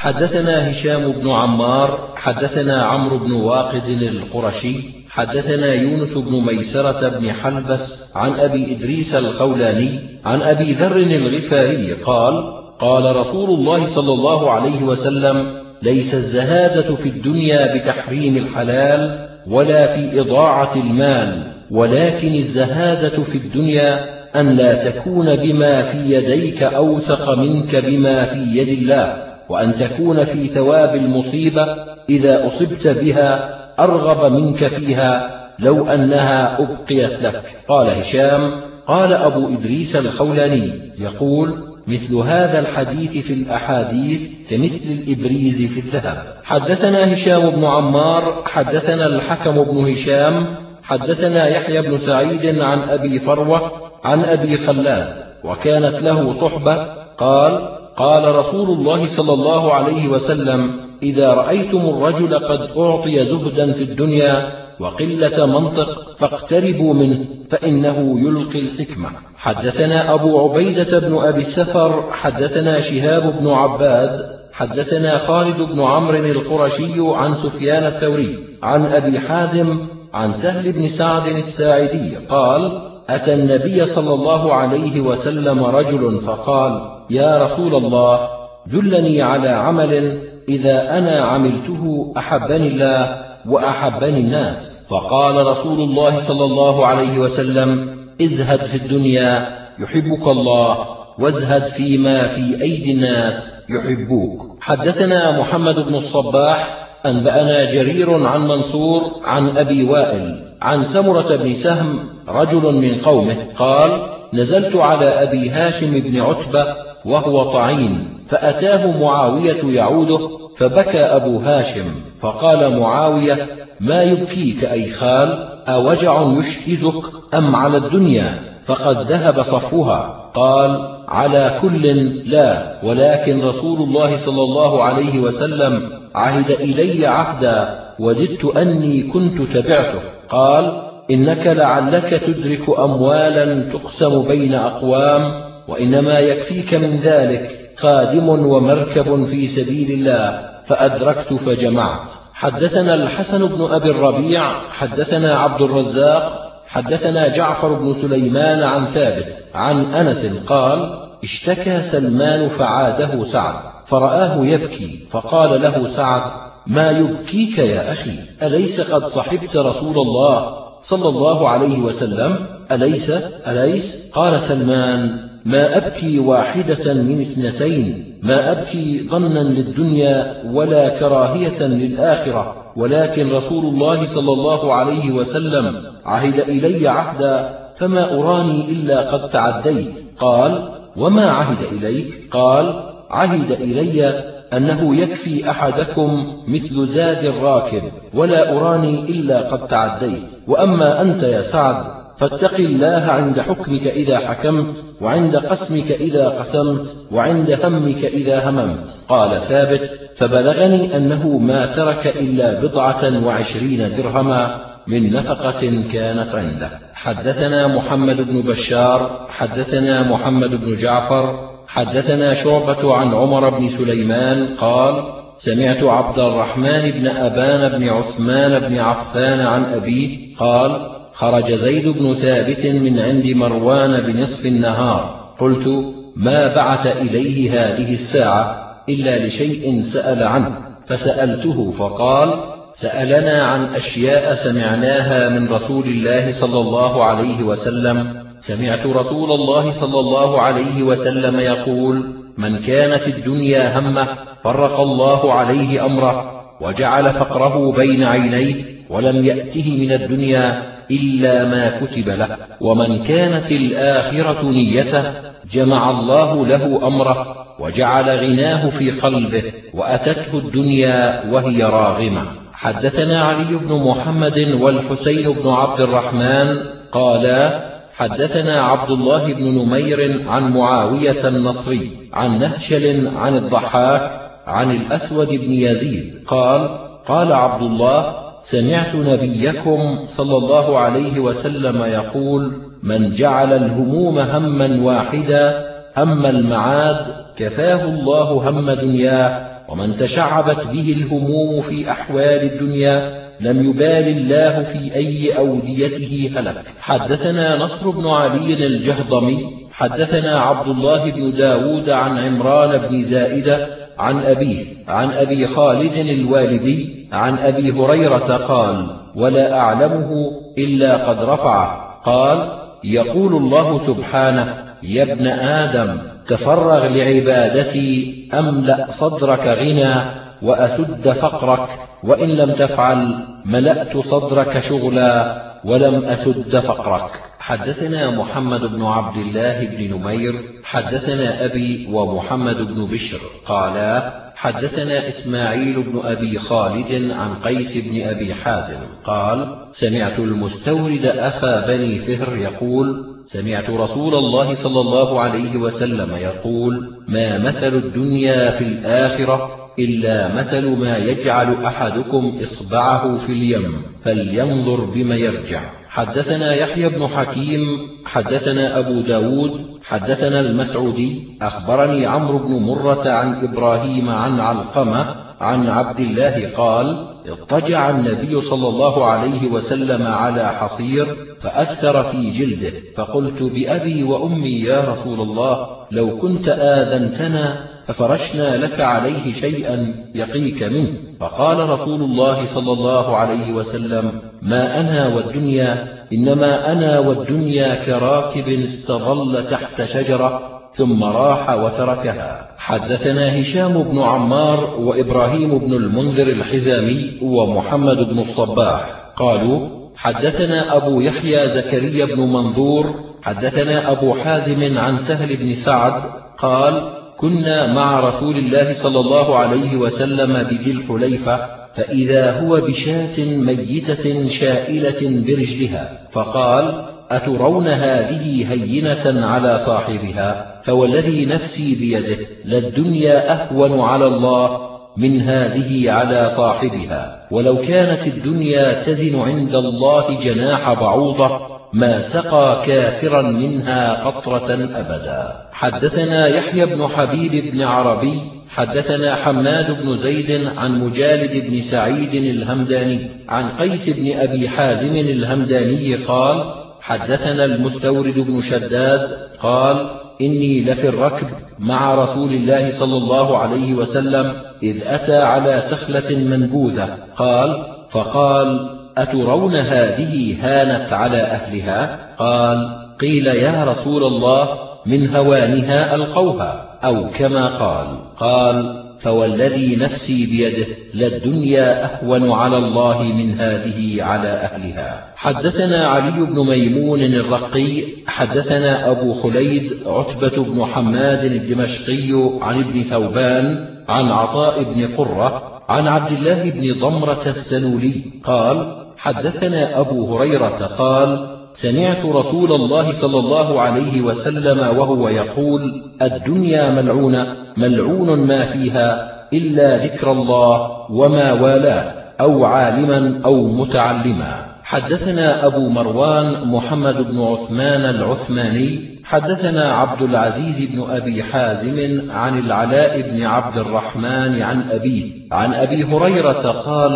[0.00, 4.76] حدثنا هشام بن عمار حدثنا عمرو بن واقد القرشي
[5.08, 9.88] حدثنا يونس بن ميسرة بن حلبس عن أبي إدريس الخولاني
[10.24, 12.34] عن أبي ذر الغفاري قال
[12.78, 20.20] قال رسول الله صلى الله عليه وسلم ليس الزهادة في الدنيا بتحريم الحلال ولا في
[20.20, 28.24] إضاعة المال ولكن الزهادة في الدنيا أن لا تكون بما في يديك أوثق منك بما
[28.24, 29.29] في يد الله.
[29.50, 31.66] وأن تكون في ثواب المصيبة
[32.08, 37.42] إذا أصبت بها أرغب منك فيها لو أنها أبقيت لك.
[37.68, 38.50] قال هشام
[38.86, 46.34] قال أبو إدريس الخولاني يقول مثل هذا الحديث في الأحاديث كمثل الإبريز في الذهب.
[46.44, 50.46] حدثنا هشام بن عمار حدثنا الحكم بن هشام
[50.82, 53.72] حدثنا يحيى بن سعيد عن أبي فروة
[54.04, 55.06] عن أبي خلاد
[55.44, 56.86] وكانت له صحبة
[57.18, 60.70] قال قال رسول الله صلى الله عليه وسلم
[61.02, 69.10] إذا رأيتم الرجل قد أعطي زهدا في الدنيا وقلة منطق فاقتربوا منه فإنه يلقي الحكمة.
[69.36, 76.92] حدثنا أبو عبيدة بن أبي السفر حدثنا شهاب بن عباد حدثنا خالد بن عمرو القرشي
[76.98, 79.78] عن سفيان الثوري عن أبي حازم
[80.14, 82.60] عن سهل بن سعد الساعدي قال
[83.08, 88.28] أتى النبي صلى الله عليه وسلم رجل فقال يا رسول الله
[88.66, 94.86] دلني على عمل إذا أنا عملته أحبني الله وأحبني الناس.
[94.90, 100.86] فقال رسول الله صلى الله عليه وسلم ازهد في الدنيا يحبك الله
[101.18, 104.56] وازهد فيما في أيدي الناس يحبوك.
[104.60, 111.98] حدثنا محمد بن الصباح أنبأنا جرير عن منصور عن أبي وائل عن سمرة بن سهم
[112.28, 113.90] رجل من قومه قال
[114.34, 121.84] نزلت على أبي هاشم بن عتبة وهو طعين فأتاه معاوية يعوده فبكى أبو هاشم
[122.20, 123.48] فقال معاوية
[123.80, 130.30] ما يبكيك أي خال؟ أوجع يشهدك أم على الدنيا؟ فقد ذهب صفوها.
[130.34, 131.86] قال على كل
[132.30, 135.82] لا ولكن رسول الله صلى الله عليه وسلم
[136.14, 140.00] عهد إلي عهدا وددت أني كنت تبعته.
[140.30, 149.46] قال إنك لعلك تدرك أموالا تقسم بين أقوام وإنما يكفيك من ذلك خادم ومركب في
[149.46, 152.10] سبيل الله فأدركت فجمعت.
[152.34, 159.94] حدثنا الحسن بن أبي الربيع حدثنا عبد الرزاق حدثنا جعفر بن سليمان عن ثابت عن
[159.94, 163.54] أنس قال اشتكى سلمان فعاده سعد
[163.86, 166.22] فرآه يبكي فقال له سعد
[166.66, 173.10] ما يبكيك يا أخي؟ أليس قد صحبت رسول الله صلى الله عليه وسلم؟ أليس؟
[173.46, 182.60] أليس؟ قال سلمان ما أبكي واحدة من اثنتين ما أبكي ظنا للدنيا ولا كراهية للآخرة
[182.76, 190.02] ولكن رسول الله صلى الله عليه وسلم عهد إلي عهدا فما أراني إلا قد تعديت.
[190.18, 194.08] قال وما عهد إليك؟ قال عهد إلي
[194.52, 197.82] أنه يكفي أحدكم مثل زاد الراكب
[198.14, 200.22] ولا أراني إلا قد تعديت.
[200.48, 201.84] وأما أنت يا سعد
[202.16, 208.88] فاتق الله عند حكمك إذا حكمت وعند قسمك إذا قسمت وعند همك إذا هممت.
[209.08, 215.60] قال ثابت فبلغني أنه ما ترك إلا بضعة وعشرين درهما من نفقة
[215.92, 216.70] كانت عنده.
[216.94, 225.02] حدثنا محمد بن بشار حدثنا محمد بن جعفر حدثنا شعبة عن عمر بن سليمان قال
[225.38, 232.14] سمعت عبد الرحمن بن أبان بن عثمان بن عفان عن أبيه قال خرج زيد بن
[232.14, 235.34] ثابت من عند مروان بنصف النهار.
[235.38, 235.68] قلت
[236.16, 240.56] ما بعث إليه هذه الساعة إلا لشيء سأل عنه.
[240.86, 242.34] فسألته فقال
[242.74, 248.24] سألنا عن أشياء سمعناها من رسول الله صلى الله عليه وسلم.
[248.40, 254.08] سمعت رسول الله صلى الله عليه وسلم يقول من كانت الدنيا همه
[254.44, 258.54] فرق الله عليه أمره وجعل فقره بين عينيه
[258.90, 262.36] ولم يأته من الدنيا إلا ما كتب له.
[262.60, 265.04] ومن كانت الآخرة نيته
[265.52, 272.22] جمع الله له أمره وجعل غناه في قلبه وأتته الدنيا وهي راغمة.
[272.52, 276.46] حدثنا علي بن محمد والحسين بن عبد الرحمن
[276.92, 277.70] قالا
[278.00, 284.10] حدثنا عبد الله بن نمير عن معاوية النصري عن نهشل عن الضحاك
[284.46, 286.68] عن الأسود بن يزيد قال
[287.08, 292.52] قال عبد الله سمعت نبيكم صلى الله عليه وسلم يقول
[292.82, 296.96] من جعل الهموم هما واحدا هم المعاد
[297.36, 304.94] كفاه الله هم دنياه ومن تشعبت به الهموم في أحوال الدنيا لم يبال الله في
[304.94, 306.64] أي أوديته هلك.
[306.80, 314.18] حدثنا نصر بن علي الجهضمي حدثنا عبد الله بن داود عن عمران بن زائدة عن
[314.18, 320.10] أبيه عن أبي خالد الوالدي عن أبي هريرة قال ولا أعلمه
[320.58, 322.00] إلا قد رفعه.
[322.04, 329.94] قال يقول الله سبحانه يا ابن آدم تفرغ لعبادتي أملأ صدرك غنى
[330.42, 331.68] وأسد فقرك
[332.04, 333.14] وإن لم تفعل
[333.44, 337.29] ملأت صدرك شغلا ولم أسد فقرك.
[337.40, 340.34] حدثنا محمد بن عبد الله بن نمير
[340.64, 348.34] حدثنا أبي ومحمد بن بشر قالا حدثنا إسماعيل بن أبي خالد عن قيس بن أبي
[348.34, 356.16] حازم قال سمعت المستورد أخا بني فهر يقول سمعت رسول الله صلى الله عليه وسلم
[356.16, 364.84] يقول ما مثل الدنيا في الآخرة إلا مثل ما يجعل أحدكم إصبعه في اليم فلينظر
[364.84, 365.60] بما يرجع.
[365.88, 367.60] حدثنا يحيى بن حكيم
[368.04, 376.00] حدثنا أبو داود حدثنا المسعودي أخبرني عمرو بن مرة عن إبراهيم عن علقمة عن عبد
[376.00, 381.06] الله قال اضطجع النبي صلى الله عليه وسلم على حصير
[381.40, 389.32] فأثر في جلده فقلت بأبي وأمي يا رسول الله لو كنت آذنتنا ففرشنا لك عليه
[389.32, 390.88] شيئا يقيك منه؟
[391.20, 399.44] فقال رسول الله صلى الله عليه وسلم ما أنا والدنيا إنما أنا والدنيا كراكب استظل
[399.50, 402.48] تحت شجرة ثم راح وتركها.
[402.58, 409.12] حدثنا هشام بن عمار وإبراهيم بن المنذر الحزامي ومحمد بن الصباح.
[409.16, 416.02] قالوا حدثنا أبو يحيى زكريا بن منظور حدثنا أبو حازم عن سهل بن سعد
[416.38, 421.38] قال كنا مع رسول الله صلى الله عليه وسلم بذي الحليفة
[421.74, 432.26] فإذا هو بشاة ميتة شائلة برجلها فقال أترون هذه هينة على صاحبها؟ فوالذي نفسي بيده
[432.44, 440.72] للدنيا أهون على الله من هذه على صاحبها ولو كانت الدنيا تزن عند الله جناح
[440.72, 445.48] بعوضة ما سقى كافرا منها قطرة أبدا.
[445.52, 448.20] حدثنا يحيى بن حبيب بن عربي
[448.50, 455.94] حدثنا حماد بن زيد عن مجالد بن سعيد الهمداني عن قيس بن أبي حازم الهمداني
[455.94, 459.90] قال حدثنا المستورد بن شداد قال
[460.20, 461.26] إني لفي الركب
[461.58, 464.32] مع رسول الله صلى الله عليه وسلم
[464.62, 472.56] إذ أتى على سخلة منبوذة قال فقال أترون هذه هانت على أهلها؟ قال
[473.00, 477.86] قيل يا رسول الله من هوانها ألقوها أو كما قال.
[478.16, 485.12] قال فوالذي نفسي بيده للدنيا أهون على الله من هذه على أهلها.
[485.16, 493.66] حدثنا علي بن ميمون الرقي حدثنا أبو خليد عتبة بن حماد الدمشقي عن ابن ثوبان
[493.88, 501.36] عن عطاء بن قرة عن عبد الله بن ضمرة السلولي قال حدثنا أبو هريرة قال
[501.52, 509.76] سمعت رسول الله صلى الله عليه وسلم وهو يقول الدنيا ملعونة ملعون ما فيها إلا
[509.76, 514.46] ذكر الله وما والاه أو عالما أو متعلما.
[514.62, 523.00] حدثنا أبو مروان محمد بن عثمان العثماني حدثنا عبد العزيز بن أبي حازم عن العلاء
[523.10, 526.92] بن عبد الرحمن عن أبيه عن أبي هريرة قال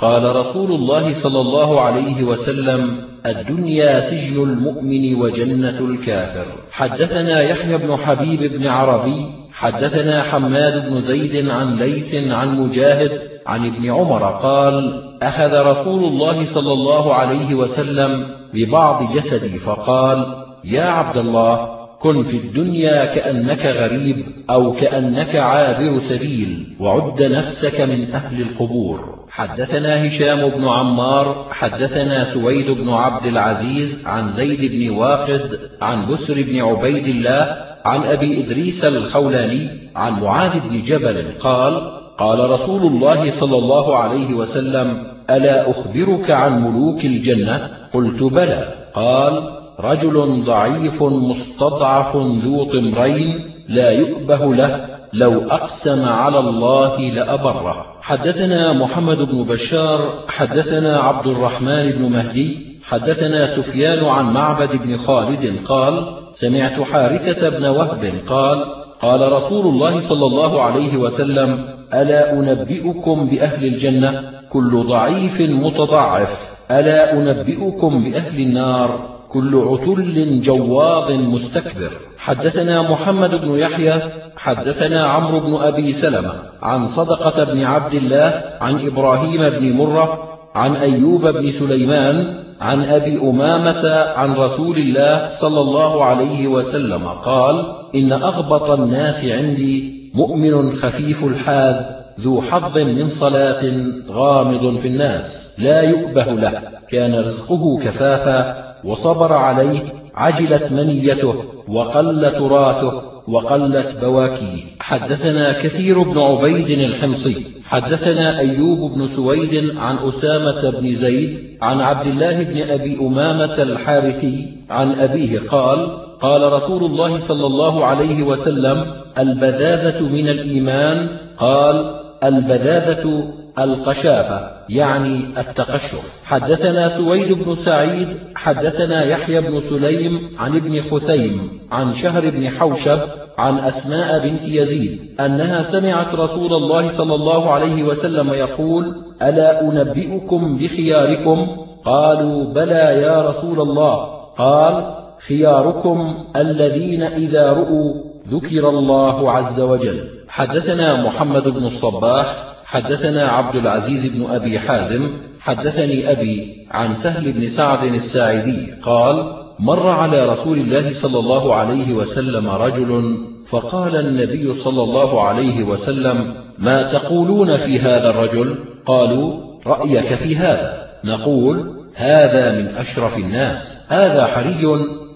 [0.00, 2.96] قال رسول الله صلى الله عليه وسلم
[3.26, 6.46] الدنيا سجن المؤمن وجنة الكافر.
[6.70, 13.66] حدثنا يحيى بن حبيب بن عربي حدثنا حماد بن زيد عن ليث عن مجاهد عن
[13.66, 21.16] ابن عمر قال أخذ رسول الله صلى الله عليه وسلم ببعض جسدي فقال يا عبد
[21.16, 24.16] الله كن في الدنيا كأنك غريب
[24.50, 29.26] أو كأنك عابر سبيل وعد نفسك من أهل القبور.
[29.30, 36.42] حدثنا هشام بن عمار حدثنا سويد بن عبد العزيز عن زيد بن واقد عن بسر
[36.42, 43.30] بن عبيد الله عن أبي إدريس الخولاني عن معاذ بن جبل قال قال رسول الله
[43.30, 48.74] صلى الله عليه وسلم ألا أخبرك عن ملوك الجنة؟ قلت بلى.
[48.94, 57.86] قال رجل ضعيف مستضعف ذو طمرين لا يؤبه له لو أقسم على الله لأبره.
[58.00, 65.66] حدثنا محمد بن بشار حدثنا عبد الرحمن بن مهدي حدثنا سفيان عن معبد بن خالد
[65.68, 68.64] قال سمعت حارثة بن وهب قال
[69.02, 76.56] قال رسول الله صلى الله عليه وسلم ألا أنبئكم بأهل الجنة؟ كل ضعيف متضعف.
[76.70, 81.90] ألا أنبئكم بأهل النار؟ كل عتل جواظ مستكبر.
[82.18, 84.02] حدثنا محمد بن يحيى
[84.36, 90.76] حدثنا عمرو بن أبي سلمة عن صدقة بن عبد الله عن إبراهيم بن مرة عن
[90.76, 97.64] أيوب بن سليمان عن أبي أمامة عن رسول الله صلى الله عليه وسلم قال
[97.94, 101.76] إن أغبط الناس عندي مؤمن خفيف الحاذ
[102.20, 103.62] ذو حظ من صلاة
[104.10, 106.62] غامض في الناس لا يؤبه له.
[106.88, 109.78] كان رزقه كفافا وصبر عليه
[110.14, 111.34] عجلت منيته
[111.68, 114.62] وقل تراثه وقلت بواكيه.
[114.80, 122.06] حدثنا كثير بن عبيد الحمصي حدثنا أيوب بن سويد عن أسامة بن زيد عن عبد
[122.06, 128.86] الله بن أبي أمامة الحارثي عن أبيه قال قال رسول الله صلى الله عليه وسلم
[129.18, 133.24] البذاذة من الإيمان؟ قال البذاذة
[133.58, 136.20] القشافة يعني التقشف.
[136.24, 142.98] حدثنا سويد بن سعيد حدثنا يحيى بن سليم عن ابن خثيم عن شهر بن حوشب
[143.38, 150.58] عن أسماء بنت يزيد أنها سمعت رسول الله صلى الله عليه وسلم يقول ألا أنبئكم
[150.58, 151.46] بخياركم؟
[151.84, 154.04] قالوا بلى يا رسول الله.
[154.38, 154.94] قال
[155.28, 157.94] خياركم الذين إذا رؤوا
[158.28, 160.08] ذكر الله عز وجل.
[160.28, 167.48] حدثنا محمد بن الصباح حدثنا عبد العزيز بن أبي حازم حدثني أبي عن سهل بن
[167.48, 174.82] سعد الساعدي قال مر على رسول الله صلى الله عليه وسلم رجل فقال النبي صلى
[174.82, 180.86] الله عليه وسلم ما تقولون في هذا الرجل؟ قالوا رأيك في هذا.
[181.04, 184.66] نقول هذا من أشرف الناس هذا حري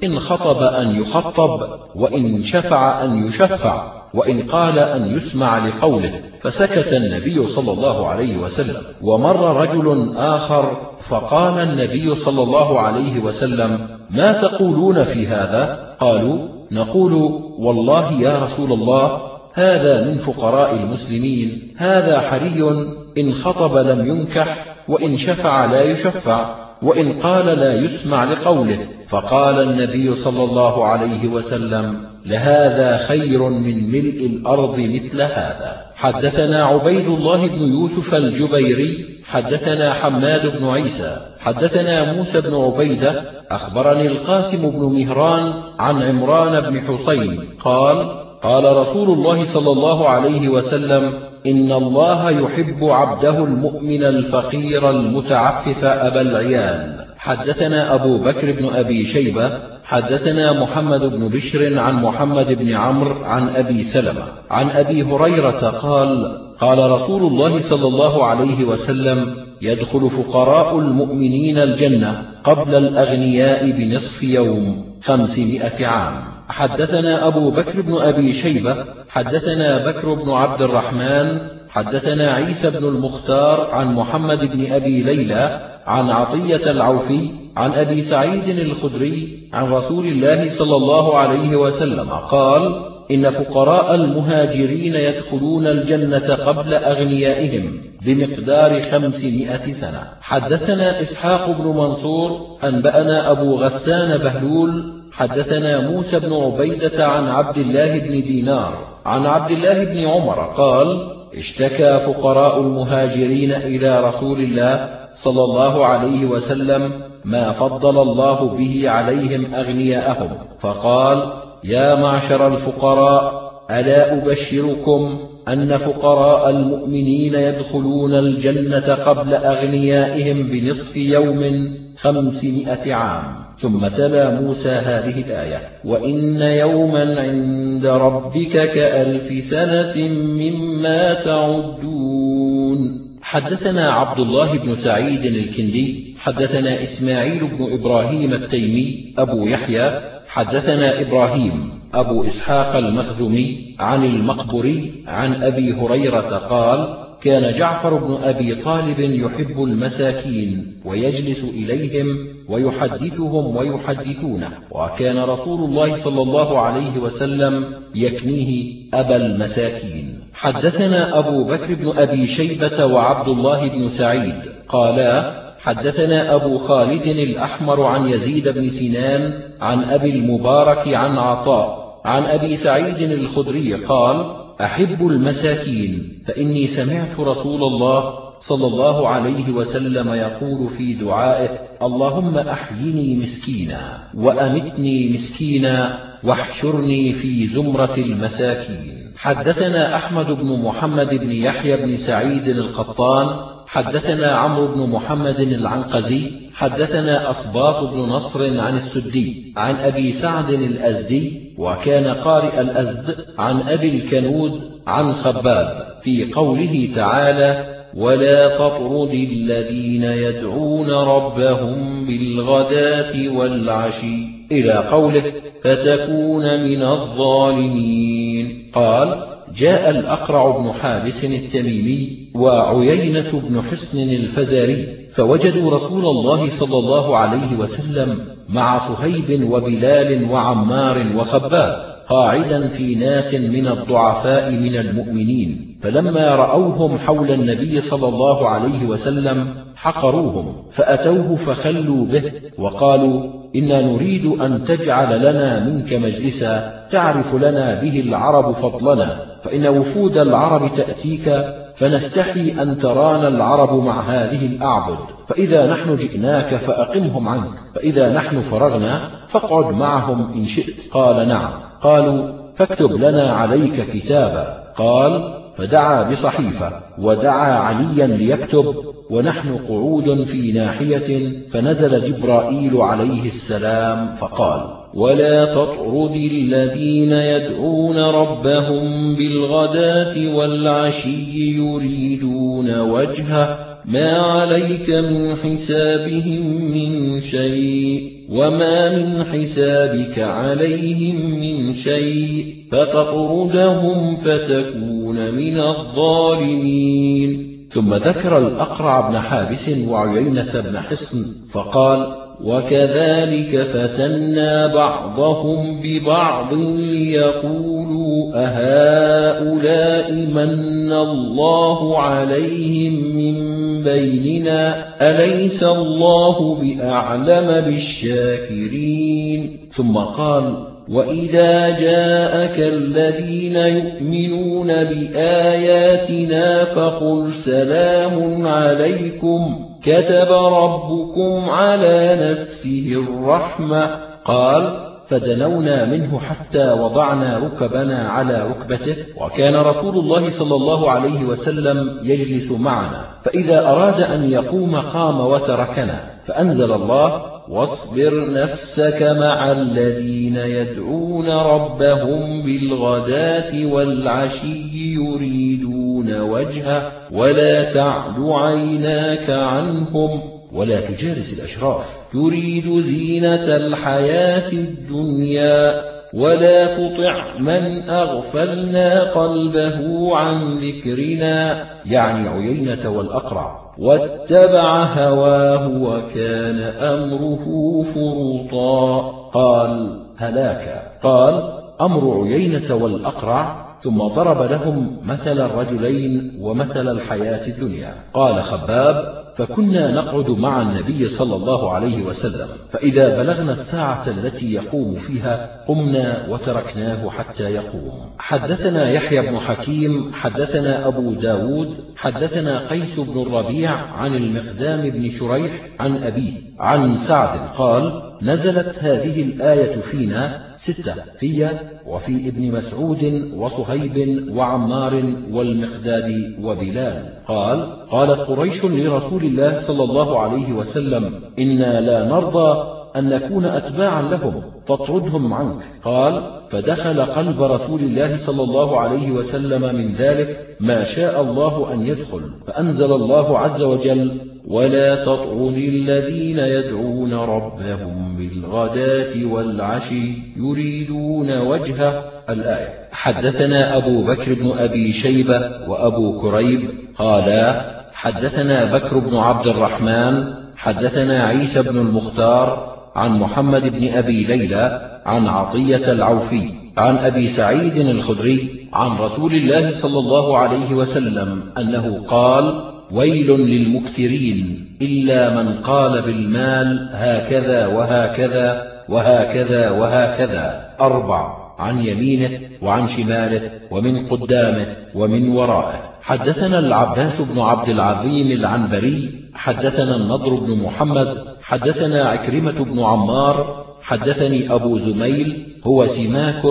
[0.04, 1.60] إن خطب أن يخطب
[1.94, 3.99] وإن شفع أن يشفع.
[4.14, 8.76] وإن قال أن يسمع لقوله فسكت النبي صلى الله عليه وسلم.
[9.02, 17.12] ومر رجل آخر فقال النبي صلى الله عليه وسلم ما تقولون في هذا؟ قالوا نقول
[17.58, 19.20] والله يا رسول الله
[19.54, 22.88] هذا من فقراء المسلمين هذا حري
[23.18, 28.88] إن خطب لم ينكح وإن شفع لا يشفع وإن قال لا يسمع لقوله.
[29.08, 35.90] فقال النبي صلى الله عليه وسلم لهذا خير من ملء الأرض مثل هذا.
[36.00, 44.06] حدثنا عبيد الله بن يوسف الجبيري حدثنا حماد بن عيسى حدثنا موسى بن عبيدة أخبرني
[44.06, 51.29] القاسم بن مهران عن عمران بن حسين قال قال رسول الله صلى الله عليه وسلم
[51.46, 56.96] إن الله يحب عبده المؤمن الفقير المتعفف أبا العيال.
[57.18, 59.50] حدثنا أبو بكر بن أبي شيبة
[59.84, 64.24] حدثنا محمد بن بشر عن محمد بن عمرو عن أبي سلمة.
[64.50, 72.22] عن أبي هريرة قال قال رسول الله صلى الله عليه وسلم يدخل فقراء المؤمنين الجنة
[72.44, 76.29] قبل الأغنياء بنصف يوم خمسمائة عام.
[76.50, 78.76] حدثنا أبو بكر بن أبي شيبة
[79.08, 81.38] حدثنا بكر بن عبد الرحمن
[81.68, 88.48] حدثنا عيسى بن المختار عن محمد بن أبي ليلى عن عطية العوفي عن أبي سعيد
[88.48, 96.74] الخدري عن رسول الله صلى الله عليه وسلم قال إن فقراء المهاجرين يدخلون الجنة قبل
[96.74, 100.02] أغنيائهم بمقدار خمسمائة سنة.
[100.20, 107.98] حدثنا إسحاق بن منصور أنبأنا أبو غسان بهلول حدثنا موسى بن عبيدة عن عبد الله
[107.98, 108.72] بن دينار
[109.06, 116.26] عن عبد الله بن عمر قال اشتكى فقراء المهاجرين إلى رسول الله صلى الله عليه
[116.26, 116.92] وسلم
[117.24, 121.32] ما فضل الله به عليهم أغنياءهم فقال
[121.64, 132.94] يا معشر الفقراء ألا أبشركم أن فقراء المؤمنين يدخلون الجنة قبل أغنيائهم بنصف يوم خمسمائة
[132.94, 135.58] عام؟ ثم تلا موسى هذه الآية.
[135.84, 143.10] وإن يوما عند ربك كألف سنة مما تعدون.
[143.22, 151.70] حدثنا عبد الله بن سعيد الكندي حدثنا إسماعيل بن إبراهيم التيمي أبو يحيى حدثنا إبراهيم
[151.94, 159.64] أبو إسحاق المخزومي عن المقبري عن أبي هريرة قال كان جعفر بن أبي طالب يحب
[159.64, 164.50] المساكين ويجلس إليهم ويحدثهم ويحدثونه.
[164.70, 167.64] وكان رسول الله صلى الله عليه وسلم
[167.94, 170.20] يكنيه أبا المساكين.
[170.34, 174.34] حدثنا أبو بكر بن أبي شيبة وعبد الله بن سعيد.
[174.68, 182.22] قالا حدثنا أبو خالد الأحمر عن يزيد بن سنان عن أبي المبارك عن عطاء عن
[182.22, 190.68] أبي سعيد الخدري قال أحب المساكين فإني سمعت رسول الله صلى الله عليه وسلم يقول
[190.68, 199.12] في دعائه اللهم أحيني مسكينا وأمتني مسكينا واحشرني في زمرة المساكين.
[199.16, 203.26] حدثنا أحمد بن محمد بن يحيى بن سعيد القطان
[203.66, 211.54] حدثنا عمرو بن محمد العنقزي حدثنا أصباط بن نصر عن السدي عن أبي سعد الأزدي
[211.58, 220.90] وكان قارئ الأزد عن أبي الكنود عن خباب في قوله تعالى ولا تطرد الذين يدعون
[220.90, 224.40] ربهم بالغداة والعشي.
[224.52, 225.22] إلى قوله
[225.64, 236.04] فتكون من الظالمين قال جاء الأقرع بن حابس التميمي وعيينة بن حصن الفزاري فوجدوا رسول
[236.06, 238.18] الله صلى الله عليه وسلم
[238.48, 247.30] مع صهيب وبلال وعمار وخباب قاعدا في ناس من الضعفاء من المؤمنين فلما رأوهم حول
[247.30, 255.64] النبي صلى الله عليه وسلم حقروهم فأتوه فخلوا به وقالوا إنا نريد أن تجعل لنا
[255.64, 263.84] منك مجلسا تعرف لنا به العرب فضلنا فإن وفود العرب تأتيك فنستحي أن ترانا العرب
[263.84, 264.98] مع هذه الأعبد
[265.28, 270.90] فإذا نحن جئناك فأقمهم عنك فإذا نحن فرغنا فاقعد معهم إن شئت.
[270.92, 271.69] قال نعم.
[271.82, 274.60] قالوا فاكتب لنا عليك كتابا.
[274.76, 278.74] قال فدعا بصحيفة ودعا عليا ليكتب
[279.10, 284.60] ونحن قعود في ناحية فنزل جبرائيل عليه السلام فقال
[284.94, 298.12] ولا تطرد الذين يدعون ربهم بالغداة والعشي يريدون وجهه ما عليك من حسابهم من شيء
[298.30, 307.50] وما من حسابك عليهم من شيء فتطردهم فتكون من الظالمين.
[307.70, 320.12] ثم ذكر الأقرع بن حابس وعيينة بن حصن فقال وكذلك فتنا بعضهم ببعض ليقولوا أهؤلاء
[320.12, 323.49] من الله عليهم من
[323.82, 339.66] بيننا أليس الله بأعلم بالشاكرين؟ ثم قال وإذا جاءك الذين يؤمنون بآياتنا فقل سلام عليكم
[339.82, 349.98] كتب ربكم على نفسه الرحمة قال فدنونا منه حتى وضعنا ركبنا على ركبته وكان رسول
[349.98, 353.10] الله صلى الله عليه وسلم يجلس معنا.
[353.24, 356.10] فإذا أراد أن يقوم قام وتركنا.
[356.24, 369.30] فأنزل الله واصبر نفسك مع الذين يدعون ربهم بالغداة والعشي يريدون وجهه ولا تعد عيناك
[369.30, 371.86] عنهم ولا تجالس الأشراف.
[372.12, 375.80] تريد زينة الحياة الدنيا
[376.14, 381.64] ولا تطع من أغفلنا قلبه عن ذكرنا.
[381.86, 383.72] يعني عيينة والأقرع.
[383.78, 387.46] واتبع هواه وكان أمره
[387.94, 389.10] فرطا.
[389.34, 390.92] قال هلاك.
[391.02, 393.70] قال أمر عيينة والأقرع.
[393.82, 397.94] ثم ضرب لهم مثل الرجلين ومثل الحياة الدنيا.
[398.14, 404.94] قال خباب فكنا نقعد مع النبي صلى الله عليه وسلم فإذا بلغنا الساعة التي يقوم
[404.94, 407.92] فيها قمنا وتركناه حتى يقوم.
[408.18, 415.52] حدثنا يحيى بن حكيم حدثنا أبو داود حدثنا قيس بن الربيع عن المقدام بن شريح
[415.80, 416.49] عن أبيه.
[416.60, 421.50] عن سعد قال نزلت هذه الآية فينا ستة في
[421.86, 424.94] وفي ابن مسعود وصهيب وعمار
[425.32, 427.08] والمقداد وبلال.
[427.28, 434.02] قال قالت قريش لرسول الله صلى الله عليه وسلم إنا لا نرضى أن نكون أتباعا
[434.02, 435.62] لهم فاطردهم عنك.
[435.84, 441.86] قال فدخل قلب رسول الله صلى الله عليه وسلم من ذلك ما شاء الله أن
[441.86, 452.04] يدخل فأنزل الله عز وجل ولا تطرد الذين يدعون ربهم بالغداة والعشي يريدون وجهه.
[452.30, 456.60] الآية حدثنا أبو بكر بن أبي شيبة وأبو كريب
[456.98, 465.00] قالا حدثنا بكر بن عبد الرحمن حدثنا عيسى بن المختار عن محمد بن أبي ليلى
[465.06, 472.04] عن عطية العوفي عن أبي سعيد الخدري عن رسول الله صلى الله عليه وسلم أنه
[472.08, 480.74] قال ويل للمكثرين إلا من قال بالمال هكذا وهكذا وهكذا وهكذا.
[480.80, 485.90] أربع عن يمينه وعن شماله ومن قدامه ومن ورائه.
[486.02, 494.54] حدثنا العباس بن عبد العظيم العنبري حدثنا النضر بن محمد حدثنا عكرمة بن عمار حدثني
[494.54, 496.42] أبو زميل هو سماك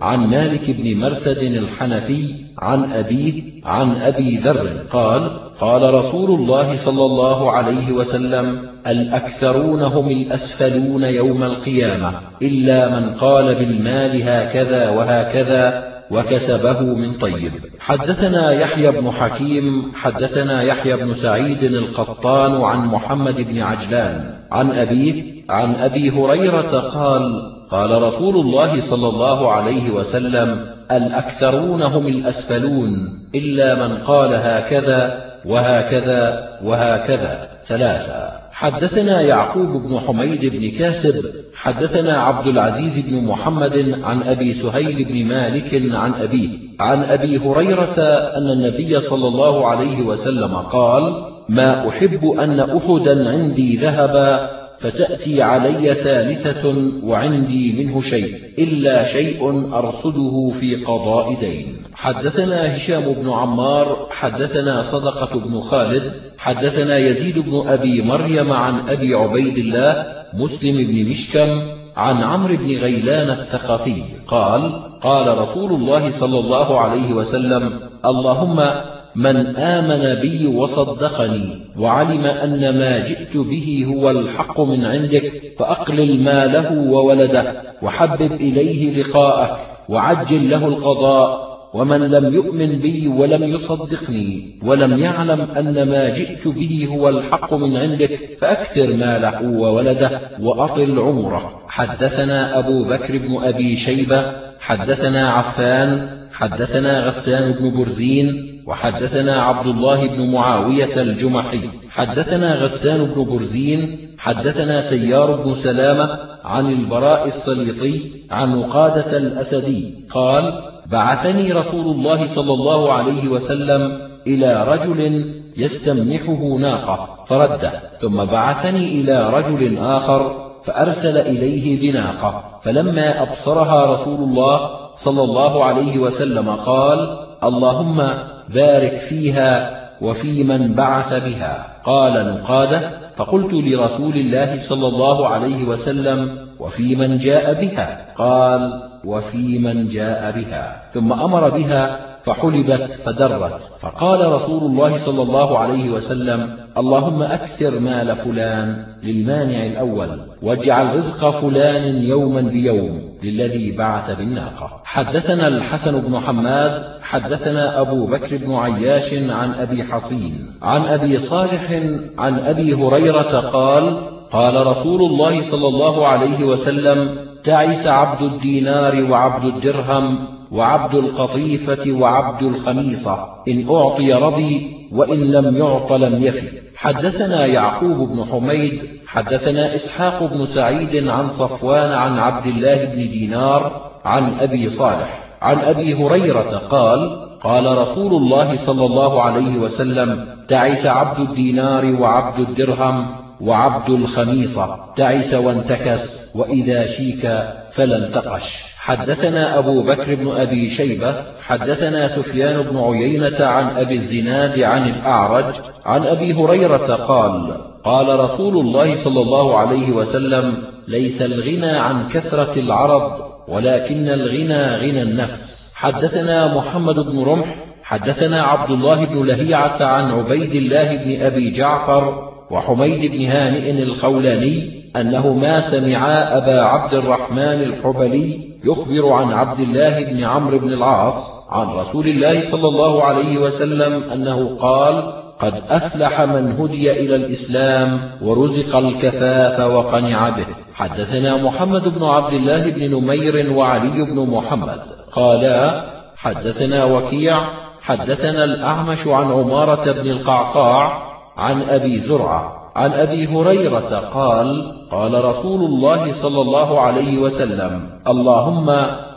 [0.00, 7.04] عن مالك بن مرثد الحنفي عن أبيه عن أبي ذر قال قال رسول الله صلى
[7.04, 16.80] الله عليه وسلم الأكثرون هم الأسفلون يوم القيامة إلا من قال بالمال هكذا وهكذا وكسبه
[16.82, 17.52] من طيب.
[17.78, 25.44] حدثنا يحيى بن حكيم حدثنا يحيى بن سعيد القطان عن محمد بن عجلان عن أبيه
[25.50, 27.22] عن أبي هريرة قال
[27.70, 32.90] قال رسول الله صلى الله عليه وسلم الأكثرون هم الأسفلون
[33.34, 37.48] إلا من قال هكذا وهكذا وهكذا.
[37.66, 38.44] ثلاثة.
[38.54, 45.24] حدثنا يعقوب بن حميد بن كاسب حدثنا عبد العزيز بن محمد عن أبي سهيل بن
[45.28, 46.48] مالك عن أبيه
[46.80, 48.00] عن أبي هريرة
[48.36, 55.94] أن النبي صلى الله عليه وسلم قال ما أحب أن أحدا عندي ذهبا فتأتي علي
[55.94, 61.84] ثالثة وعندي منه شيء إلا شيء أرصده في قضاء دين.
[61.94, 69.14] حدثنا هشام بن عمار حدثنا صدقة بن خالد حدثنا يزيد بن أبي مريم عن أبي
[69.14, 71.62] عبيد الله مسلم بن مشكم
[71.96, 74.60] عن عمرو بن غيلان الثقفي قال
[75.02, 78.60] قال رسول الله صلى الله عليه وسلم اللهم
[79.16, 86.90] من آمن بي وصدقني وعلم أن ما جئت به هو الحق من عندك فأقلل ماله
[86.90, 91.54] وولده وحبب إليه لقاءك وعجل له القضاء.
[91.74, 97.76] ومن لم يؤمن بي ولم يصدقني ولم يعلم أن ما جئت به هو الحق من
[97.76, 101.62] عندك فأكثر ماله وولده وأطل عمره.
[101.68, 110.06] حدثنا أبو بكر بن أبي شيبة حدثنا عفان حدثنا غسان بن برزين وحدثنا عبد الله
[110.06, 118.00] بن معاوية الجمحي حدثنا غسان بن برزين حدثنا سيار بن سلامة عن البراء السليطي
[118.30, 125.24] عن قادة الأسدي قال بعثني رسول الله صلى الله عليه وسلم إلى رجل
[125.56, 134.70] يستمنحه ناقة فرده ثم بعثني إلى رجل آخر فأرسل إليه بناقة فلما أبصرها رسول الله
[134.94, 138.02] صلى الله عليه وسلم قال اللهم
[138.54, 141.66] بارك فيها وفي من بعث بها.
[141.84, 149.58] قال نقادة فقلت لرسول الله صلى الله عليه وسلم وفي من جاء بها؟ قال وفي
[149.58, 150.90] من جاء بها.
[150.94, 153.62] ثم أمر بها فحلبت فدرت.
[153.80, 161.30] فقال رسول الله صلى الله عليه وسلم اللهم أكثر مال فلان للمانع الأول واجعل رزق
[161.30, 163.13] فلان يوما بيوم.
[163.24, 164.80] للذي بعث بالناقة.
[164.84, 170.32] حدثنا الحسن بن حماد حدثنا أبو بكر بن عياش عن أبي حصين
[170.62, 171.70] عن أبي صالح
[172.18, 179.44] عن أبي هريرة قال قال رسول الله صلى الله عليه وسلم تعس عبد الدينار وعبد
[179.54, 186.48] الدرهم وعبد القطيفة وعبد الخميصة إن أعطي رضي وإن لم يعط لم يفي.
[186.76, 188.82] حدثنا يعقوب بن حميد
[189.14, 195.36] حدثنا إسحاق بن سعيد عن صفوان عن عبد الله بن دينار عن أبي صالح.
[195.42, 196.98] عن أبي هريرة قال
[197.42, 204.94] قال رسول الله صلى الله عليه وسلم تعس عبد الدينار وعبد الدرهم وعبد الخميصة.
[204.96, 207.22] تعس وانتكس وإذا شيك
[207.72, 211.14] فلا انتقش حدثنا أبو بكر بن أبي شيبة.
[211.40, 215.54] حدثنا سفيان بن عيينة عن أبي الزناد عن الأعرج.
[215.84, 222.60] عن أبي هريرة قال قال رسول الله صلى الله عليه وسلم ليس الغنى عن كثرة
[222.60, 223.12] العرض
[223.48, 225.72] ولكن الغنى غنى النفس.
[225.74, 232.32] حدثنا محمد بن رمح حدثنا عبد الله بن لهيعة عن عبيد الله بن أبي جعفر
[232.50, 240.04] وحميد بن هانئ الخولاني أنه ما سمعا أبا عبد الرحمن الحبلي يخبر عن عبد الله
[240.04, 246.20] بن عمرو بن العاص عن رسول الله صلى الله عليه وسلم أنه قال قد أفلح
[246.20, 250.46] من هدي إلى الإسلام ورزق الكفاف وقنع به.
[250.74, 254.80] حدثنا محمد بن عبد الله بن نمير وعلي بن محمد.
[255.12, 255.84] قالا
[256.16, 257.38] حدثنا وكيع
[257.80, 260.88] حدثنا الأعمش عن عمارة بن القعقاع
[261.36, 262.70] عن أبي زرعة.
[262.76, 264.46] عن أبي هريرة قال
[264.90, 268.76] قال رسول الله صلى الله عليه وسلم اللهم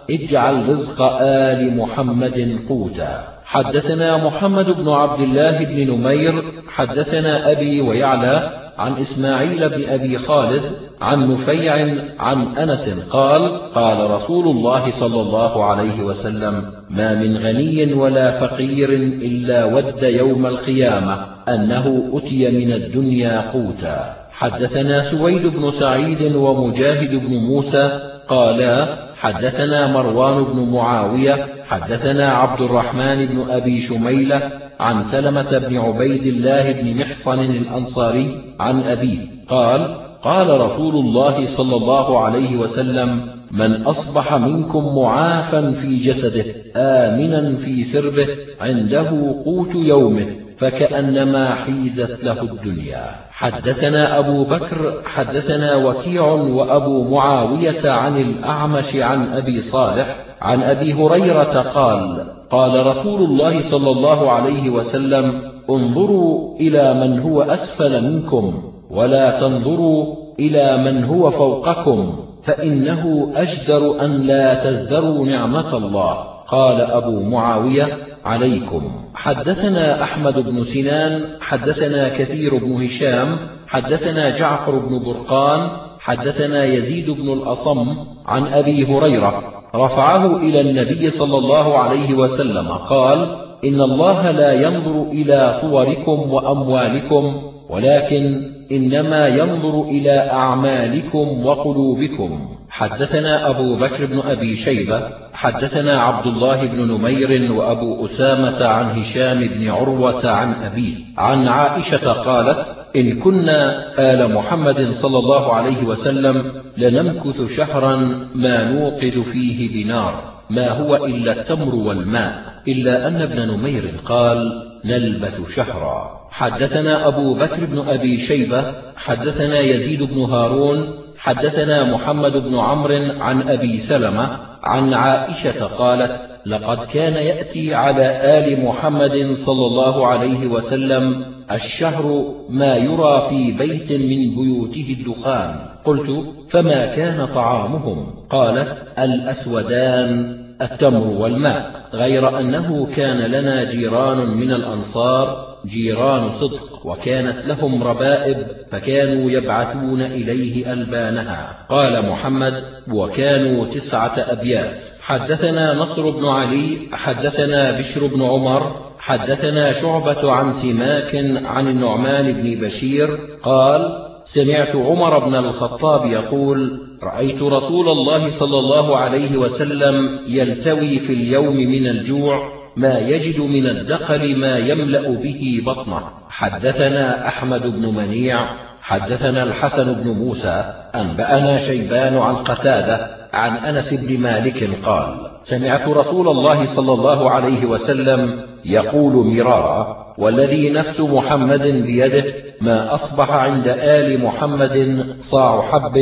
[0.10, 3.37] اجعل رزق آل محمد قوتا.
[3.48, 6.34] حدثنا محمد بن عبد الله بن نمير
[6.68, 10.62] حدثنا أبي ويعلى عن إسماعيل بن أبي خالد
[11.02, 11.74] عن نفيع
[12.20, 18.90] عن أنس قال قال رسول الله صلى الله عليه وسلم ما من غني ولا فقير
[19.22, 24.16] إلا ود يوم القيامة أنه أتي من الدنيا قوتا.
[24.32, 33.26] حدثنا سويد بن سعيد ومجاهد بن موسى قالا حدثنا مروان بن معاوية حدثنا عبد الرحمن
[33.26, 38.28] بن أبي شميلة عن سلمة بن عبيد الله بن محصن الأنصاري
[38.60, 45.96] عن أبيه قال قال رسول الله صلى الله عليه وسلم من أصبح منكم معافا في
[45.96, 48.28] جسده آمنا في سربه
[48.62, 49.10] عنده
[49.46, 50.47] قوت يومه.
[50.58, 53.16] فكأنما حيزت له الدنيا.
[53.32, 61.62] حدثنا أبو بكر حدثنا وكيع وأبو معاوية عن الأعمش عن أبي صالح عن أبي هريرة
[61.62, 69.40] قال قال رسول الله صلى الله عليه وسلم انظروا إلى من هو أسفل منكم ولا
[69.40, 76.38] تنظروا إلى من هو فوقكم فإنه أجدر أن لا تزدروا نعمة الله.
[76.48, 77.88] قال أبو معاوية
[78.28, 78.82] عليكم.
[79.16, 83.38] حدثنا أحمد بن سنان حدثنا كثير بن هشام
[83.68, 89.44] حدثنا جعفر بن برقان حدثنا يزيد بن الأصم عن أبي هريرة
[89.76, 93.20] رفعه إلى النبي صلى الله عليه وسلم قال
[93.66, 102.57] إن الله لا ينظر إلى صوركم وأموالكم ولكن إنما ينظر إلى أعمالكم وقلوبكم.
[102.78, 109.40] حدثنا أبو بكر بن أبي شيبة حدثنا عبد الله بن نمير وأبو أسامة عن هشام
[109.40, 116.52] بن عروة عن أبيه عن عائشة قالت إن كنا آل محمد صلى الله عليه وسلم
[116.78, 117.96] لنمكث شهرا
[118.36, 125.56] ما نوقد فيه بنار ما هو إلا التمر والماء إلا أن ابن نمير قال نلبث
[125.56, 126.28] شهرا.
[126.32, 133.42] حدثنا أبو بكر بن أبي شيبة حدثنا يزيد بن هارون حدثنا محمد بن عمرو عن
[133.50, 141.26] أبي سلمة عن عائشة قالت لقد كان يأتي على آل محمد صلى الله عليه وسلم
[141.52, 145.56] الشهر ما يرى في بيت من بيوته الدخان.
[145.86, 151.90] قلت فما كان طعامهم؟ قالت الأسودان التمر والماء.
[151.94, 160.74] غير أنه كان لنا جيران من الأنصار جيران صدق وكانت لهم ربائب فكانوا يبعثون إليه
[160.74, 161.66] ألبانها.
[161.70, 164.84] قال محمد وكانوا تسعة أبيات.
[165.02, 172.66] حدثنا نصر بن علي حدثنا بشر بن عمر حدثنا شعبة عن سماك عن النعمان بن
[172.66, 173.10] بشير
[173.44, 181.14] قال سمعت عمر بن الخطاب يقول رأيت رسول الله صلى الله عليه وسلم يلتوي في
[181.14, 186.02] اليوم من الجوع ما يجد من الدقل ما يملأ به بطنه.
[186.30, 188.50] حدثنا أحمد بن منيع
[188.82, 196.28] حدثنا الحسن بن موسى أنبأنا شيبان عن قتادة عن أنس بن مالك قال سمعت رسول
[196.28, 202.24] الله صلى الله عليه وسلم يقول مرارا والذي نفس محمد بيده
[202.62, 205.96] ما أصبح عند آل محمد صاع حب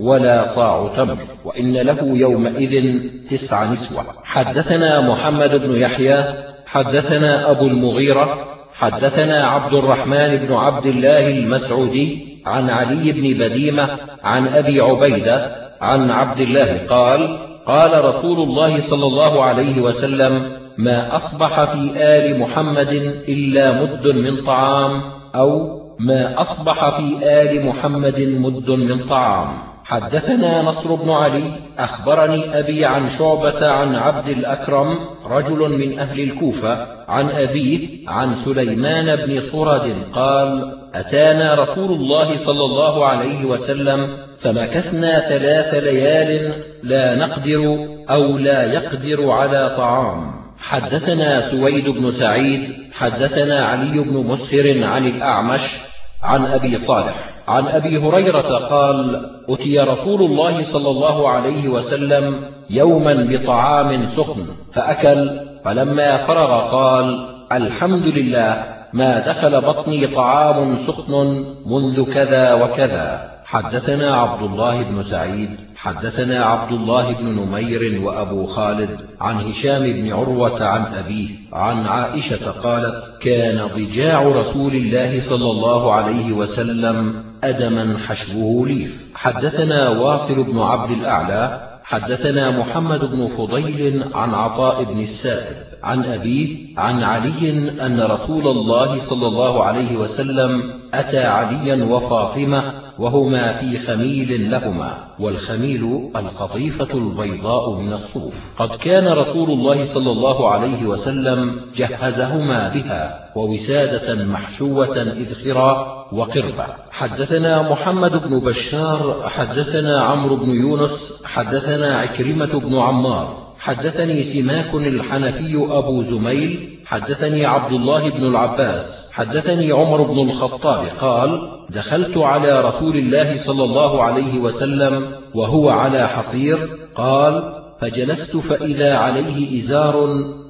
[0.00, 4.04] ولا صاع تمر وإن له يومئذ تسع نسوة.
[4.24, 6.24] حدثنا محمد بن يحيى
[6.66, 14.48] حدثنا أبو المغيرة حدثنا عبد الرحمن بن عبد الله المسعودي عن علي بن بديمة عن
[14.48, 21.64] أبي عبيدة عن عبد الله قال قال رسول الله صلى الله عليه وسلم ما أصبح
[21.64, 22.92] في آل محمد
[23.28, 24.90] إلا مد من طعام
[25.34, 29.70] أو ما أصبح في آل محمد مد من طعام.
[29.84, 31.42] حدثنا نصر بن علي
[31.78, 34.86] أخبرني أبي عن شعبة عن عبد الأكرم
[35.26, 42.64] رجل من أهل الكوفة عن أبيه عن سليمان بن صرد قال أتانا رسول الله صلى
[42.64, 50.32] الله عليه وسلم فمكثنا ثلاث ليال لا نقدر أو لا يقدر على طعام.
[50.58, 55.78] حدثنا سويد بن سعيد حدثنا علي بن مسهر عن الأعمش
[56.22, 57.30] عن أبي صالح.
[57.48, 65.40] عن أبي هريرة قال أتي رسول الله صلى الله عليه وسلم يوما بطعام سخن فأكل
[65.64, 73.30] فلما فرغ قال الحمد لله ما دخل بطني طعام سخن منذ كذا وكذا.
[73.50, 80.12] حدثنا عبد الله بن سعيد حدثنا عبد الله بن نمير وأبو خالد عن هشام بن
[80.12, 87.98] عروة عن أبيه عن عائشة قالت كان ضجاع رسول الله صلى الله عليه وسلم أدما
[87.98, 89.10] حشوه ليف.
[89.14, 96.78] حدثنا واصل بن عبد الأعلى حدثنا محمد بن فضيل عن عطاء بن السائب عن أبيه
[96.78, 97.50] عن علي
[97.86, 100.62] أن رسول الله صلى الله عليه وسلم
[100.94, 108.34] أتى عليا وفاطمة وهما في خميل لهما والخميل القطيفة البيضاء من الصوف.
[108.58, 117.70] قد كان رسول الله صلى الله عليه وسلم جهزهما بها ووسادة محشوة إذخرا وقربة حدثنا
[117.70, 123.49] محمد بن بشار حدثنا عمرو بن يونس حدثنا عكرمة بن عمار.
[123.60, 131.50] حدثني سماك الحنفي أبو زميل حدثني عبد الله بن العباس حدثني عمر بن الخطاب قال
[131.70, 136.58] دخلت على رسول الله صلى الله عليه وسلم وهو على حصير
[136.94, 139.96] قال فجلست فإذا عليه إزار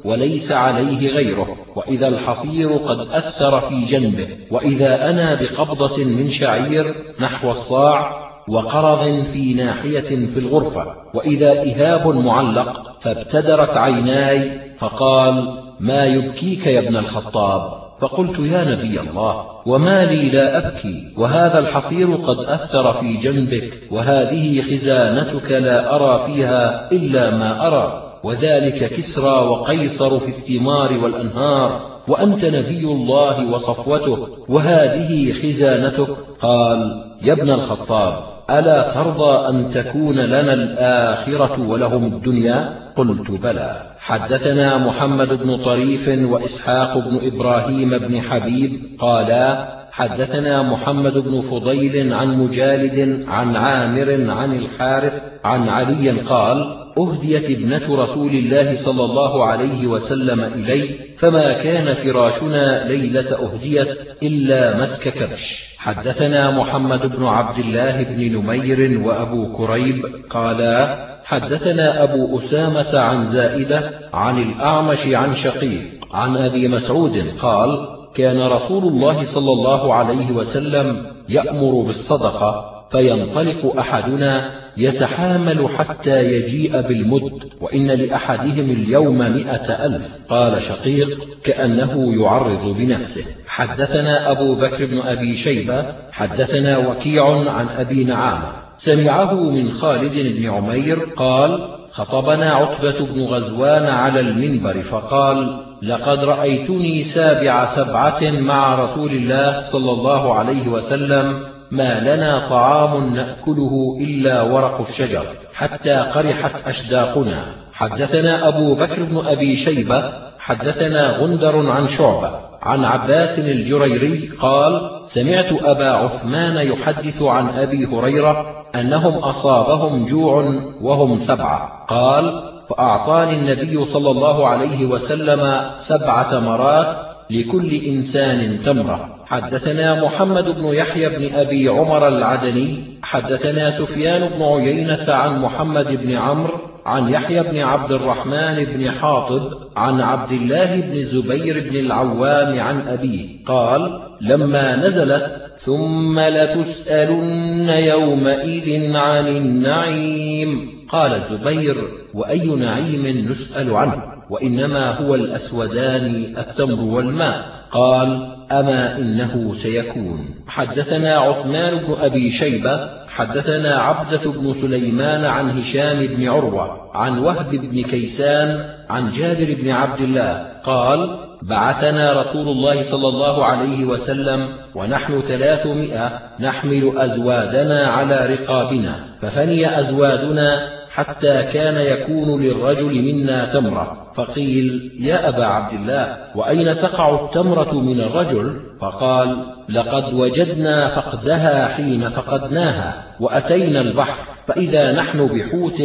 [0.05, 7.51] وليس عليه غيره وإذا الحصير قد أثر في جنبه وإذا أنا بقبضة من شعير نحو
[7.51, 16.81] الصاع وقرض في ناحية في الغرفة وإذا إهاب معلق فابتدرت عيناي فقال ما يبكيك يا
[16.81, 23.17] ابن الخطاب؟ فقلت يا نبي الله وما لي لا أبكي وهذا الحصير قد أثر في
[23.17, 32.01] جنبك وهذه خزانتك لا أرى فيها إلا ما أرى وذلك كسرى وقيصر في الثمار والأنهار
[32.09, 36.17] وأنت نبي الله وصفوته وهذه خزانتك.
[36.41, 38.25] قال يا ابن الخطاب
[38.59, 43.83] ألا ترضى أن تكون لنا الآخرة ولهم الدنيا؟ قلت بلى.
[43.99, 52.29] حدثنا محمد بن طريف وإسحاق بن إبراهيم بن حبيب قالا حدثنا محمد بن فضيل عن
[52.29, 59.87] مجالد عن عامر عن الحارث عن علي قال أهديت ابنة رسول الله صلى الله عليه
[59.87, 60.83] وسلم إلي
[61.19, 63.89] فما كان فراشنا ليلة أهديت
[64.23, 65.70] إلا مسك كبش.
[65.81, 73.91] حدثنا محمد بن عبد الله بن نمير وأبو كريب قالا حدثنا أبو أسامة عن زائدة
[74.15, 81.07] عن الأعمش عن شقيق عن أبي مسعود قال كان رسول الله صلى الله عليه وسلم
[81.29, 90.09] يأمر بالصدقة فينطلق أحدنا يتحامل حتى يجيء بالمد وإن لأحدهم اليوم مئة ألف.
[90.29, 93.45] قال شقيق كأنه يعرض بنفسه.
[93.47, 98.53] حدثنا أبو بكر بن أبي شيبة حدثنا وكيع عن أبي نعامة.
[98.77, 107.03] سمعه من خالد بن عمير قال خطبنا عتبة بن غزوان على المنبر فقال لقد رأيتني
[107.03, 114.81] سابع سبعة مع رسول الله صلى الله عليه وسلم ما لنا طعام نأكله إلا ورق
[114.89, 117.45] الشجر حتى قرحت أشداقنا.
[117.73, 120.03] حدثنا أبو بكر بن أبي شيبة
[120.39, 122.31] حدثنا غندر عن شعبة
[122.63, 131.19] عن عباس الجريري قال سمعت أبا عثمان يحدث عن أبي هريرة أنهم أصابهم جوع وهم
[131.19, 131.87] سبعة.
[131.89, 136.99] قال فأعطاني النبي صلى الله عليه وسلم سبع تمرات
[137.31, 139.20] لكل إنسان تمرة.
[139.31, 146.13] حدثنا محمد بن يحيى بن أبي عمر العدني حدثنا سفيان بن عيينة عن محمد بن
[146.13, 149.43] عمرو عن يحيى بن عبد الرحمن بن حاطب
[149.77, 158.97] عن عبد الله بن زبير بن العوام عن أبيه قال لما نزلت ثم لتسألن يومئذ
[158.97, 160.71] عن النعيم.
[160.89, 161.77] قال الزبير
[162.15, 167.67] وأي نعيم نسأل عنه؟ وإنما هو الأسودان التمر والماء.
[167.71, 170.35] قال أما إنه سيكون.
[170.47, 177.51] حدثنا عثمان بن أبي شيبة حدثنا عبدة بن سليمان عن هشام بن عروة عن وهب
[177.51, 184.49] بن كيسان عن جابر بن عبد الله قال بعثنا رسول الله صلى الله عليه وسلم
[184.75, 194.11] ونحن ثلاثمائة نحمل أزوادنا على رقابنا ففني أزوادنا حتى كان يكون للرجل منا تمرة.
[194.15, 199.29] فقيل يا أبا عبد الله وأين تقع التمرة من الرجل؟ فقال
[199.69, 204.15] لقد وجدنا فقدها حين فقدناها وأتينا البحر
[204.47, 205.83] فإذا نحن بحوت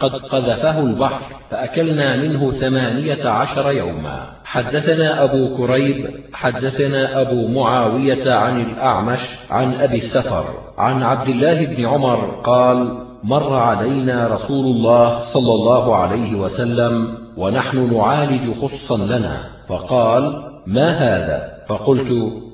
[0.00, 4.32] قد قذفه البحر فأكلنا منه ثمانية عشر يوما.
[4.44, 10.44] حدثنا أبو كريب حدثنا أبو معاوية عن الأعمش عن أبي السفر
[10.78, 17.94] عن عبد الله بن عمر قال مر علينا رسول الله صلى الله عليه وسلم ونحن
[17.94, 20.22] نعالج خصا لنا فقال
[20.66, 22.08] ما هذا؟ فقلت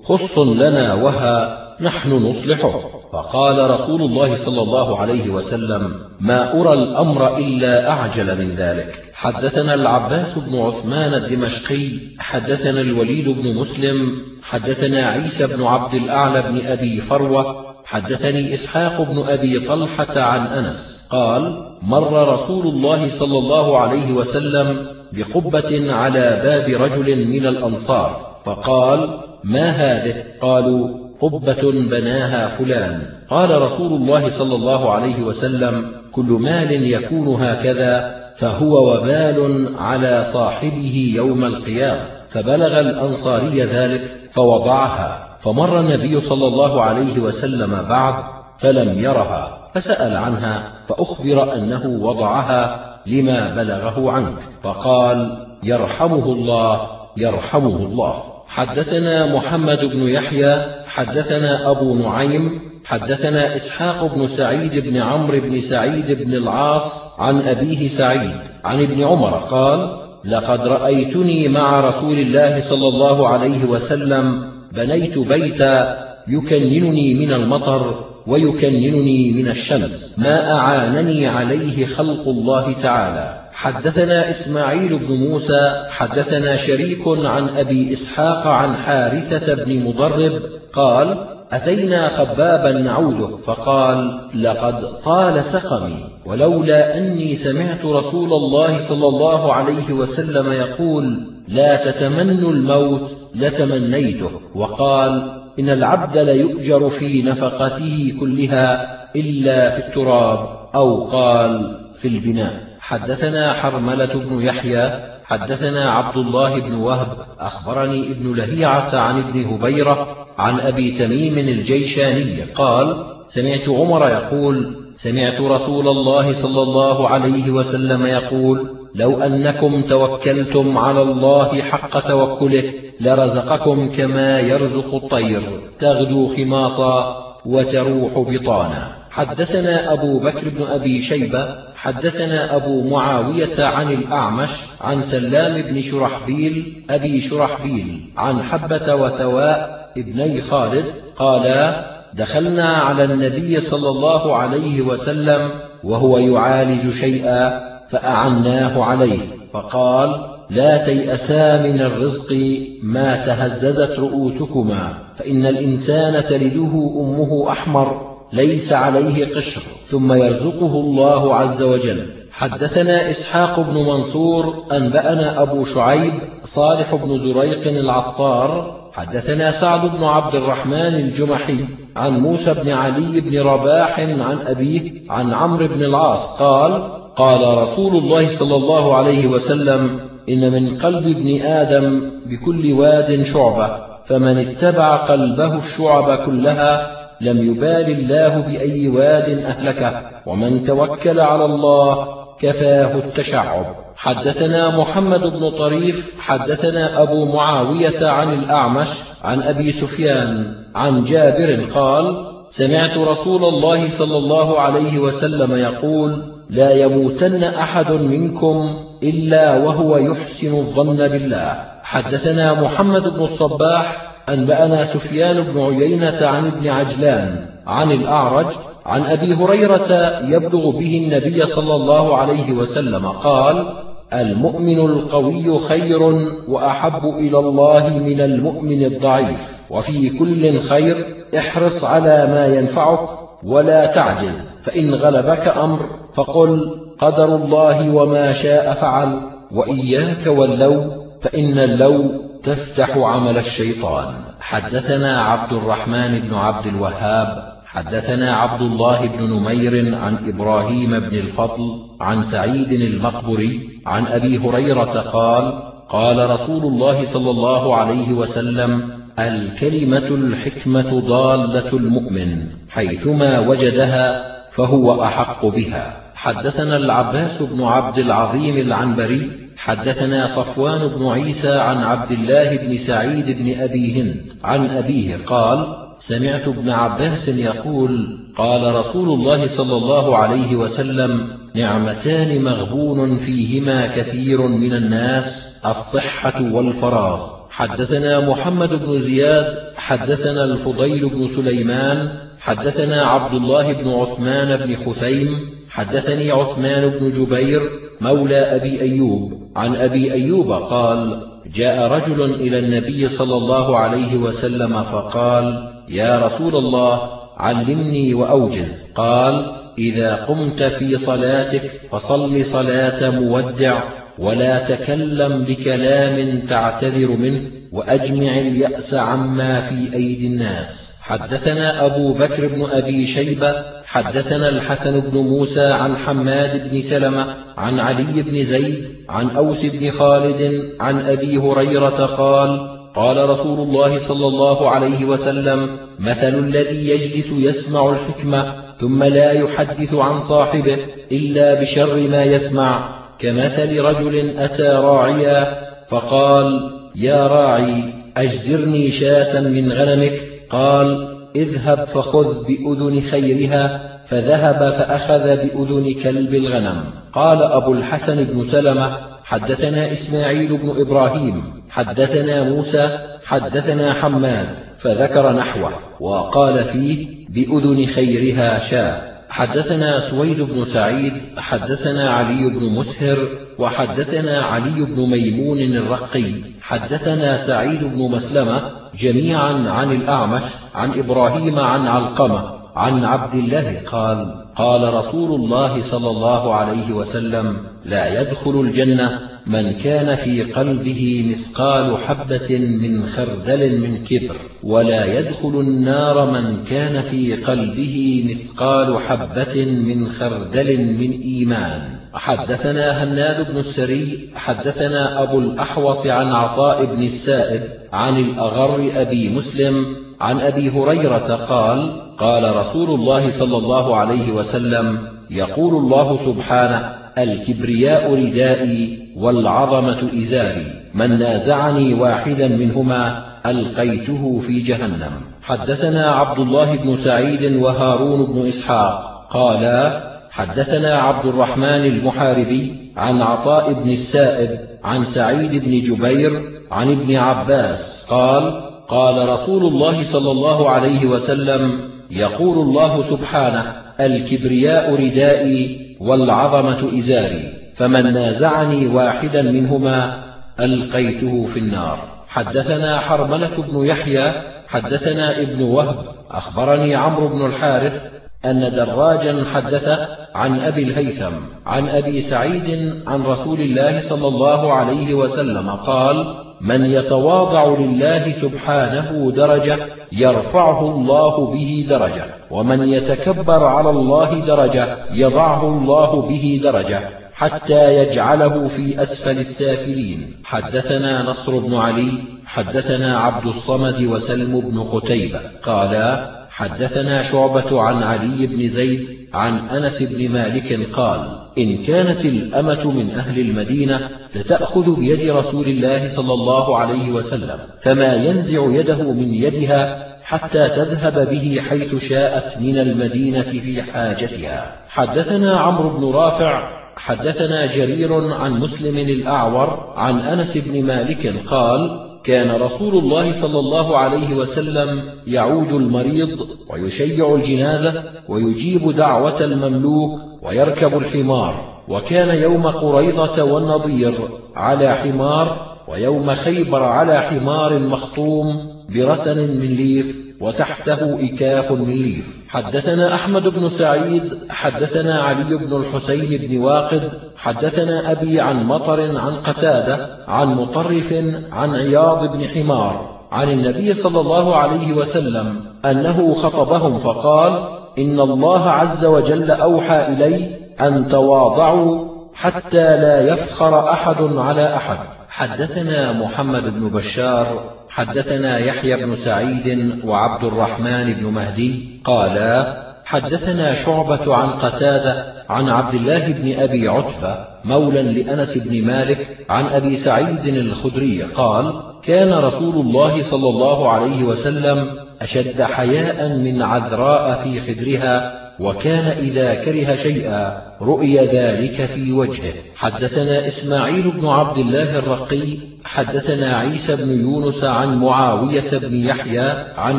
[0.04, 2.80] خص لنا وها نحن نصلحه.
[3.12, 9.04] فقال رسول الله صلى الله عليه وسلم ما أرى الأمر إلا أعجل من ذلك.
[9.14, 11.88] حدثنا العباس بن عثمان الدمشقي
[12.18, 14.10] حدثنا الوليد بن مسلم
[14.42, 21.08] حدثنا عيسى بن عبد الأعلى بن أبي فروة حدثني إسحاق بن أبي طلحة عن أنس
[21.12, 21.42] قال
[21.82, 29.70] مر رسول الله صلى الله عليه وسلم بقبة على باب رجل من الأنصار فقال ما
[29.70, 30.88] هذه؟ قالوا
[31.20, 33.02] قبة بناها فلان.
[33.30, 41.12] قال رسول الله صلى الله عليه وسلم كل مال يكون هكذا فهو وبال على صاحبه
[41.16, 42.08] يوم القيامة.
[42.28, 45.27] فبلغ الأنصاري ذلك فوضعها.
[45.40, 48.14] فمر النبي صلى الله عليه وسلم بعد
[48.58, 56.80] فلم يرها فسأل عنها فأخبر أنه وضعها لما بلغه عنك فقال يرحمه الله
[57.16, 58.22] يرحمه الله.
[58.48, 66.24] حدثنا محمد بن يحيى حدثنا أبو نعيم حدثنا إسحاق بن سعيد بن عمرو بن سعيد
[66.24, 68.34] بن العاص عن أبيه سعيد
[68.64, 75.98] عن ابن عمر قال لقد رأيتني مع رسول الله صلى الله عليه وسلم بنيت بيتا
[76.28, 80.18] يكننني من المطر ويكننني من الشمس.
[80.18, 83.40] ما أعانني عليه خلق الله تعالى.
[83.52, 90.42] حدثنا إسماعيل بن موسى حدثنا شريك عن أبي إسحاق عن حارثة بن مضرب
[90.72, 96.04] قال أتينا خبابا نعوده فقال لقد طال سقمي.
[96.26, 105.40] ولولا أني سمعت رسول الله صلى الله عليه وسلم يقول لا تتمنوا الموت لتمنيته وقال
[105.58, 112.68] إن العبد ليؤجر في نفقته كلها إلا في التراب أو قال في البناء.
[112.80, 120.26] حدثنا حرملة بن يحيى حدثنا عبد الله بن وهب أخبرني ابن لهيعة عن ابن هبيرة
[120.38, 128.06] عن أبي تميم الجيشاني قال سمعت عمر يقول سمعت رسول الله صلى الله عليه وسلم
[128.06, 135.42] يقول لو أنكم توكلتم على الله حق توكله لرزقكم كما يرزق الطير.
[135.78, 138.98] تغدو خماصا وتروح بطانا.
[139.10, 146.84] حدثنا أبو بكر بن أبي شيبة حدثنا أبو معاوية عن الأعمش عن سلام بن شرحبيل
[146.90, 150.84] أبي شرحبيل عن حبة وسواء ابني خالد
[151.16, 155.50] قالا دخلنا على النبي صلى الله عليه وسلم
[155.84, 159.18] وهو يعالج شيئا فأعناه عليه
[159.52, 162.36] فقال لا تيأسا من الرزق
[162.82, 169.60] ما تهززت رؤوسكما فإن الإنسان تلده أمه أحمر ليس عليه قشر
[169.90, 172.06] ثم يرزقه الله عز وجل.
[172.32, 176.12] حدثنا إسحاق بن منصور أنبأنا أبو شعيب
[176.44, 181.58] صالح بن زريق العطار حدثنا سعد بن عبد الرحمن الجمحي
[181.96, 187.96] عن موسى بن علي بن رباح عن أبيه عن عمرو بن العاص قال قال رسول
[187.96, 194.96] الله صلى الله عليه وسلم إن من قلب ابن آدم بكل واد شعبة فمن اتبع
[194.96, 202.08] قلبه الشعب كلها لم يبال الله بأي واد أهلكه ومن توكل على الله
[202.40, 203.66] كفاه التشعب.
[203.96, 208.88] حدثنا محمد بن طريف حدثنا أبو معاوية عن الأعمش
[209.24, 212.04] عن أبي سفيان عن جابر قال
[212.48, 218.56] سمعت رسول الله صلى الله عليه وسلم يقول لا يموتن أحد منكم
[219.02, 221.64] إلا وهو يحسن الظن بالله.
[221.82, 228.52] حدثنا محمد بن الصباح أنبأنا سفيان بن عيينة عن ابن عجلان عن الأعرج
[228.86, 233.74] عن أبي هريرة يبلغ به النبي صلى الله عليه وسلم قال
[234.12, 236.02] المؤمن القوي خير
[236.48, 240.96] وأحب إلى الله من المؤمن الضعيف وفي كل خير
[241.38, 243.08] احرص على ما ينفعك
[243.44, 245.80] ولا تعجز فإن غلبك أمر
[246.18, 250.90] فقل قدر الله وما شاء فعل وإياك واللو
[251.20, 252.10] فإن اللو
[252.42, 254.14] تفتح عمل الشيطان.
[254.40, 261.80] حدثنا عبد الرحمن بن عبد الوهاب حدثنا عبد الله بن نمير عن إبراهيم بن الفضل
[262.00, 270.08] عن سعيد المقبري عن أبي هريرة قال قال رسول الله صلى الله عليه وسلم الكلمة
[270.08, 276.07] الحكمة ضالة المؤمن حيثما وجدها فهو أحق بها.
[276.18, 283.38] حدثنا العباس بن عبد العظيم العنبري حدثنا صفوان بن عيسى عن عبد الله بن سعيد
[283.38, 290.16] بن أبي هند عن أبيه قال سمعت ابن عباس يقول قال رسول الله صلى الله
[290.16, 297.38] عليه وسلم نعمتان مغبون فيهما كثير من الناس الصحة والفراغ.
[297.50, 305.58] حدثنا محمد بن زياد حدثنا الفضيل بن سليمان حدثنا عبد الله بن عثمان بن خثيم
[305.70, 307.60] حدثني عثمان بن جبير
[308.00, 309.50] مولى أبي أيوب.
[309.56, 316.56] عن أبي أيوب قال جاء رجل إلى النبي صلى الله عليه وسلم فقال يا رسول
[316.56, 317.00] الله
[317.36, 318.92] علمني وأوجز.
[318.94, 323.82] قال إذا قمت في صلاتك فصل صلاة مودع
[324.18, 327.57] ولا تكلم بكلام تعتذر منه.
[327.72, 330.98] وأجمع اليأس عما في أيدي الناس.
[331.02, 333.54] حدثنا أبو بكر بن أبي شيبة
[333.84, 339.90] حدثنا الحسن بن موسى عن حماد بن سلمة عن علي بن زيد عن أوس بن
[339.90, 347.30] خالد عن أبي هريرة قال قال رسول الله صلى الله عليه وسلم مثل الذي يجلس
[347.32, 350.78] يسمع الحكمة ثم لا يحدث عن صاحبه
[351.12, 357.82] إلا بشر ما يسمع كمثل رجل أتى راعيا فقال يا راعي
[358.16, 360.20] أجزرني شاة من غنمك.
[360.50, 366.84] قال اذهب فخذ بأذن خيرها فذهب فأخذ بأذن كلب الغنم.
[367.12, 374.46] قال أبو الحسن بن سلمة حدثنا إسماعيل بن إبراهيم حدثنا موسى حدثنا حماد
[374.78, 379.07] فذكر نحوه وقال فيه بأذن خيرها شاة.
[379.28, 383.18] حدثنا سويد بن سعيد حدثنا علي بن مسهر
[383.58, 386.32] وحدثنا علي بن ميمون الرقي.
[386.62, 390.42] حدثنا سعيد بن مسلمة جميعا عن الأعمش
[390.74, 392.57] عن إبراهيم عن علقمة.
[392.78, 399.72] عن عبد الله قال قال رسول الله صلى الله عليه وسلم لا يدخل الجنة من
[399.72, 407.36] كان في قلبه مثقال حبة من خردل من كبر ولا يدخل النار من كان في
[407.36, 411.82] قلبه مثقال حبة من خردل من إيمان.
[412.14, 417.62] حدثنا هناد بن السري حدثنا أبو الأحوص عن عطاء بن السائب
[417.92, 424.98] عن الأغر أبي مسلم عن أبي هريرة قال قال رسول الله صلى الله عليه وسلم
[425.30, 435.10] يقول الله سبحانه الكبرياء ردائي والعظمة إزاري من نازعني واحدا منهما ألقيته في جهنم.
[435.42, 443.72] حدثنا عبد الله بن سعيد وهارون بن إسحاق قالا حدثنا عبد الرحمن المحاربي عن عطاء
[443.72, 446.30] بن السائب عن سعيد بن جبير
[446.70, 454.94] عن ابن عباس قال قال رسول الله صلى الله عليه وسلم يقول الله سبحانه الكبرياء
[454.94, 460.22] ردائي والعظمة إزاري فمن نازعني واحدا منهما
[460.60, 461.98] ألقيته في النار.
[462.28, 464.32] حدثنا حرملة بن يحيى
[464.68, 468.12] حدثنا ابن وهب أخبرني عمرو بن الحارث
[468.44, 471.32] أن دراجا حدث عن أبي الهيثم
[471.66, 479.32] عن أبي سعيد عن رسول الله صلى الله عليه وسلم قال من يتواضع لله سبحانه
[479.36, 479.78] درجة
[480.12, 482.24] يرفعه الله به درجة.
[482.50, 487.00] ومن يتكبر على الله درجة يضعه الله به درجة.
[487.34, 490.34] حتى يجعله في أسفل السافلين.
[490.44, 492.12] حدثنا نصر بن علي
[492.46, 495.40] حدثنا عبد الصمد وسلم بن قتيبة.
[495.62, 502.90] قالا حدثنا شعبة عن علي بن زيد عن أنس بن مالك قال إن كانت الأمة
[502.90, 509.34] من أهل المدينة لتأخذ بيد رسول الله صلى الله عليه وسلم فما ينزع يده من
[509.34, 514.76] يدها حتى تذهب به حيث شاءت من المدينة في حاجتها.
[514.88, 522.60] حدثنا عمرو بن رافع حدثنا جرير عن مسلم الأعور عن أنس بن مالك قال كان
[522.60, 531.82] رسول الله صلى الله عليه وسلم يعود المريض ويشيع الجنازة ويجيب دعوة المملوك ويركب الحمار.
[531.88, 534.12] وكان يوم قريضة والنضير
[534.56, 540.27] على حمار ويوم خيبر على حمار مخطوم برسن من ليف.
[540.40, 548.12] وتحته إكاف من ليف حدثنا أحمد بن سعيد حدثنا علي بن الحسين بن واقد حدثنا
[548.12, 551.12] أبي عن مطر عن قتادة عن مطرف
[551.52, 558.70] عن عياض بن حمار عن النبي صلى الله عليه وسلم أنه خطبهم فقال إن الله
[558.70, 564.98] عز وجل أوحى إلي أن تواضعوا حتى لا يفخر أحد على أحد.
[565.28, 574.34] حدثنا محمد بن بشار حدثنا يحيى بن سعيد وعبد الرحمن بن مهدي قالا حدثنا شعبة
[574.34, 580.46] عن قتادة عن عبد الله بن أبي عتبة مولى لأنس بن مالك عن أبي سعيد
[580.46, 584.90] الخدري قال كان رسول الله صلى الله عليه وسلم
[585.22, 592.52] أشد حياء من عذراء في خدرها وكان إذا كره شيئا رؤي ذلك في وجهه.
[592.76, 599.98] حدثنا إسماعيل بن عبد الله الرقي حدثنا عيسى بن يونس عن معاوية بن يحيى عن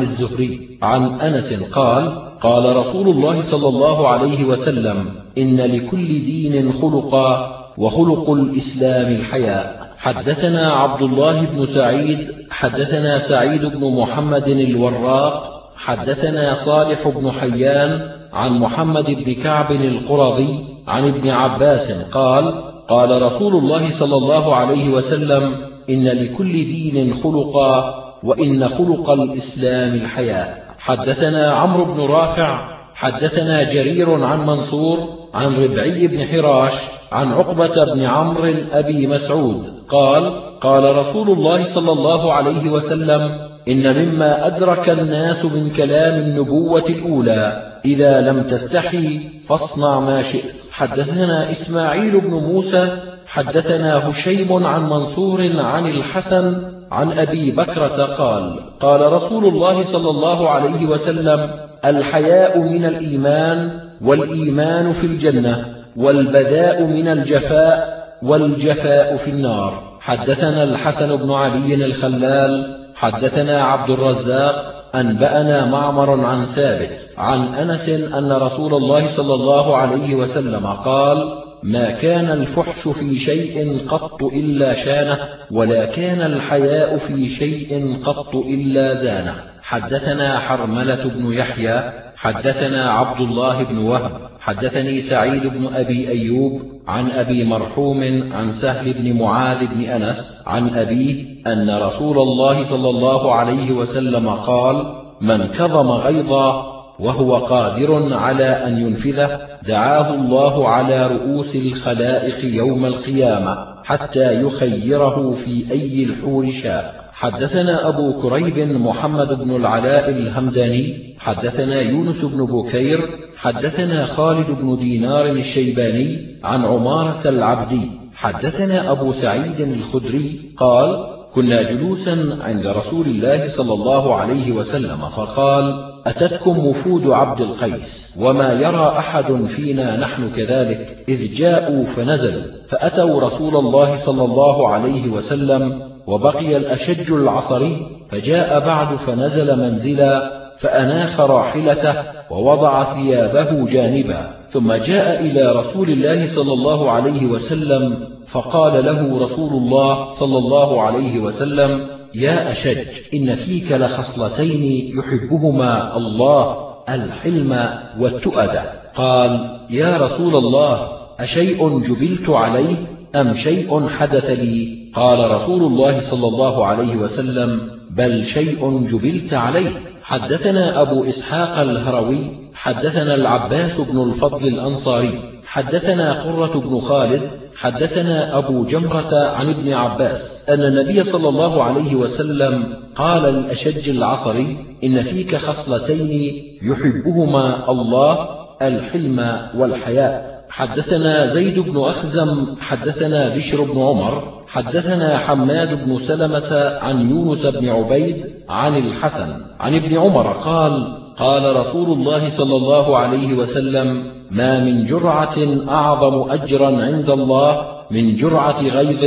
[0.00, 5.08] الزهري عن أنس قال قال رسول الله صلى الله عليه وسلم
[5.38, 9.80] إن لكل دين خلقا وخلق الإسلام الحياء.
[9.98, 18.58] حدثنا عبد الله بن سعيد حدثنا سعيد بن محمد الوراق حدثنا صالح بن حيان عن
[18.58, 25.54] محمد بن كعب القرظي عن ابن عباس قال قال رسول الله صلى الله عليه وسلم
[25.90, 34.46] إن لكل دين خلقا وإن خلق الإسلام الحياء حدثنا عمرو بن رافع حدثنا جرير عن
[34.46, 34.98] منصور
[35.34, 36.72] عن ربعي بن حراش
[37.12, 39.64] عن عقبة بن عمرو أبي مسعود.
[39.88, 43.20] قال قال رسول الله صلى الله عليه وسلم
[43.68, 50.60] إن مما أدرك الناس من كلام النبوة الأولى إذا لم تستحي فاصنع ما شئت.
[50.70, 52.88] حدثنا إسماعيل بن موسى
[53.26, 56.62] حدثنا هشيم عن منصور عن الحسن
[56.92, 61.50] عن أبي بكرة قال قال رسول الله صلى الله عليه وسلم
[61.84, 65.64] الحياء من الإيمان والإيمان في الجنة
[65.96, 69.98] والبذاء من الجفاء والجفاء في النار.
[70.00, 78.32] حدثنا الحسن بن علي الخلال حدثنا عبد الرزاق أنبأنا معمر عن ثابت عن أنس أن
[78.32, 85.18] رسول الله صلى الله عليه وسلم قال ما كان الفحش في شيء قط إلا شانه
[85.50, 89.34] ولا كان الحياء في شيء قط إلا زانه.
[89.62, 97.10] حدثنا حرملة بن يحيى حدثنا عبد الله بن وهب حدثني سعيد بن أبي أيوب عن
[97.10, 103.34] أبي مرحوم عن سهل بن معاذ بن أنس عن أبيه أن رسول الله صلى الله
[103.34, 104.76] عليه وسلم قال
[105.20, 113.69] من كظم غيظا وهو قادر على أن ينفذه دعاه الله على رؤوس الخلائق يوم القيامة.
[113.84, 117.10] حتى يخيره في أي الحور شاء.
[117.12, 123.00] حدثنا أبو كريب محمد بن العلاء الهمداني حدثنا يونس بن بكير
[123.36, 127.90] حدثنا خالد بن دينار الشيباني عن عمارة العبدي.
[128.14, 135.89] حدثنا أبو سعيد الخدري قال كنا جلوسا عند رسول الله صلى الله عليه وسلم فقال
[136.06, 143.56] أتتكم وفود عبد القيس وما يرى أحد فينا نحن كذلك إذ جاءوا فنزلوا فأتوا رسول
[143.56, 151.94] الله صلى الله عليه وسلم وبقي الأشج العصري فجاء بعد فنزل منزلا فأناخ راحلته
[152.30, 159.52] ووضع ثيابه جانبا ثم جاء إلى رسول الله صلى الله عليه وسلم فقال له رسول
[159.52, 168.62] الله صلى الله عليه وسلم يا أشج إن فيك لخصلتين يحبهما الله الحلم والتؤدة
[168.94, 170.88] قال يا رسول الله
[171.20, 172.76] أشيء جبلت عليه
[173.16, 179.70] أم شيء حدث لي؟ قال رسول الله صلى الله عليه وسلم بل شيء جبلت عليه.
[180.02, 188.64] حدثنا أبو إسحاق الهروي حدثنا العباس بن الفضل الأنصاري حدثنا قرة بن خالد حدثنا أبو
[188.64, 195.36] جمرة عن ابن عباس أن النبي صلى الله عليه وسلم قال للأشج العصري إن فيك
[195.36, 198.28] خصلتين يحبهما الله
[198.62, 200.44] الحلم والحياء.
[200.48, 207.68] حدثنا زيد بن أخزم حدثنا بشر بن عمر حدثنا حماد بن سلمة عن يونس بن
[207.68, 208.16] عبيد
[208.48, 214.84] عن الحسن عن ابن عمر قال قال رسول الله صلى الله عليه وسلم ما من
[214.84, 215.36] جرعة
[215.68, 219.04] أعظم أجرا عند الله من جرعة غيظ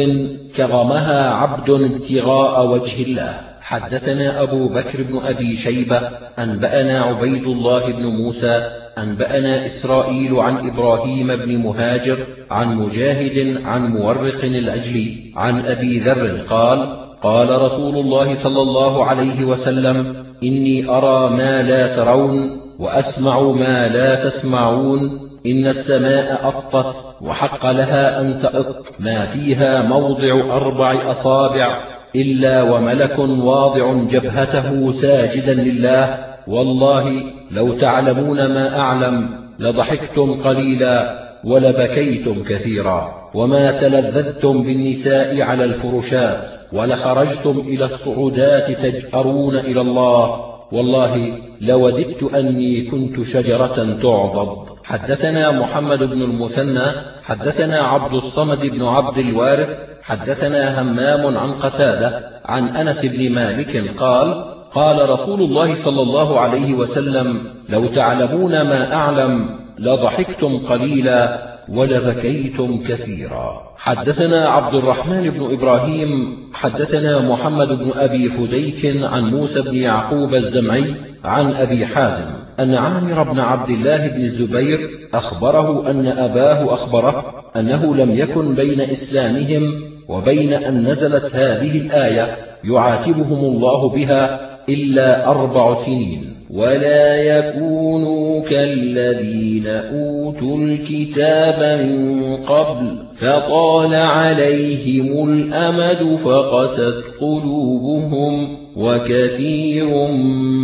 [0.55, 3.53] كظمها عبد ابتغاء وجه الله.
[3.61, 6.01] حدثنا أبو بكر بن أبي شيبة
[6.39, 12.17] أنبأنا عبيد الله بن موسى أنبأنا إسرائيل عن إبراهيم بن مهاجر
[12.51, 19.43] عن مجاهد عن مورق الأجلي عن أبي ذر قال قال رسول الله صلى الله عليه
[19.43, 25.29] وسلم إني أرى ما لا ترون وأسمع ما لا تسمعون.
[25.45, 28.85] إن السماء أطت وحق لها أن تأط.
[28.99, 31.77] ما فيها موضع أربع أصابع
[32.15, 36.17] إلا وملك واضع جبهته ساجدا لله.
[36.47, 37.21] والله
[37.51, 43.31] لو تعلمون ما أعلم لضحكتم قليلا ولبكيتم كثيرا.
[43.33, 50.52] وما تلذذتم بالنساء على الفرشات ولخرجتم إلى الصعودات تجأرون إلى الله.
[50.73, 54.67] والله لوددت أني كنت شجرة تعضد.
[54.83, 56.91] حدثنا محمد بن المثنى
[57.23, 64.43] حدثنا عبد الصمد بن عبد الوارث حدثنا همام عن قتادة عن أنس بن مالك قال
[64.73, 71.52] قال رسول الله صلى الله عليه وسلم لو تعلمون ما أعلم لضحكتم قليلا.
[71.69, 73.73] ولبكيتم كثيرا.
[73.77, 80.85] حدثنا عبد الرحمن بن إبراهيم حدثنا محمد بن أبي فديك عن موسى بن يعقوب الزمعي
[81.23, 87.95] عن أبي حازم أن عامر بن عبد الله بن الزبير أخبره أن أباه أخبره أنه
[87.95, 94.39] لم يكن بين إسلامهم وبين أن نزلت هذه الآية يعاتبهم الله بها
[94.69, 96.32] إلا أربع سنين.
[96.53, 110.07] ولا يكونوا كالذين أوتوا الكتاب من قبل فطال عليهم الأمد فقست قلوبهم وكثير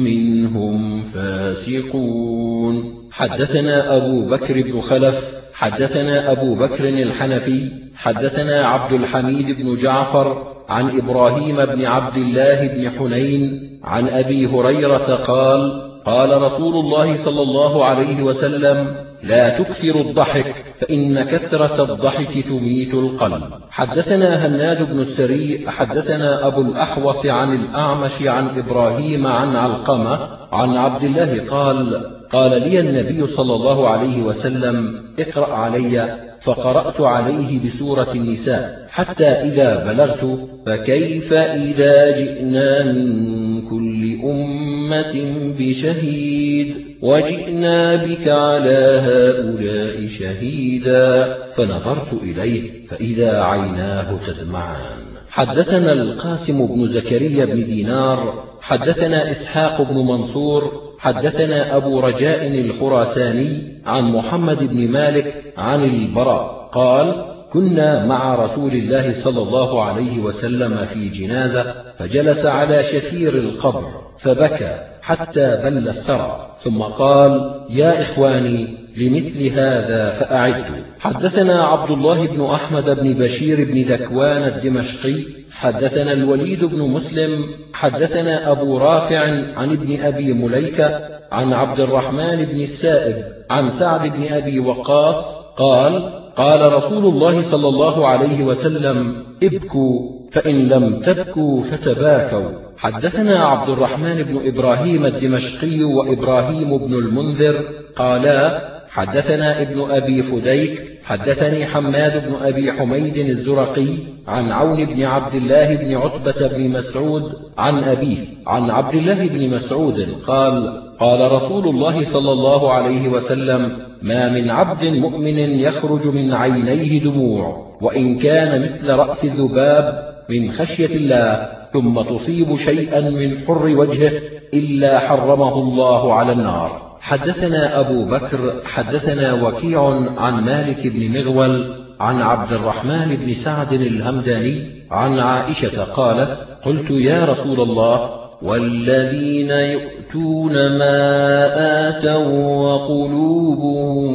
[0.03, 2.99] منهم فاسقون.
[3.11, 10.97] حدثنا أبو بكر بن خلف حدثنا أبو بكر الحنفي حدثنا عبد الحميد بن جعفر عن
[10.97, 17.85] إبراهيم بن عبد الله بن حنين عن أبي هريرة قال قال رسول الله صلى الله
[17.85, 23.43] عليه وسلم لا تكثر الضحك فإن كثرة الضحك تميت القلب.
[23.69, 31.03] حدثنا هناد بن السري حدثنا أبو الأحوص عن الأعمش عن إبراهيم عن علقمة عن عبد
[31.03, 38.87] الله قال قال لي النبي صلى الله عليه وسلم اقرأ علي فقرأت عليه بسورة النساء
[38.89, 45.15] حتى إذا بلغت فكيف إذا جئنا من كل أمة
[45.59, 51.37] بشهيد؟ وجئنا بك على هؤلاء شهيدا.
[51.53, 55.03] فنظرت إليه فإذا عيناه تدمعان.
[55.29, 64.11] حدثنا القاسم بن زكريا بن دينار حدثنا إسحاق بن منصور حدثنا أبو رجاء الخراساني عن
[64.11, 66.69] محمد بن مالك عن البراء.
[66.73, 73.83] قال كنا مع رسول الله صلى الله عليه وسلم في جنازة فجلس على شفير القبر
[74.17, 76.57] فبكى حتى بل الثرى.
[76.63, 77.31] ثم قال
[77.69, 80.83] يا إخواني لمثل هذا فأعدوا.
[80.99, 88.51] حدثنا عبد الله بن أحمد بن بشير بن ذكوان الدمشقي حدثنا الوليد بن مسلم حدثنا
[88.51, 89.19] أبو رافع
[89.57, 91.01] عن ابن أبي مليكة
[91.31, 97.67] عن عبد الرحمن بن السائب عن سعد بن أبي وقاص قال قال رسول الله صلى
[97.67, 102.51] الله عليه وسلم ابكوا فإن لم تبكوا فتباكوا.
[102.77, 107.55] حدثنا عبد الرحمن بن إبراهيم الدمشقي وإبراهيم بن المنذر
[107.95, 113.87] قالا حدثنا ابن أبي فديك حدثني حماد بن أبي حميد الزرقي
[114.27, 118.17] عن عون بن عبد الله بن عتبة بن مسعود عن أبيه
[118.47, 124.49] عن عبد الله بن مسعود قال قال رسول الله صلى الله عليه وسلم ما من
[124.49, 132.01] عبد مؤمن يخرج من عينيه دموع وإن كان مثل رأس الذباب من خشية الله ثم
[132.01, 134.11] تصيب شيئا من حر وجهه
[134.53, 136.88] إلا حرمه الله على النار.
[136.99, 139.83] حدثنا أبو بكر حدثنا وكيع
[140.17, 147.25] عن مالك بن مغول عن عبد الرحمن بن سعد الهمداني عن عائشة قالت قلت يا
[147.25, 151.09] رسول الله والذين يؤتون ما
[151.89, 154.07] آتوا وقلوبهم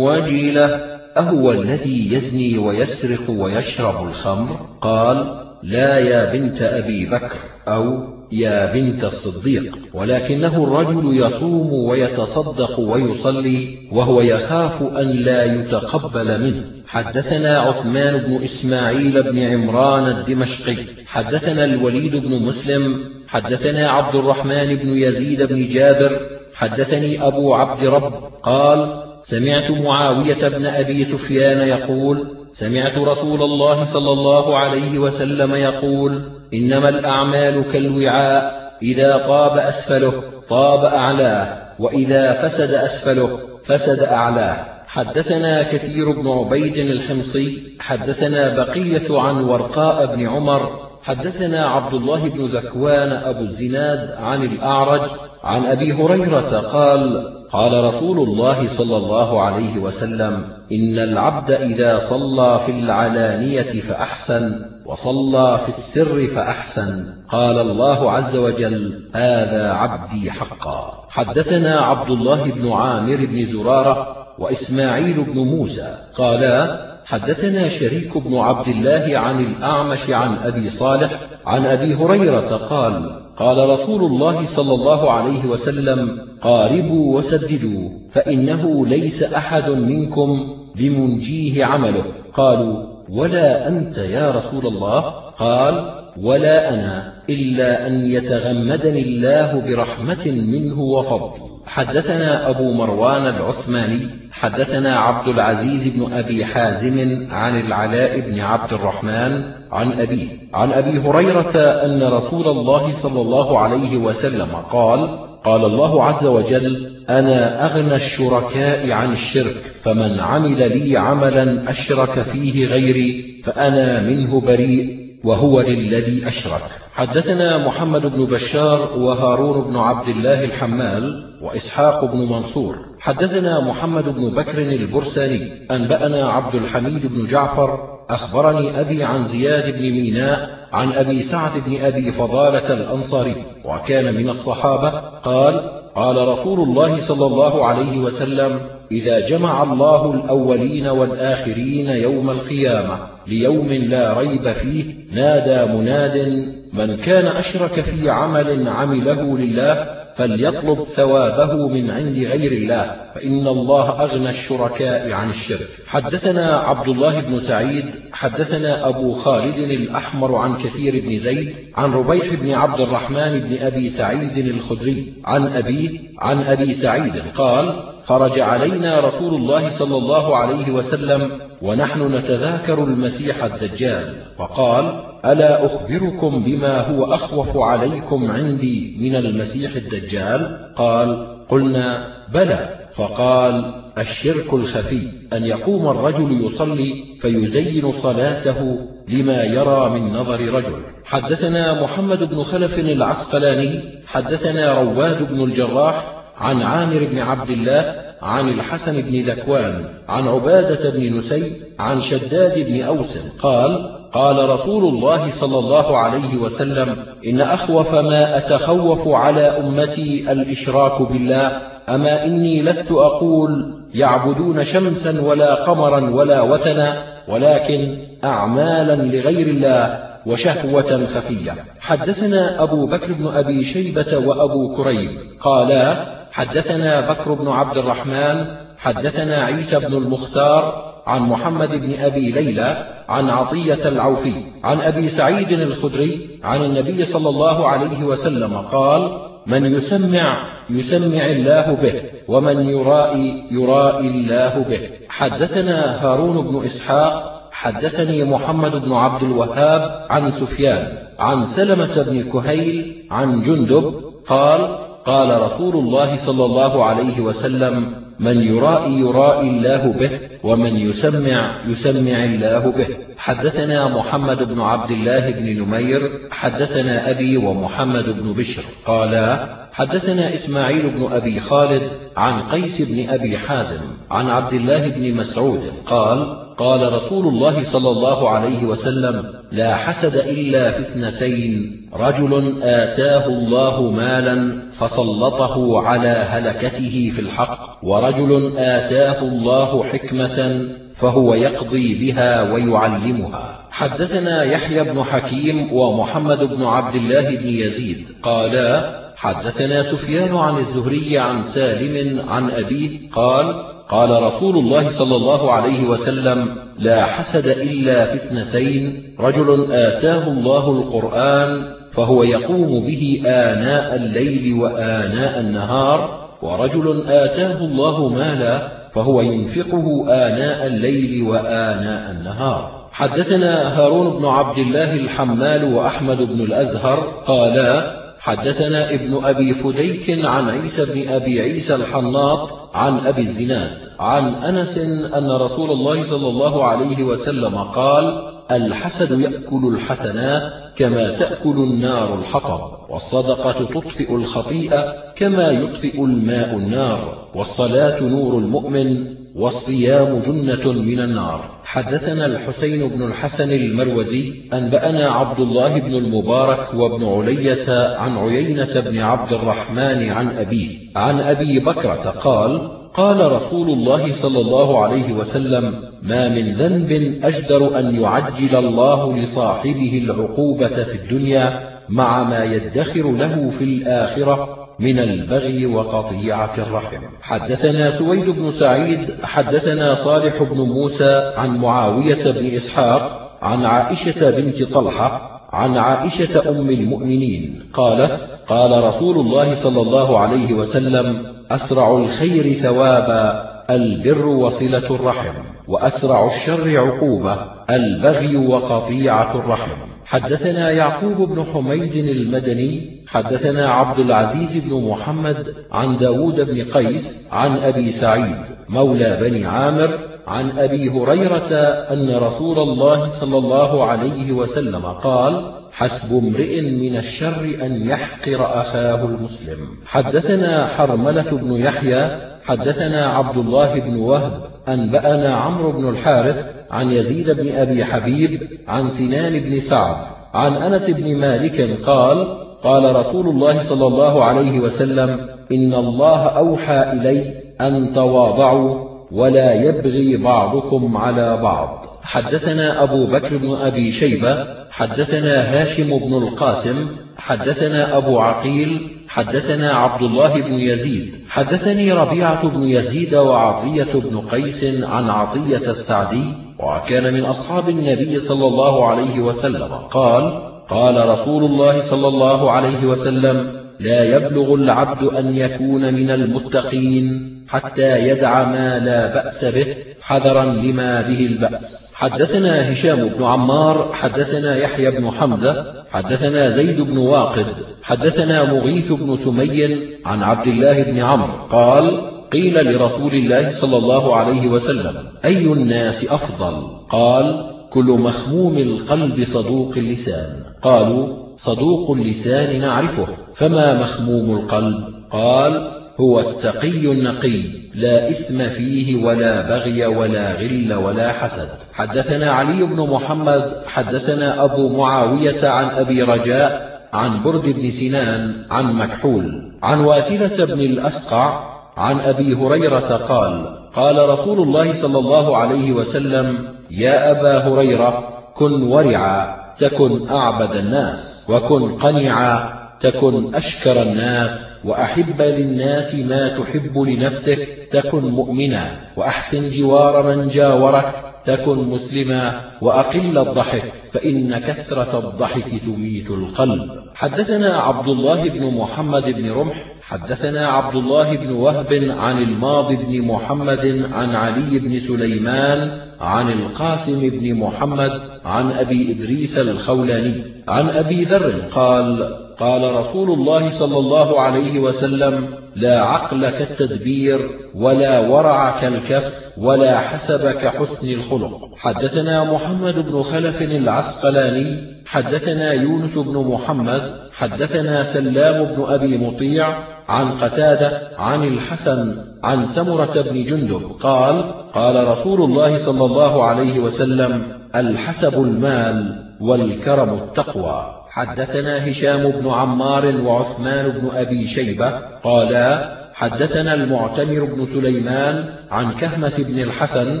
[0.02, 7.36] وجلة أهو الذي يزني ويسرق ويشرب الخمر؟ قال لا يا بنت أبي بكر
[7.68, 7.98] أو
[8.34, 16.64] يا بنت الصديق ولكنه الرجل يصوم ويتصدق ويصلي وهو يخاف أن لا يتقبل منه.
[16.86, 20.76] حدثنا عثمان بن إسماعيل بن عمران الدمشقي
[21.06, 22.82] حدثنا الوليد بن مسلم
[23.28, 26.20] حدثنا عبد الرحمن بن يزيد بن جابر
[26.54, 28.12] حدثني أبو عبد رب
[28.42, 36.22] قال سمعت معاوية بن أبي سفيان يقول سمعت رسول الله صلى الله عليه وسلم يقول
[36.54, 40.12] إنما الأعمال كالوعاء إذا طاب أسفله
[40.48, 44.56] طاب أعلاه وإذا فسد أسفله فسد أعلاه.
[44.86, 52.46] حدثنا كثير بن عبيد الحمصي حدثنا بقية عن ورقاء بن عمر حدثنا عبد الله بن
[52.56, 55.10] ذكوان أبو الزناد عن الأعرج
[55.44, 62.60] عن أبي هريرة قال قال رسول الله صلى الله عليه وسلم إن العبد إذا صلى
[62.66, 67.14] في العلانية فأحسن وصلى في السر فأحسن.
[67.28, 71.06] قال الله عز وجل هذا عبدي حقا.
[71.08, 75.98] حدثنا عبد الله بن عامر بن زرارة وإسماعيل بن موسى.
[76.14, 83.23] قالا حدثنا شريك بن عبد الله عن الأعمش عن أبي صالح عن أبي هريرة قال
[83.36, 92.04] قال رسول الله صلى الله عليه وسلم قاربوا وسددوا فإنه ليس أحد منكم بمنجيه عمله.
[92.34, 95.00] قالوا ولا أنت يا رسول الله؟
[95.38, 101.43] قال ولا أنا إلا أن يتغمدني الله برحمة منه وفضل.
[101.66, 104.00] حدثنا أبو مروان العثماني
[104.32, 109.42] حدثنا عبد العزيز بن أبي حازم عن العلاء بن عبد الرحمن
[109.72, 116.04] عن أبيه عن أبي هريرة أن رسول الله صلى الله عليه وسلم قال قال الله
[116.04, 124.00] عز وجل أنا أغنى الشركاء عن الشرك فمن عمل لي عملا أشرك فيه غيري فأنا
[124.00, 125.03] منه بريء.
[125.24, 126.62] وهو للذي أشرك.
[126.94, 132.76] حدثنا محمد بن بشار وهارون بن عبد الله الحمال وإسحاق بن منصور.
[133.00, 139.82] حدثنا محمد بن بكر البرساني أنبأنا عبد الحميد بن جعفر أخبرني أبي عن زياد بن
[139.82, 147.00] ميناء عن أبي سعد بن أبي فضالة الأنصاري وكان من الصحابة قال قال رسول الله
[147.00, 148.60] صلى الله عليه وسلم
[148.92, 157.26] إذا جمع الله الأولين والآخرين يوم القيامة ليوم لا ريب فيه نادى مناد من كان
[157.26, 165.12] أشرك في عمل عمله لله فليطلب ثوابه من عند غير الله فإن الله أغنى الشركاء
[165.12, 165.68] عن الشرك.
[165.86, 172.34] حدثنا عبد الله بن سعيد حدثنا أبو خالد الأحمر عن كثير بن زيد عن ربيح
[172.34, 179.00] بن عبد الرحمن بن أبي سعيد الخدري عن أبيه عن أبي سعيد قال خرج علينا
[179.00, 187.04] رسول الله صلى الله عليه وسلم ونحن نتذاكر المسيح الدجال فقال ألا أخبركم بما هو
[187.04, 192.80] أخوف عليكم عندي من المسيح الدجال؟ قال قلنا بلى.
[192.92, 198.78] فقال الشرك الخفي أن يقوم الرجل يصلي فيزين صلاته
[199.08, 200.82] لما يرى من نظر رجل.
[201.04, 208.48] حدثنا محمد بن خلف العسقلاني حدثنا رواد بن الجراح عن عامر بن عبد الله عن
[208.48, 215.30] الحسن بن ذكوان عن عبادة بن نسي عن شداد بن أوس قال قال رسول الله
[215.30, 216.96] صلى الله عليه وسلم
[217.26, 221.52] إن أخوف ما أتخوف على أمتي الإشراك بالله
[221.88, 231.06] أما إني لست أقول يعبدون شمسا ولا قمرا ولا وثنا ولكن أعمالا لغير الله وشهوة
[231.06, 231.54] خفية.
[231.80, 235.10] حدثنا أبو بكر بن أبي شيبة وأبو كريب
[235.40, 238.46] قالا حدثنا بكر بن عبد الرحمن
[238.78, 244.32] حدثنا عيسى بن المختار عن محمد بن أبي ليلى عن عطية العوفي
[244.64, 251.74] عن أبي سعيد الخدري عن النبي صلى الله عليه وسلم قال من يسمع يسمع الله
[251.82, 254.90] به ومن يرائي يرائي الله به.
[255.08, 263.06] حدثنا هارون بن إسحاق حدثني محمد بن عبد الوهاب عن سفيان عن سلمة بن كهيل
[263.10, 263.94] عن جندب
[264.26, 270.10] قال قال رسول الله صلى الله عليه وسلم من يرائي يرائي الله به
[270.42, 272.88] ومن يسمع يسمع الله به.
[273.16, 278.62] حدثنا محمد بن عبد الله بن نمير حدثنا أبي ومحمد بن بشر.
[278.86, 283.80] قالا حدثنا إسماعيل بن أبي خالد عن قيس بن أبي حازم
[284.10, 285.72] عن عبد الله بن مسعود.
[285.86, 293.26] قال قال رسول الله صلى الله عليه وسلم لا حسد إلا في اثنتين رجل آتاه
[293.26, 303.66] الله مالا فسلطه على هلكته في الحق ورجل آتاه الله حكمة فهو يقضي بها ويعلمها.
[303.70, 311.18] حدثنا يحيى بن حكيم ومحمد بن عبد الله بن يزيد قالا حدثنا سفيان عن الزهري
[311.18, 318.04] عن سالم عن أبيه قال قال رسول الله صلى الله عليه وسلم لا حسد إلا
[318.04, 327.64] في اثنتين رجل آتاه الله القرآن فهو يقوم به آناء الليل وآناء النهار ورجل آتاه
[327.64, 332.88] الله مالا فهو ينفقه آناء الليل وآناء النهار.
[332.92, 340.48] حدثنا هارون بن عبد الله الحمال وأحمد بن الأزهر قالا حدثنا ابن أبي فديك عن
[340.48, 344.78] عيسى بن أبي عيسى الحناط عن أبي الزناد عن أنس
[345.14, 352.90] أن رسول الله صلى الله عليه وسلم قال الحسد يأكل الحسنات كما تأكل النار الحطب
[352.90, 361.50] والصدقة تطفئ الخطيئة كما يطفئ الماء النار والصلاة نور المؤمن والصيام جنة من النار.
[361.64, 368.98] حدثنا الحسين بن الحسن المروزي أنبأنا عبد الله بن المبارك وابن علية عن عيينة بن
[368.98, 375.93] عبد الرحمن عن أبيه عن أبي بكرة قال قال رسول الله صلى الله عليه وسلم
[376.04, 383.50] ما من ذنب أجدر أن يعجل الله لصاحبه العقوبة في الدنيا مع ما يدخر له
[383.58, 387.02] في الآخرة من البغي وقطيعة الرحم.
[387.22, 394.62] حدثنا سويد بن سعيد حدثنا صالح بن موسى عن معاوية بن إسحاق عن عائشة بنت
[394.62, 402.52] طلحة عن عائشة أم المؤمنين قالت قال رسول الله صلى الله عليه وسلم أسرع الخير
[402.52, 405.53] ثوابا البر وصلة الرحم.
[405.68, 407.38] وأسرع الشر عقوبة
[407.70, 409.70] البغي وقطيعة الرحم.
[410.04, 417.56] حدثنا يعقوب بن حميد المدني حدثنا عبد العزيز بن محمد عن داود بن قيس عن
[417.56, 418.36] أبي سعيد
[418.68, 419.88] مولى بني عامر
[420.26, 421.54] عن أبي هريرة
[421.92, 429.04] أن رسول الله صلى الله عليه وسلم قال حسب امرئ من الشر أن يحقر أخاه
[429.04, 429.58] المسلم.
[429.86, 437.30] حدثنا حرملة بن يحيى حدثنا عبد الله بن وهب أنبأنا عمرو بن الحارث عن يزيد
[437.30, 439.96] بن أبي حبيب عن سنان بن سعد
[440.34, 446.92] عن أنس بن مالك قال قال رسول الله صلى الله عليه وسلم إن الله أوحى
[446.92, 447.22] إلي
[447.60, 451.86] أن تواضعوا ولا يبغي بعضكم على بعض.
[452.02, 456.86] حدثنا أبو بكر بن أبي شيبة حدثنا هاشم بن القاسم
[457.18, 461.14] حدثنا أبو عقيل حدثنا عبد الله بن يزيد.
[461.28, 466.24] حدثني ربيعة بن يزيد وعطية بن قيس عن عطية السعدي
[466.58, 469.72] وكان من أصحاب النبي صلى الله عليه وسلم.
[469.90, 477.33] قال قال رسول الله صلى الله عليه وسلم لا يبلغ العبد أن يكون من المتقين.
[477.48, 481.94] حتى يدع ما لا بأس به حذرا لما به البأس.
[481.94, 487.46] حدثنا هشام بن عمار حدثنا يحيى بن حمزة حدثنا زيد بن واقد
[487.82, 494.16] حدثنا مغيث بن سمي عن عبد الله بن عمرو قال قيل لرسول الله صلى الله
[494.16, 496.54] عليه وسلم أي الناس أفضل؟
[496.90, 497.24] قال
[497.70, 500.26] كل مخموم القلب صدوق اللسان.
[500.62, 504.74] قالوا صدوق اللسان نعرفه فما مخموم القلب؟
[505.10, 507.42] قال هو التقي النقي
[507.74, 511.48] لا إثم فيه ولا بغي ولا غل ولا حسد.
[511.72, 518.64] حدثنا علي بن محمد حدثنا أبو معاوية عن أبي رجاء عن برد بن سنان عن
[518.72, 519.52] مكحول.
[519.62, 526.48] عن واثلة بن الأسقع عن أبي هريرة قال قال رسول الله صلى الله عليه وسلم
[526.70, 535.94] يا أبا هريرة كن ورعا تكن أعبد الناس وكن قنعا تكن أشكر الناس وأحب للناس
[535.94, 540.94] ما تحب لنفسك تكن مؤمنا وأحسن جوار من جاورك
[541.24, 546.70] تكن مسلما وأقل الضحك فإن كثرة الضحك تميت القلب.
[546.94, 553.02] حدثنا عبد الله بن محمد بن رمح حدثنا عبد الله بن وهب عن الماضي بن
[553.02, 557.90] محمد عن علي بن سليمان عن القاسم بن محمد
[558.24, 560.14] عن أبي إدريس الخولاني
[560.48, 567.18] عن أبي ذر قال قال رسول الله صلى الله عليه وسلم لا عقل كالتدبير
[567.54, 571.38] ولا ورع كالكف ولا حسب كحسن الخلق.
[571.56, 576.80] حدثنا محمد بن خلف العسقلاني حدثنا يونس بن محمد
[577.12, 584.88] حدثنا سلام بن أبي مطيع عن قتادة عن الحسن عن سمرة بن جندب قال قال
[584.88, 590.83] رسول الله صلى الله عليه وسلم الحسب المال والكرم التقوى.
[590.94, 599.20] حدثنا هشام بن عمار وعثمان بن أبي شيبة قالا حدثنا المعتمر بن سليمان عن كهمس
[599.20, 600.00] بن الحسن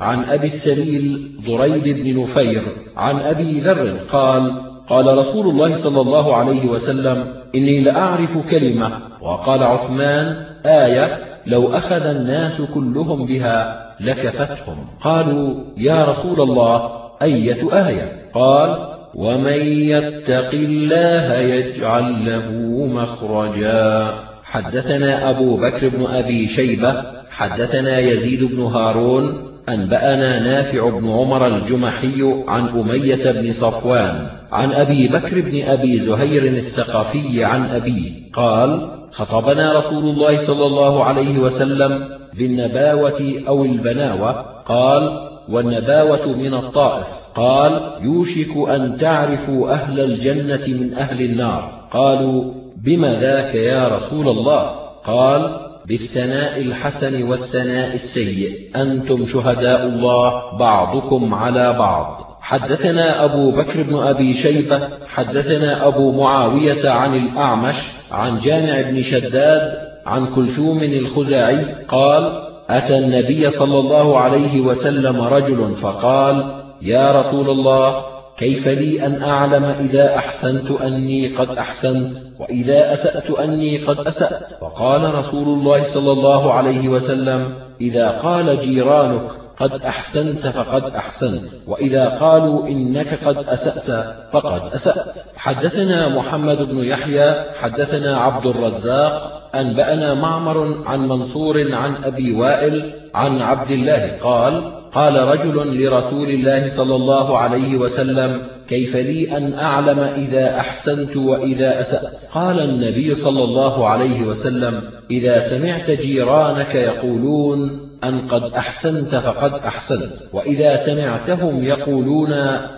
[0.00, 2.62] عن أبي السليل ضريب بن نفير
[2.96, 8.90] عن أبي ذر قال قال رسول الله صلى الله عليه وسلم إني لأعرف كلمة.
[9.22, 14.86] وقال عثمان آية لو أخذ الناس كلهم بها لكفتهم.
[15.00, 16.90] قالوا يا رسول الله
[17.22, 22.50] أية آية؟ قال ومن يتق الله يجعل له
[22.86, 24.14] مخرجا.
[24.44, 32.44] حدثنا أبو بكر بن أبي شيبة حدثنا يزيد بن هارون أنبأنا نافع بن عمر الجمحي
[32.48, 39.78] عن أمية بن صفوان عن أبي بكر بن أبي زهير الثقفي عن أبيه قال خطبنا
[39.78, 47.23] رسول الله صلى الله عليه وسلم بالنباوة أو البناوة قال والنباوة من الطائف.
[47.34, 51.88] قال يوشك أن تعرفوا أهل الجنة من أهل النار.
[51.90, 54.70] قالوا بم ذاك يا رسول الله؟
[55.06, 58.70] قال بالثناء الحسن والثناء السيء.
[58.76, 62.38] أنتم شهداء الله بعضكم على بعض.
[62.40, 67.76] حدثنا أبو بكر بن أبي شيبة حدثنا أبو معاوية عن الأعمش
[68.12, 69.72] عن جامع بن شداد
[70.06, 78.04] عن كلثوم الخزاعي قال أتى النبي صلى الله عليه وسلم رجل فقال يا رسول الله
[78.36, 85.14] كيف لي أن أعلم إذا أحسنت أني قد أحسنت وإذا أسأت أني قد أسأت؟ فقال
[85.14, 89.30] رسول الله صلى الله عليه وسلم إذا قال جيرانك
[89.60, 95.14] قد أحسنت فقد أحسنت وإذا قالوا إنك قد أسأت فقد أسأت.
[95.36, 103.42] حدثنا محمد بن يحيى حدثنا عبد الرزاق أنبأنا معمر عن منصور عن أبي وائل عن
[103.42, 109.98] عبد الله قال قال رجل لرسول الله صلى الله عليه وسلم كيف لي أن أعلم
[109.98, 118.28] إذا أحسنت وإذا أسأت؟ قال النبي صلى الله عليه وسلم إذا سمعت جيرانك يقولون أن
[118.28, 122.32] قد أحسنت فقد أحسنت وإذا سمعتهم يقولون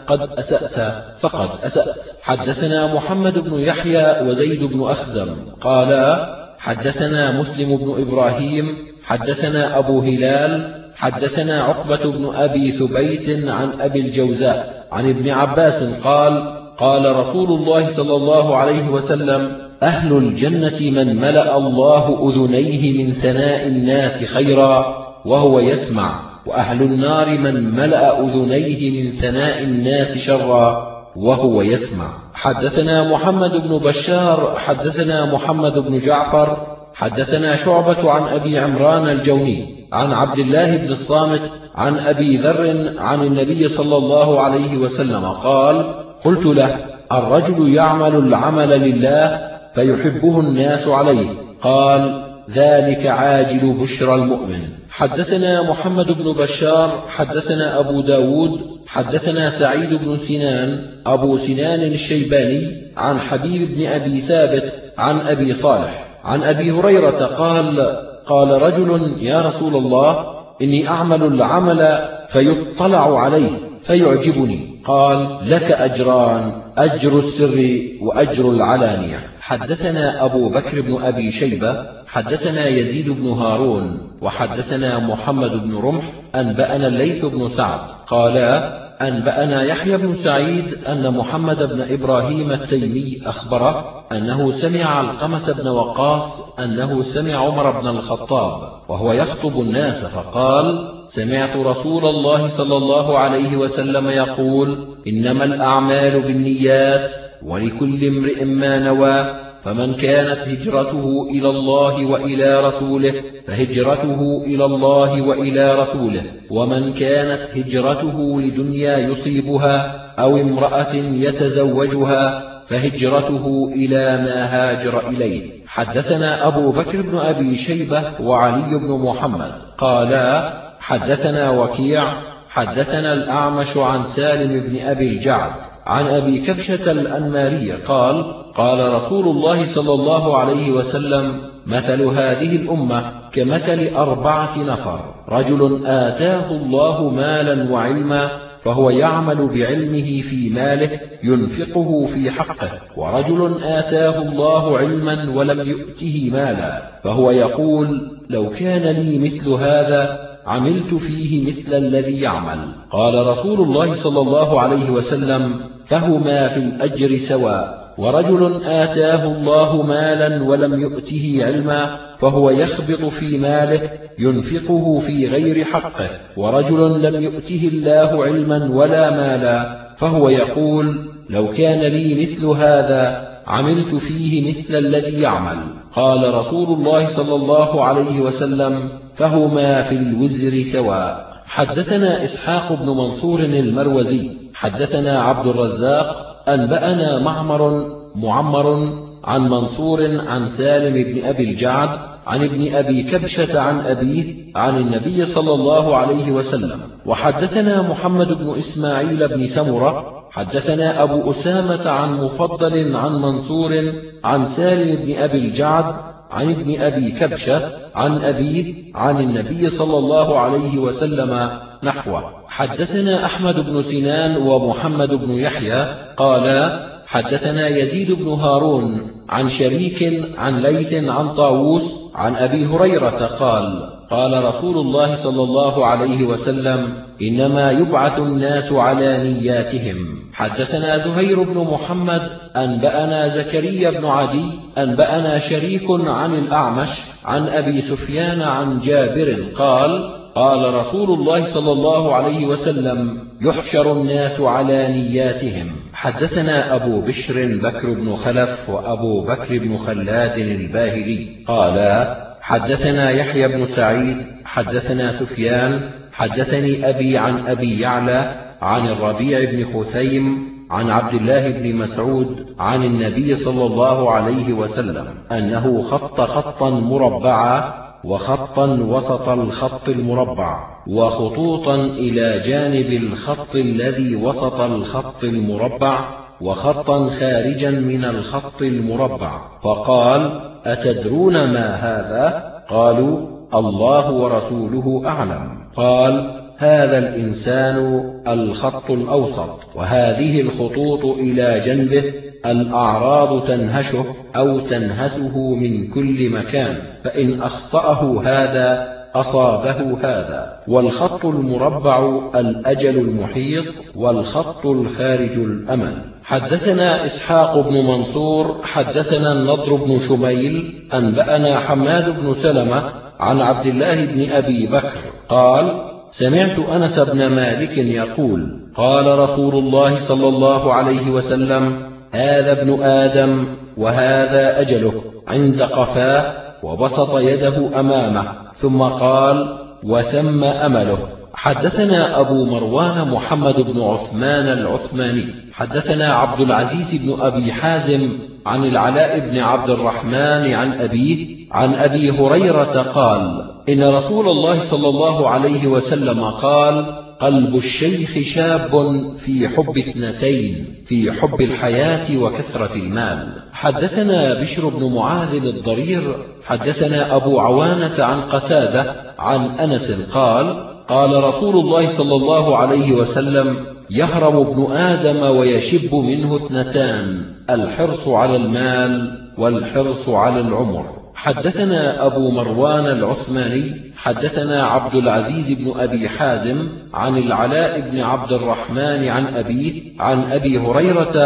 [0.07, 1.97] قد أسأت فقد أسأت.
[2.23, 10.77] حدثنا محمد بن يحيى وزيد بن أخزم قالا حدثنا مسلم بن إبراهيم حدثنا أبو هلال
[10.97, 17.87] حدثنا عقبة بن أبي ثبيت عن أبي الجوزاء عن ابن عباس قال قال رسول الله
[17.87, 25.61] صلى الله عليه وسلم أهل الجنة من ملأ الله أذنيه من ثناء الناس خيرا وهو
[25.61, 32.09] يسمع وأهل النار من ملأ أذنيه من ثناء الناس شرا وهو يسمع.
[32.35, 40.13] حدثنا محمد بن بشار حدثنا محمد بن جعفر حدثنا شعبة عن أبي عمران الجوني عن
[40.13, 45.95] عبد الله بن الصامت عن أبي ذر عن النبي صلى الله عليه وسلم قال
[46.25, 46.77] قلت له
[47.13, 51.27] الرجل يعمل العمل لله فيحبه الناس عليه.
[51.63, 54.63] قال ذلك عاجل بشرى المؤمن.
[54.91, 63.19] حدثنا محمد بن بشار حدثنا أبو داود حدثنا سعيد بن سنان أبو سنان الشيباني عن
[63.19, 66.07] حبيب بن أبي ثابت عن أبي صالح.
[66.25, 67.81] عن أبي هريرة قال
[68.27, 70.27] قال رجل يا رسول الله
[70.63, 73.51] إني أعمل العمل فيطلع عليه
[73.83, 74.81] فيعجبني.
[74.85, 79.19] قال لك أجران أجر السر وأجر العلانية.
[79.41, 86.87] حدثنا أبو بكر بن أبي شيبة حدثنا يزيد بن هارون وحدثنا محمد بن رمح أنبأنا
[86.87, 87.96] الليث بن سعد.
[88.07, 95.69] قالا أنبأنا يحيى بن سعيد أن محمد بن إبراهيم التيمي أخبره أنه سمع علقمة بن
[95.69, 103.19] وقاص أنه سمع عمر بن الخطاب وهو يخطب الناس فقال سمعت رسول الله صلى الله
[103.19, 112.07] عليه وسلم يقول إنما الأعمال بالنيات ولكل امرئ ما نوى فمن كانت هجرته إلى الله
[112.07, 113.13] وإلى رسوله
[113.47, 116.23] فهجرته إلى الله وإلى رسوله.
[116.51, 125.43] ومن كانت هجرته لدنيا يصيبها أو امرأة يتزوجها فهجرته إلى ما هاجر إليه.
[125.67, 129.53] حدثنا أبو بكر بن أبي شيبة وعلي بن محمد.
[129.79, 132.13] قالا حدثنا وكيع
[132.49, 135.51] حدثنا الأعمش عن سالم بن أبي الجعد.
[135.87, 143.13] عن أبي كبشة الأنماري قال قال رسول الله صلى الله عليه وسلم مثل هذه الأمة
[143.33, 145.01] كمثل أربعة نفر.
[145.29, 148.29] رجل آتاه الله مالا وعلما
[148.63, 152.71] فهو يعمل بعلمه في ماله ينفقه في حقه.
[152.97, 160.95] ورجل آتاه الله علما ولم يؤته مالا فهو يقول لو كان لي مثل هذا عملت
[160.95, 162.75] فيه مثل الذي يعمل.
[162.91, 170.43] قال رسول الله صلى الله عليه وسلم فهما في الأجر سواء ورجل آتاه الله مالا
[170.45, 176.11] ولم يؤته علما فهو يخبط في ماله ينفقه في غير حقه.
[176.37, 183.95] ورجل لم يؤته الله علما ولا مالا فهو يقول لو كان لي مثل هذا عملت
[183.95, 185.59] فيه مثل الذي يعمل.
[185.93, 193.41] قال رسول الله صلى الله عليه وسلم فهما في الوزر سواء حدثنا إسحاق بن منصور
[193.41, 194.46] المروزي.
[194.57, 198.93] حدثنا عبد الرزاق أنبأنا معمر معمر
[199.25, 205.25] عن منصور عن سالم بن أبي الجعد عن ابن أبي كبشة عن أبيه عن النبي
[205.27, 206.81] صلى الله عليه وسلم.
[207.07, 213.93] وحدثنا محمد بن إسماعيل بن سمرة حدثنا أبو أسامة عن مفضل عن منصور
[214.25, 215.95] عن سالم بن أبي الجعد
[216.31, 217.61] عن ابن أبي كبشة
[217.95, 221.51] عن أبيه عن النبي صلى الله عليه وسلم
[221.83, 230.25] نحوه حدثنا أحمد بن سنان ومحمد بن يحيى قالا حدثنا يزيد بن هارون عن شريك
[230.39, 237.03] عن ليث عن طاووس عن أبي هريرة قال قال رسول الله صلى الله عليه وسلم
[237.23, 240.17] إنما يبعث الناس على نياتهم.
[240.33, 242.23] حدثنا زهير بن محمد
[242.57, 246.91] أنبأنا زكريا بن عدي أنبأنا شريك عن الأعمش
[247.25, 254.41] عن أبي سفيان عن جابر قال قال رسول الله صلى الله عليه وسلم يحشر الناس
[254.41, 255.67] على نياتهم.
[255.93, 261.45] حدثنا أبو بشر بكر بن خلف وأبو بكر بن خلاد الباهلي.
[261.49, 269.65] قالا حدثنا يحيى بن سعيد حدثنا سفيان حدثني أبي عن أبي يعلى عن الربيع بن
[269.65, 276.71] خثيم عن عبد الله بن مسعود عن النبي صلى الله عليه وسلم أنه خط خطا
[276.71, 287.71] مربعا وخطا وسط الخط المربع وخطوطا إلى جانب الخط الذي وسط الخط المربع وخطا خارجا
[287.71, 298.91] من الخط المربع فقال أتدرون ما هذا؟ قالوا الله ورسوله أعلم قال هذا الإنسان الخط
[298.91, 302.05] الأوسط وهذه الخطوط إلى جنبه
[302.47, 304.05] الأعراض تنهشه
[304.37, 310.61] أو تنهسه من كل مكان فإن أخطأه هذا أصابه هذا.
[310.69, 313.65] والخط المربع الأجل المحيط
[313.97, 316.05] والخط الخارج الأمل.
[316.23, 322.83] حدثنا إسحاق بن منصور حدثنا النضر بن شميل أنبأنا حماد بن سلمة
[323.21, 329.97] عن عبد الله بن أبي بكر قال سمعت أنس بن مالك يقول قال رسول الله
[329.97, 334.93] صلى الله عليه وسلم هذا ابن آدم وهذا أجله
[335.29, 338.25] عند قفاه وبسط يده أمامه
[338.55, 340.99] ثم قال وثم أمله.
[341.47, 349.19] حدثنا أبو مروان محمد بن عثمان العثماني حدثنا عبد العزيز بن أبي حازم عن العلاء
[349.19, 355.67] بن عبد الرحمن عن أبيه عن أبي هريرة قال إن رسول الله صلى الله عليه
[355.67, 363.43] وسلم قال قلب الشيخ شاب في حب اثنتين في حب الحياة وكثرة المال.
[363.53, 366.03] حدثنا بشر بن معاذ الضرير
[366.45, 373.67] حدثنا أبو عوانة عن قتادة عن أنس قال قال رسول الله صلى الله عليه وسلم
[373.91, 380.85] يهرم ابن آدم ويشب منه اثنتان الحرص على المال والحرص على العمر.
[381.15, 389.09] حدثنا أبو مروان العثماني حدثنا عبد العزيز بن أبي حازم عن العلاء بن عبد الرحمن
[389.09, 391.17] عن أبيه عن أبي هريرة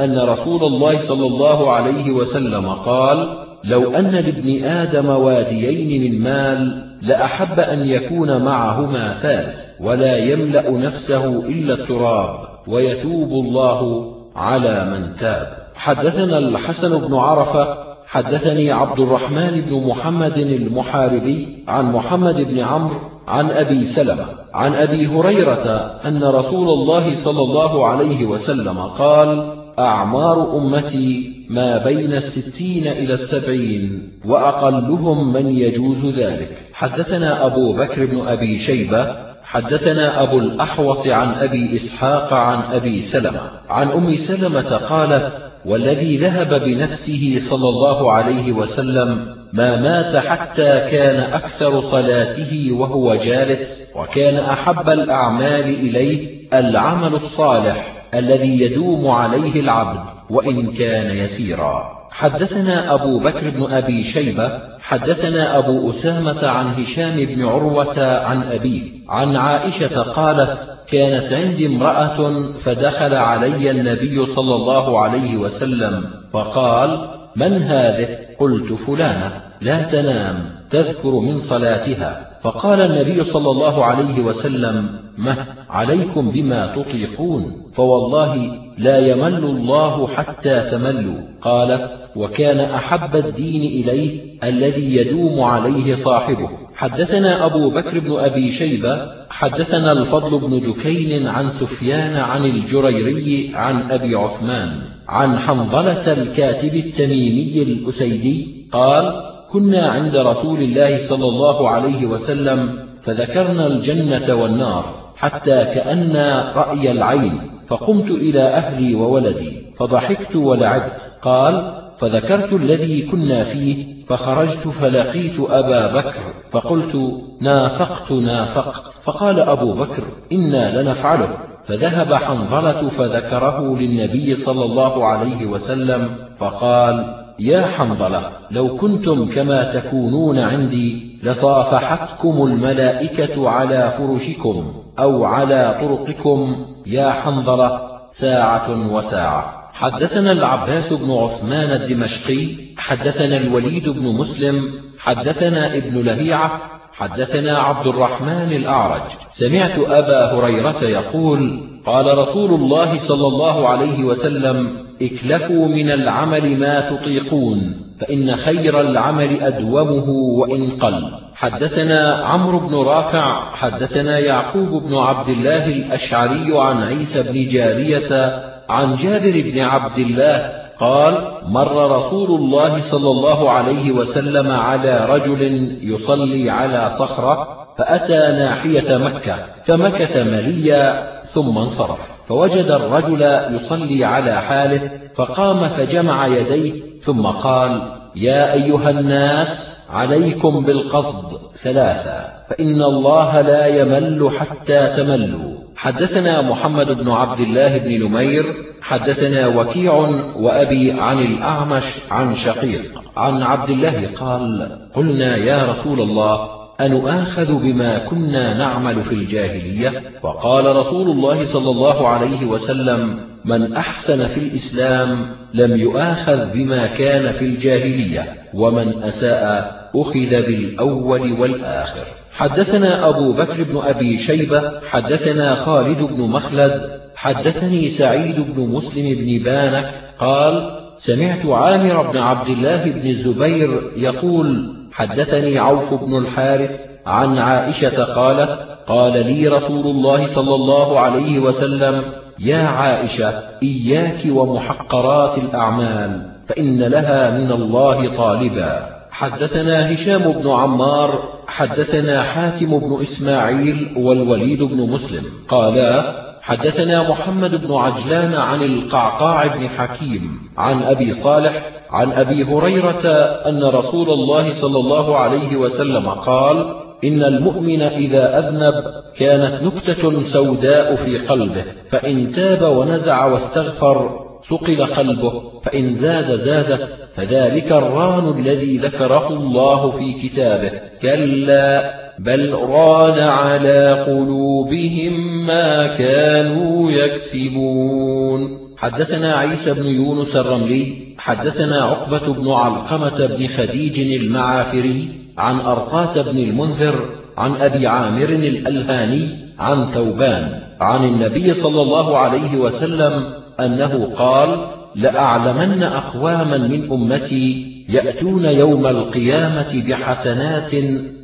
[0.00, 6.89] أن رسول الله صلى الله عليه وسلم قال لو أن لابن آدم واديين من مال
[7.02, 15.46] لأحب أن يكون معهما ثالث ولا يملأ نفسه إلا التراب ويتوب الله على من تاب.
[15.74, 22.96] حدثنا الحسن بن عرفة حدثني عبد الرحمن بن محمد المحاربي عن محمد بن عمرو
[23.28, 25.66] عن أبي سلمة عن أبي هريرة
[26.04, 34.12] أن رسول الله صلى الله عليه وسلم قال أعمار أمتي ما بين الستين إلى السبعين
[34.24, 36.56] وأقلهم من يجوز ذلك.
[36.72, 43.40] حدثنا أبو بكر بن أبي شيبة حدثنا أبو الأحوص عن أبي إسحاق عن أبي سلمة.
[43.68, 45.32] عن أم سلمة قالت
[45.64, 53.92] والذي ذهب بنفسه صلى الله عليه وسلم ما مات حتى كان أكثر صلاته وهو جالس
[53.96, 57.99] وكان أحب الأعمال إليه العمل الصالح.
[58.14, 60.00] الذي يدوم عليه العبد
[60.30, 62.00] وإن كان يسيرا.
[62.10, 68.82] حدثنا أبو بكر بن أبي شيبة حدثنا أبو أسامة عن هشام بن عروة عن أبيه
[69.08, 77.62] عن عائشة قالت كانت عندي امرأة فدخل علي النبي صلى الله عليه وسلم فقال من
[77.62, 78.06] هذه؟
[78.40, 82.29] قلت فلانة لا تنام تذكر من صلاتها.
[82.42, 90.70] فقال النبي صلى الله عليه وسلم مه عليكم بما تطيقون فوالله لا يمل الله حتى
[90.70, 91.20] تملوا.
[91.42, 96.48] قالت وكان أحب الدين إليه الذي يدوم عليه صاحبه.
[96.74, 103.90] حدثنا أبو بكر بن أبي شيبة حدثنا الفضل بن دكين عن سفيان عن الجريري عن
[103.90, 112.06] أبي عثمان عن حنظلة الكاتب التميمي الأسيدي قال كنا عند رسول الله صلى الله عليه
[112.06, 114.84] وسلم فذكرنا الجنة والنار
[115.16, 116.16] حتى كأن
[116.56, 117.32] رأي العين
[117.68, 126.20] فقمت إلى أهلي وولدي فضحكت ولعبت قال فذكرت الذي كنا فيه فخرجت فلقيت أبا بكر
[126.50, 126.96] فقلت
[127.40, 130.02] نافقت نافقت فقال أبو بكر
[130.32, 131.28] إنا لنفعله
[131.64, 140.38] فذهب حنظلة فذكره للنبي صلى الله عليه وسلم فقال يا حنظلة لو كنتم كما تكونون
[140.38, 147.80] عندي لصافحتكم الملائكة على فرشكم أو على طرقكم يا حنظلة
[148.10, 149.70] ساعة وساعة.
[149.72, 152.46] حدثنا العباس بن عثمان الدمشقي
[152.76, 154.62] حدثنا الوليد بن مسلم
[154.98, 156.50] حدثنا ابن لهيعة
[156.92, 159.10] حدثنا عبد الرحمن الأعرج.
[159.30, 166.90] سمعت أبا هريرة يقول قال رسول الله صلى الله عليه وسلم اكلفوا من العمل ما
[166.90, 171.02] تطيقون فإن خير العمل أدومه وإن قل.
[171.34, 178.94] حدثنا عمرو بن رافع حدثنا يعقوب بن عبد الله الأشعري عن عيسى بن جارية عن
[178.94, 186.50] جابر بن عبد الله قال مر رسول الله صلى الله عليه وسلم على رجل يصلي
[186.50, 192.19] على صخرة فأتى ناحية مكة فمكث مليا ثم انصرف.
[192.30, 193.22] فوجد الرجل
[193.54, 202.82] يصلي على حاله فقام فجمع يديه ثم قال يا أيها الناس عليكم بالقصد ثلاثة فإن
[202.82, 205.58] الله لا يمل حتى تملوا.
[205.76, 208.44] حدثنا محمد بن عبد الله بن نمير
[208.82, 209.94] حدثنا وكيع
[210.36, 217.98] وأبي عن الأعمش عن شقيق عن عبد الله قال قلنا يا رسول الله أنؤاخذ بما
[217.98, 225.26] كنا نعمل في الجاهلية؟ وقال رسول الله صلى الله عليه وسلم من أحسن في الإسلام
[225.54, 232.04] لم يؤاخذ بما كان في الجاهلية ومن أساء أخذ بالأول والآخر.
[232.32, 239.44] حدثنا أبو بكر بن أبي شيبة حدثنا خالد بن مخلد حدثني سعيد بن مسلم بن
[239.44, 247.38] بانك قال سمعت عامر بن عبد الله بن الزبير يقول حدثني عوف بن الحارث عن
[247.38, 252.02] عائشة قالت قال لي رسول الله صلى الله عليه وسلم
[252.38, 253.32] يا عائشة
[253.62, 259.00] إياك ومحقرات الأعمال فإن لها من الله طالبا.
[259.10, 267.74] حدثنا هشام بن عمار حدثنا حاتم بن إسماعيل والوليد بن مسلم قالا حدثنا محمد بن
[267.74, 273.06] عجلان عن القعقاع بن حكيم عن أبي صالح عن أبي هريرة
[273.48, 278.84] أن رسول الله صلى الله عليه وسلم قال إن المؤمن إذا أذنب
[279.16, 287.72] كانت نكتة سوداء في قلبه فإن تاب ونزع واستغفر ثقل قلبه فإن زاد زادت فذلك
[287.72, 290.72] الران الذي ذكره الله في كتابه.
[291.02, 298.59] كلا بل ران على قلوبهم ما كانوا يكسبون.
[298.80, 305.08] حدثنا عيسى بن يونس الرملي حدثنا عقبة بن علقمة بن خديج المعافري
[305.38, 307.08] عن أرقاة بن المنذر
[307.38, 309.28] عن أبي عامر الألهاني
[309.58, 318.44] عن ثوبان عن النبي صلى الله عليه وسلم أنه قال لأعلمن أقواما من أمتي يأتون
[318.44, 320.74] يوم القيامة بحسنات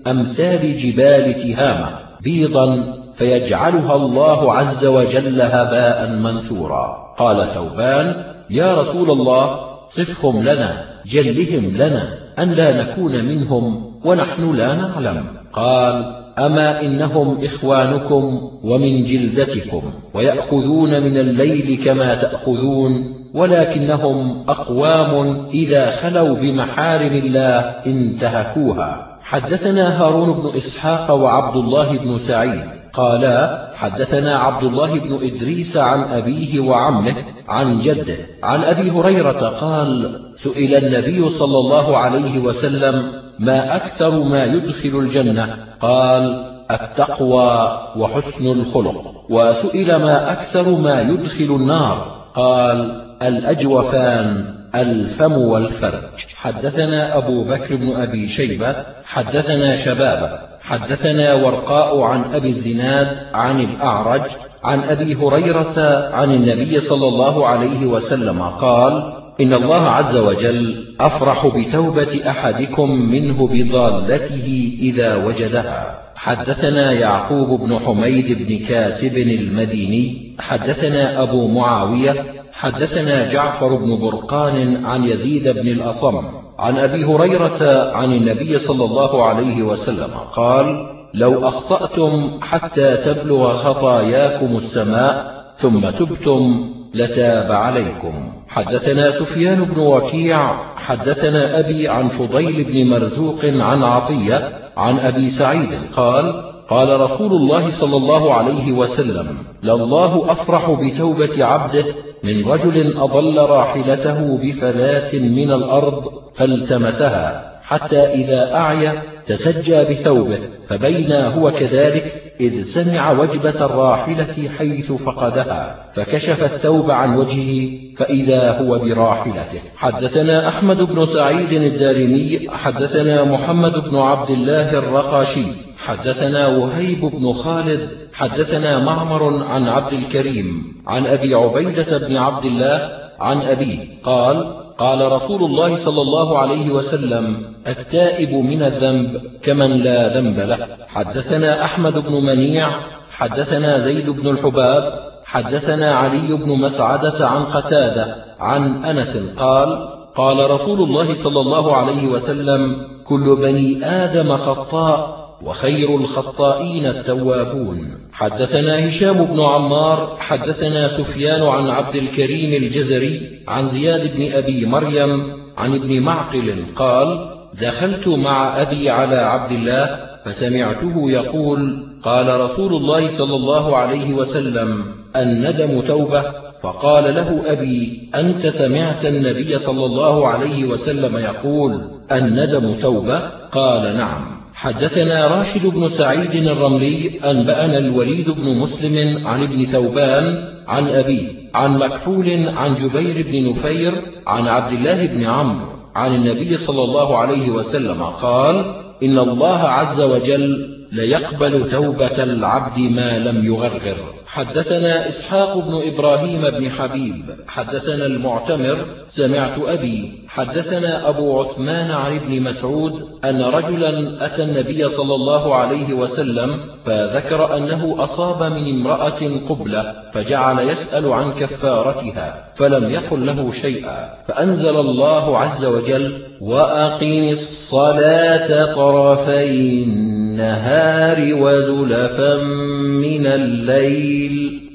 [0.06, 7.14] أمثال جبال تهامة بيضا فيجعلها الله عز وجل هباء منثورا.
[7.18, 8.14] قال ثوبان
[8.51, 9.59] يا رسول الله
[9.90, 15.24] صفهم لنا جلهم لنا أن لا نكون منهم ونحن لا نعلم.
[15.52, 19.82] قال أما إنهم إخوانكم ومن جلدتكم
[20.14, 29.18] ويأخذون من الليل كما تأخذون ولكنهم أقوام إذا خلوا بمحارم الله انتهكوها.
[29.22, 36.02] حدثنا هارون بن إسحاق وعبد الله بن سعيد قالا حدثنا عبد الله بن إدريس عن
[36.02, 37.14] أبيه وعمه
[37.48, 44.44] عن جده عن أبي هريرة قال سئل النبي صلى الله عليه وسلم ما أكثر ما
[44.44, 46.23] يدخل الجنة؟ قال
[46.70, 49.24] التقوى وحسن الخلق.
[49.31, 56.27] وسئل ما أكثر ما يدخل النار؟ قال الأجوفان الفم والفرج.
[56.36, 60.55] حدثنا أبو بكر بن أبي شيبة حدثنا شبابة.
[60.66, 64.30] حدثنا ورقاء عن أبي الزناد عن الأعرج
[64.64, 65.74] عن أبي هريرة
[66.12, 73.48] عن النبي صلى الله عليه وسلم قال إن الله عز وجل أفرح بتوبة أحدكم منه
[73.48, 76.02] بضالته إذا وجدها.
[76.16, 82.14] حدثنا يعقوب بن حميد بن كاسب المديني حدثنا أبو معاوية
[82.52, 86.45] حدثنا جعفر بن برقان عن يزيد بن الأصم.
[86.58, 94.56] عن أبي هريرة عن النبي صلى الله عليه وسلم قال لو أخطأتم حتى تبلغ خطاياكم
[94.56, 98.32] السماء ثم تبتم لتاب عليكم.
[98.48, 105.78] حدثنا سفيان بن وكيع حدثنا أبي عن فضيل بن مرزوق عن عطية عن أبي سعيد
[105.96, 111.84] قال قال رسول الله صلى الله عليه وسلم لله أفرح بتوبة عبده
[112.24, 120.38] من رجل أضل راحلته بفلاة من الأرض فالتمسها حتى إذا أعيا تسجى بثوبه
[120.68, 128.78] فبينا هو كذلك إذ سمع وجبة الراحلة حيث فقدها فكشف الثوب عن وجهه فإذا هو
[128.78, 129.60] براحلته.
[129.76, 137.90] حدثنا أحمد بن سعيد الدارمي حدثنا محمد بن عبد الله الرقاشي حدثنا وهيب بن خالد
[138.12, 145.12] حدثنا معمر عن عبد الكريم عن أبي عبيدة بن عبد الله عن أبيه قال قال
[145.12, 150.68] رسول الله صلى الله عليه وسلم التائب من الذنب كمن لا ذنب له.
[150.88, 152.70] حدثنا أحمد بن منيع
[153.10, 154.82] حدثنا زيد بن الحباب
[155.24, 162.08] حدثنا علي بن مسعدة عن قتادة عن أنس قال قال رسول الله صلى الله عليه
[162.08, 167.98] وسلم كل بني آدم خطاء وخير الخطائين التوابون.
[168.12, 175.10] حدثنا هشام بن عمار حدثنا سفيان عن عبد الكريم الجزري عن زياد بن أبي مريم
[175.56, 183.08] عن ابن معقل قال دخلت مع أبي على عبد الله فسمعته يقول قال رسول الله
[183.08, 184.84] صلى الله عليه وسلم
[185.16, 186.46] الندم توبة.
[186.62, 194.35] فقال له أبي أنت سمعت النبي صلى الله عليه وسلم يقول الندم توبة؟ قال نعم.
[194.56, 200.24] حدثنا راشد بن سعيد الرملي أنبأنا الوليد بن مسلم عن ابن ثوبان
[200.66, 203.92] عن أبيه عن مكحول عن جبير بن نفير
[204.26, 208.56] عن عبد الله بن عمرو عن النبي صلى الله عليه وسلم قال
[209.02, 214.15] إن الله عز وجل ليقبل توبة العبد ما لم يغرغر.
[214.26, 218.78] حدثنا إسحاق بن إبراهيم بن حبيب حدثنا المعتمر
[219.08, 225.94] سمعت أبي حدثنا أبو عثمان عن ابن مسعود أن رجلا أتى النبي صلى الله عليه
[225.94, 234.14] وسلم فذكر أنه أصاب من امرأة قبلة فجعل يسأل عن كفارتها فلم يقل له شيئا
[234.28, 242.34] فأنزل الله عز وجل وأقم الصلاة طرفين النهار وزلفا
[243.02, 244.15] من الليل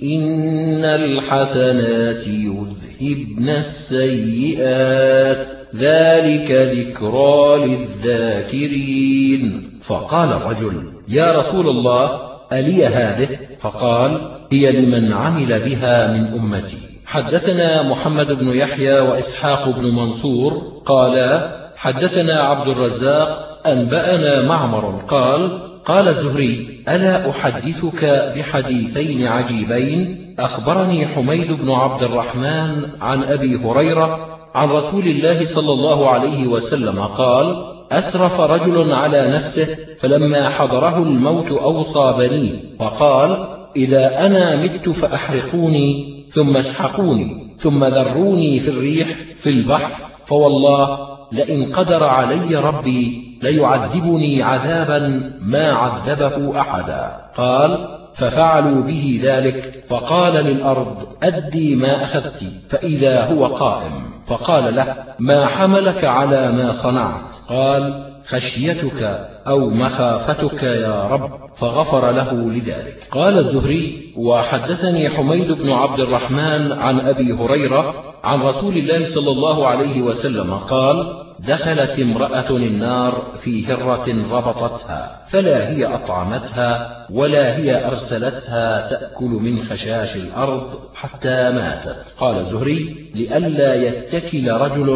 [0.04, 5.48] إن الحسنات يذهبن السيئات.
[5.76, 9.72] ذلك ذكرى للذاكرين.
[9.82, 12.20] فقال الرجل يا رسول الله
[12.54, 16.78] ألي هذه؟ فقال هي لمن عمل بها من أمتي.
[17.06, 26.08] حدثنا محمد بن يحيى وإسحاق بن منصور قالا حدثنا عبد الرزاق أنبأنا معمر قال قال
[26.08, 35.04] الزهري ألا أحدثك بحديثين عجيبين؟ أخبرني حميد بن عبد الرحمن عن أبي هريرة عن رسول
[35.04, 42.52] الله صلى الله عليه وسلم قال أسرف رجل على نفسه فلما حضره الموت أوصى بنيه
[42.80, 49.08] وقال إذا أنا مت فأحرقوني ثم اسحقوني ثم ذروني في الريح
[49.40, 49.92] في البحر
[50.26, 57.18] فوالله لئن قدر علي ربي ليعذبني عذابا ما عذبه أحدا.
[57.38, 63.92] قال ففعلوا به ذلك فقال للأرض أدي ما أخذت فإذا هو قائم.
[64.26, 72.34] فقال له ما حملك على ما صنعت؟ قال خشيتك أو مخافتك يا رب فغفر له
[72.34, 73.08] لذلك.
[73.12, 77.94] قال الزهري وحدثني حميد بن عبد الرحمن عن أبي هريرة
[78.24, 85.70] عن رسول الله صلى الله عليه وسلم قال دخلت امرأة النار في هرة ربطتها فلا
[85.70, 92.16] هي أطعمتها ولا هي أرسلتها تأكل من خشاش الأرض حتى ماتت.
[92.18, 94.90] قال الزهري لئلا يتكل رجل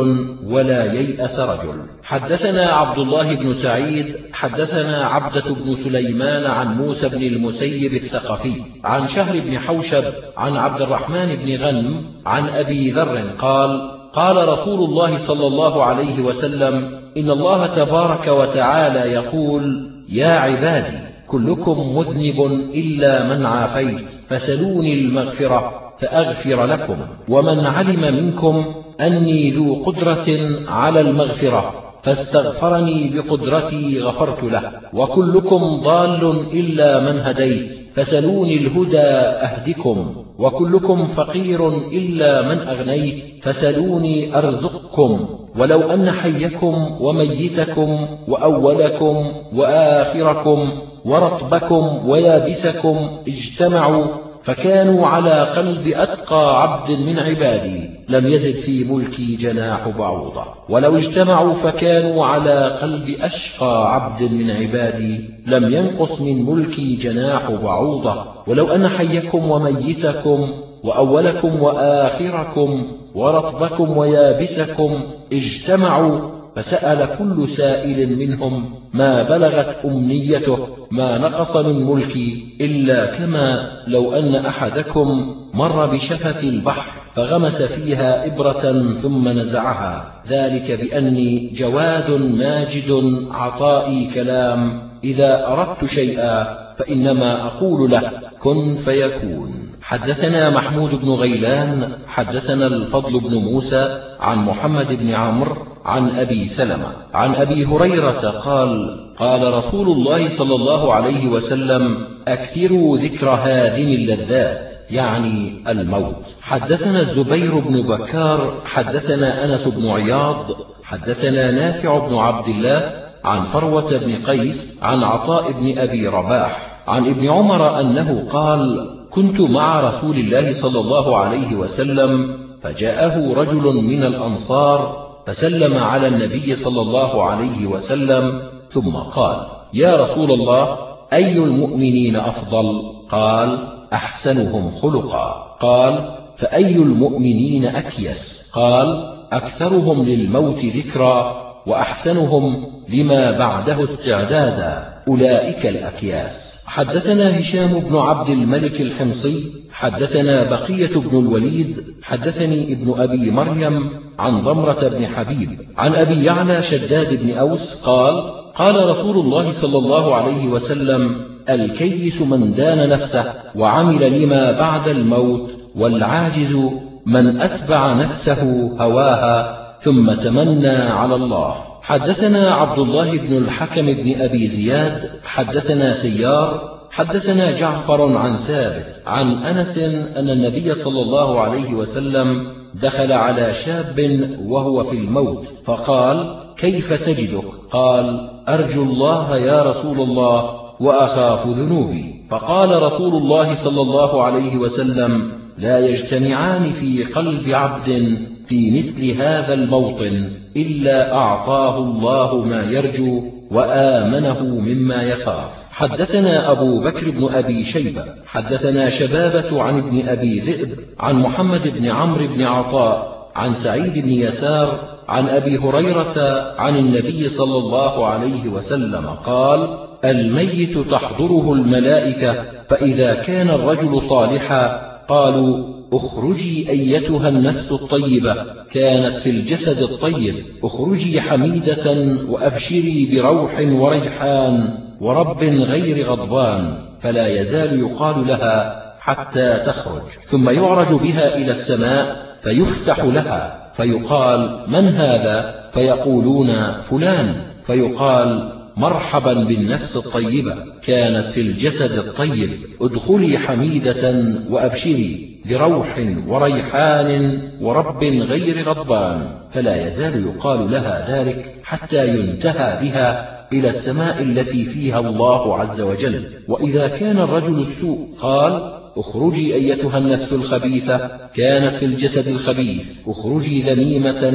[0.43, 1.85] ولا ييأس رجل.
[2.03, 9.07] حدثنا عبد الله بن سعيد حدثنا عبدة بن سليمان عن موسى بن المسيب الثقفي عن
[9.07, 10.03] شهر بن حوشب
[10.37, 16.21] عن عبد الرحمن بن غنم عن أبي ذر قال قال رسول الله صلى الله عليه
[16.21, 16.73] وسلم
[17.17, 20.97] إن الله تبارك وتعالى يقول يا عبادي
[21.27, 22.39] كلكم مذنب
[22.73, 26.97] إلا من عافيت فسلوني المغفرة فأغفر لكم
[27.29, 28.65] ومن علم منكم
[29.01, 30.25] أني ذو قدرة
[30.67, 31.73] على المغفرة
[32.03, 39.07] فاستغفرني بقدرتي غفرت له وكلكم ضال إلا من هديت فسلوني الهدى
[39.47, 40.24] أهدكم.
[40.39, 45.27] وكلكم فقير إلا من أغنيت فسلوني أرزقكم
[45.59, 50.69] ولو أن حيكم وميتكم وأولكم وآخركم
[51.05, 59.87] ورطبكم ويابسكم اجتمعوا فكانوا على قلب أتقى عبد من عبادي لم يزد في ملكي جناح
[59.87, 60.45] بعوضة.
[60.69, 68.25] ولو اجتمعوا فكانوا على قلب أشقى عبد من عبادي لم ينقص من ملكي جناح بعوضة.
[68.47, 70.49] ولو أن حيكم وميتكم
[70.83, 75.01] وأولكم وآخركم ورطبكم ويابسكم
[75.33, 84.13] اجتمعوا فسأل كل سائل منهم ما بلغت أمنيته ما نقص من ملكي إلا كما لو
[84.13, 90.23] أن أحدكم مر بشفة البحر فغمس فيها إبرة ثم نزعها.
[90.29, 96.43] ذلك بأني جواد ماجد عطائي كلام إذا أردت شيئا
[96.77, 99.65] فإنما أقول له كن فيكون.
[99.81, 106.91] حدثنا محمود بن غيلان حدثنا الفضل بن موسى عن محمد بن عمرو عن أبي سلمة.
[107.13, 114.73] عن أبي هريرة قال قال رسول الله صلى الله عليه وسلم أكثروا ذكر هادم اللذات
[114.89, 116.35] يعني الموت.
[116.41, 120.45] حدثنا الزبير بن بكار حدثنا أنس بن عياض
[120.83, 126.81] حدثنا نافع بن عبد الله عن فروة بن قيس عن عطاء بن أبي رباح.
[126.87, 133.63] عن ابن عمر أنه قال كنت مع رسول الله صلى الله عليه وسلم فجاءه رجل
[133.63, 140.77] من الأنصار فسلم على النبي صلى الله عليه وسلم ثم قال يا رسول الله
[141.13, 142.65] أي المؤمنين أفضل؟
[143.09, 145.57] قال أحسنهم خلقا.
[145.59, 154.95] قال فأي المؤمنين أكيس؟ قال أكثرهم للموت ذكرا وأحسنهم لما بعده استعدادا.
[155.07, 156.63] أولئك الأكياس.
[156.67, 163.89] حدثنا هشام بن عبد الملك الحمصي حدثنا بقية بن الوليد حدثني ابن أبي مريم
[164.19, 169.77] عن ضمرة بن حبيب عن أبي يعلى شداد بن أوس قال قال رسول الله صلى
[169.77, 176.57] الله عليه وسلم الكيس من دان نفسه وعمل لما بعد الموت والعاجز
[177.05, 181.55] من أتبع نفسه هواها ثم تمنى على الله.
[181.81, 189.43] حدثنا عبد الله بن الحكم بن أبي زياد حدثنا سيار حدثنا جعفر عن ثابت عن
[189.43, 189.77] أنس
[190.17, 197.43] أن النبي صلى الله عليه وسلم دخل على شاب وهو في الموت فقال كيف تجدك؟
[197.71, 202.25] قال أرجو الله يا رسول الله وأخاف ذنوبي.
[202.31, 209.53] فقال رسول الله صلى الله عليه وسلم لا يجتمعان في قلب عبد في مثل هذا
[209.53, 215.64] الموطن إلا أعطاه الله ما يرجو وآمنه مما يخاف.
[215.75, 220.69] حدثنا أبو بكر بن أبي شيبة حدثنا شبابة عن ابن أبي ذئب
[220.99, 226.13] عن محمد بن عمرو بن عطاء عن سعيد بن يسار عن أبي هريرة
[226.57, 234.67] عن النبي صلى الله عليه وسلم قال الميت تحضره الملائكة فإذا كان الرجل صالحا
[235.07, 238.35] قالوا اخرجي أيتها النفس الطيبة
[238.71, 244.84] كانت في الجسد الطيب اخرجي حميدة وأبشري بروح وريحان.
[245.01, 250.09] ورب غير غضبان فلا يزال يقال لها حتى تخرج.
[250.29, 257.43] ثم يعرج بها إلى السماء فيفتح لها فيقال من هذا؟ فيقولون فلان.
[257.63, 262.49] فيقال مرحبا بالنفس الطيبة كانت في الجسد الطيب.
[262.81, 269.27] ادخلي حميدة وأبشري بروح وريحان ورب غير غضبان.
[269.51, 276.23] فلا يزال يقال لها ذلك حتى ينتهى بها إلى السماء التي فيها الله عز وجل.
[276.47, 280.97] وإذا كان الرجل السوء قال اخرجي أيتها النفس الخبيثة
[281.35, 284.33] كانت في الجسد الخبيث اخرجي ذميمة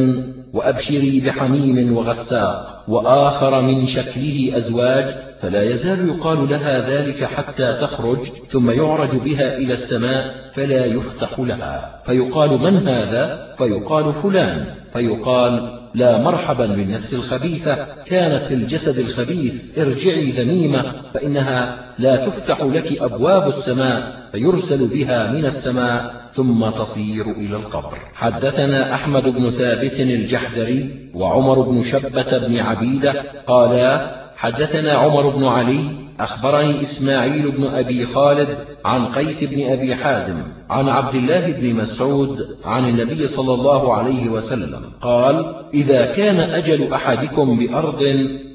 [0.54, 8.18] وأبشري بحميم وغساق وآخر من شكله أزواج فلا يزال يقال لها ذلك حتى تخرج
[8.50, 10.39] ثم يعرج بها إلى السماء.
[10.52, 12.02] فلا يفتح لها.
[12.04, 14.66] فيقال من هذا؟ فيقال فلان.
[14.92, 17.86] فيقال لا مرحبا بالنفس الخبيثة.
[18.06, 19.78] كانت في الجسد الخبيث.
[19.78, 20.94] ارجعي ذميمة.
[21.14, 24.20] فإنها لا تفتح لك أبواب السماء.
[24.32, 27.98] فيرسل بها من السماء ثم تصير إلى القبر.
[28.14, 35.80] حدثنا أحمد بن ثابت الجحدري وعمر بن شبة بن عبيدة قالا حدثنا عمر بن علي
[36.20, 42.56] أخبرني إسماعيل بن أبي خالد عن قيس بن أبي حازم عن عبد الله بن مسعود
[42.64, 48.00] عن النبي صلى الله عليه وسلم قال إذا كان أجل أحدكم بأرض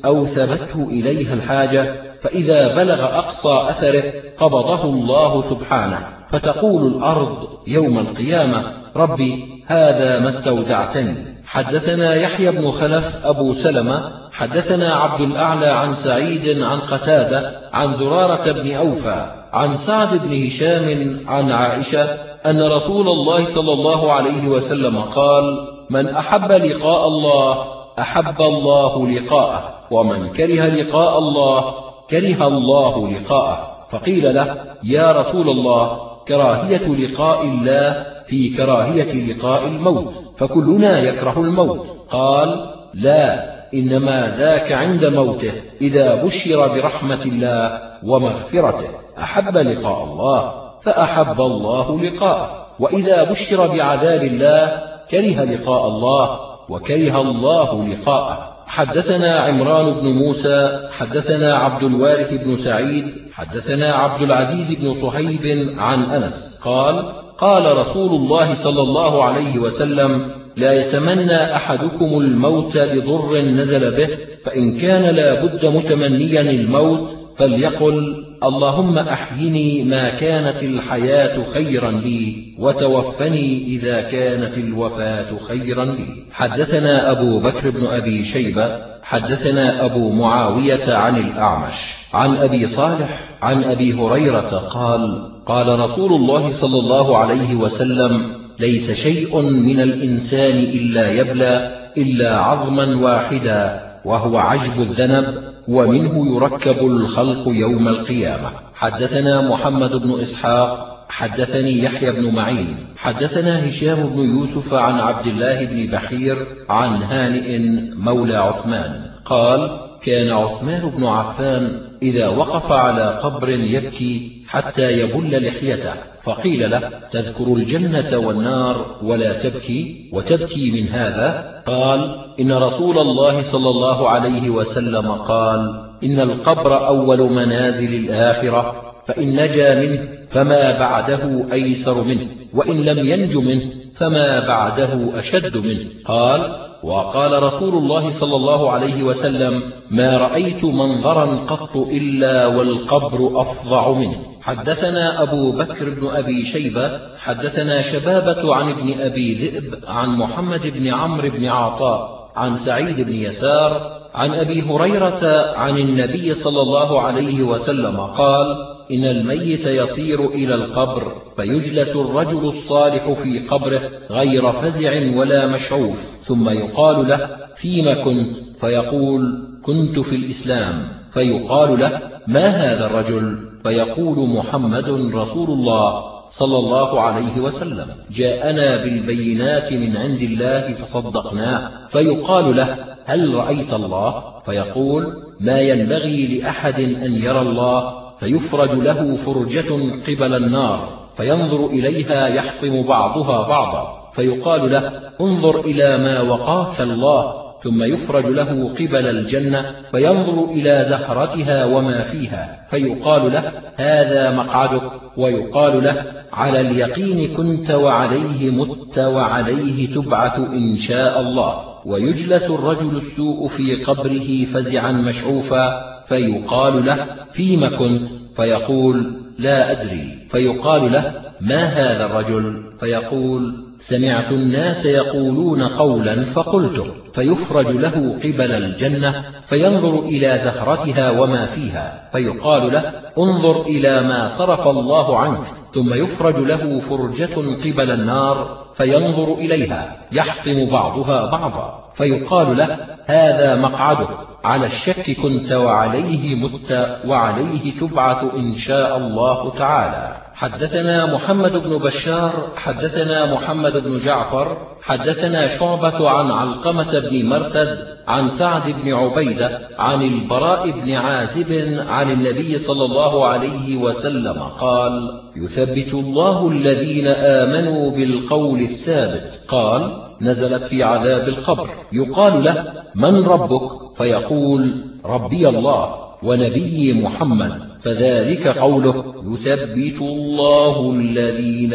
[0.06, 8.64] أو ثبته إليها الحاجة فإذا بلغ أقصى أثره قبضه الله سبحانه فتقول الأرض يوم القيامة
[8.96, 16.62] ربي هذا ما استودعتني حدثنا يحيى بن خلف أبو سلمة حدثنا عبد الأعلى عن سعيد
[16.62, 22.04] عن قتادة عن زرارة بن أوفى عن سعد بن هشام عن عائشة
[22.46, 27.66] أن رسول الله صلى الله عليه وسلم قال من أحب لقاء الله
[28.00, 31.74] أحب الله لقاءه ومن كره لقاء الله
[32.10, 33.88] كره الله لقاءه.
[33.90, 41.88] فقيل له يا رسول الله كراهية لقاء الله في كراهية لقاء الموت فكلنا يكره الموت.
[42.12, 48.88] قال لا إنما ذاك عند موته إذا بشر برحمة الله ومغفرته.
[49.18, 52.68] أحب لقاء الله فأحب الله لقاءه.
[52.80, 54.82] وإذا بشر بعذاب الله
[55.12, 56.40] كره لقاء الله
[56.70, 58.56] وكره الله لقاءه.
[58.68, 66.04] حدثنا عمران بن موسى حدثنا عبد الوارث بن سعيد حدثنا عبد العزيز بن صهيب عن
[66.04, 66.62] أنس.
[66.64, 74.10] قال قال رسول الله صلى الله عليه وسلم لا يتمنى أحدكم الموت لضر نزل به
[74.44, 83.64] فإن كان لا بد متمنيا الموت فليقل اللهم أحيني ما كانت الحياة خيرا لي وتوفني
[83.68, 86.08] إذا كانت الوفاة خيرا لي.
[86.32, 93.64] حدثنا أبو بكر بن أبي شيبة حدثنا أبو معاوية عن الأعمش عن أبي صالح عن
[93.64, 101.12] أبي هريرة قال قال رسول الله صلى الله عليه وسلم ليس شيء من الإنسان إلا
[101.12, 108.50] يبلى إلا عظما واحدا وهو عجب الذنب ومنه يركب الخلق يوم القيامة.
[108.76, 115.66] حدثنا محمد بن إسحاق حدثني يحيى بن معين حدثنا هشام بن يوسف عن عبد الله
[115.66, 116.36] بن بحير
[116.70, 117.60] عن هانئ
[117.96, 118.92] مولى عثمان.
[119.26, 126.15] قال كان عثمان بن عفان إذا وقف على قبر يبكي حتى يبل لحيته.
[126.26, 133.70] فقيل له تذكر الجنة والنار ولا تبكي وتبكي من هذا؟ قال إن رسول الله صلى
[133.70, 142.04] الله عليه وسلم قال إن القبر أول منازل الآخرة فإن نجا منه فما بعده أيسر
[142.04, 145.90] منه وإن لم ينج منه فما بعده أشد منه.
[146.06, 153.92] قال وقال رسول الله صلى الله عليه وسلم ما رأيت منظرا قط إلا والقبر أفظع
[153.92, 154.16] منه.
[154.42, 160.94] حدثنا أبو بكر بن أبي شيبة حدثنا شبابة عن ابن أبي ذئب عن محمد بن
[160.94, 167.44] عمرو بن عطاء عن سعيد بن يسار عن أبي هريرة عن النبي صلى الله عليه
[167.44, 175.48] وسلم قال إن الميت يصير إلى القبر فيجلس الرجل الصالح في قبره غير فزع ولا
[175.48, 180.88] مشعوف ثم يقال له فيم كنت؟ فيقول كنت في الإسلام.
[181.12, 187.88] فيقال له ما هذا الرجل؟ فيقول محمد رسول الله صلى الله عليه وسلم.
[188.12, 191.88] جاءنا بالبينات من عند الله فصدقناه.
[191.88, 199.74] فيقال له هل رأيت الله؟ فيقول ما ينبغي لأحد أن يرى الله فيفرج له فرجة
[200.08, 207.46] قبل النار فينظر إليها يحطم بعضها بعضا فيقال له انظر إلى ما وقاك الله.
[207.64, 214.92] ثم يفرج له قبل الجنة فينظر إلى زهرتها وما فيها فيقال له هذا مقعدك.
[215.18, 221.76] ويقال له على اليقين كنت وعليه مت وعليه تبعث إن شاء الله.
[221.86, 230.28] ويجلس الرجل السوء في قبره فزعا مشعوفا فيقال له فيم كنت؟ فيقول لا أدري.
[230.30, 236.86] فيقال له ما هذا الرجل؟ فيقول سمعت الناس يقولون قولا فقلته.
[237.14, 242.10] فيفرج له قبل الجنة فينظر إلى زهرتها وما فيها.
[242.12, 245.48] فيقال له انظر إلى ما صرف الله عنك.
[245.74, 251.92] ثم يفرج له فرجة قبل النار فينظر إليها يحطم بعضها بعضا.
[251.96, 260.26] فيقال له هذا مقعدك على الشك كنت وعليه مت وعليه تبعث إن شاء الله تعالى.
[260.36, 267.78] حدثنا محمد بن بشار حدثنا محمد بن جعفر حدثنا شعبة عن علقمة بن مرثد
[268.08, 275.22] عن سعد بن عبيدة عن البراء بن عازب عن النبي صلى الله عليه وسلم قال
[275.36, 279.42] يثبت الله الذين آمنوا بالقول الثابت.
[279.48, 281.70] قال نزلت في عذاب القبر.
[281.94, 287.62] يقال له من ربك؟ فيقول ربي الله ونبي محمد.
[287.82, 291.74] فذلك قوله يثبت الله الذين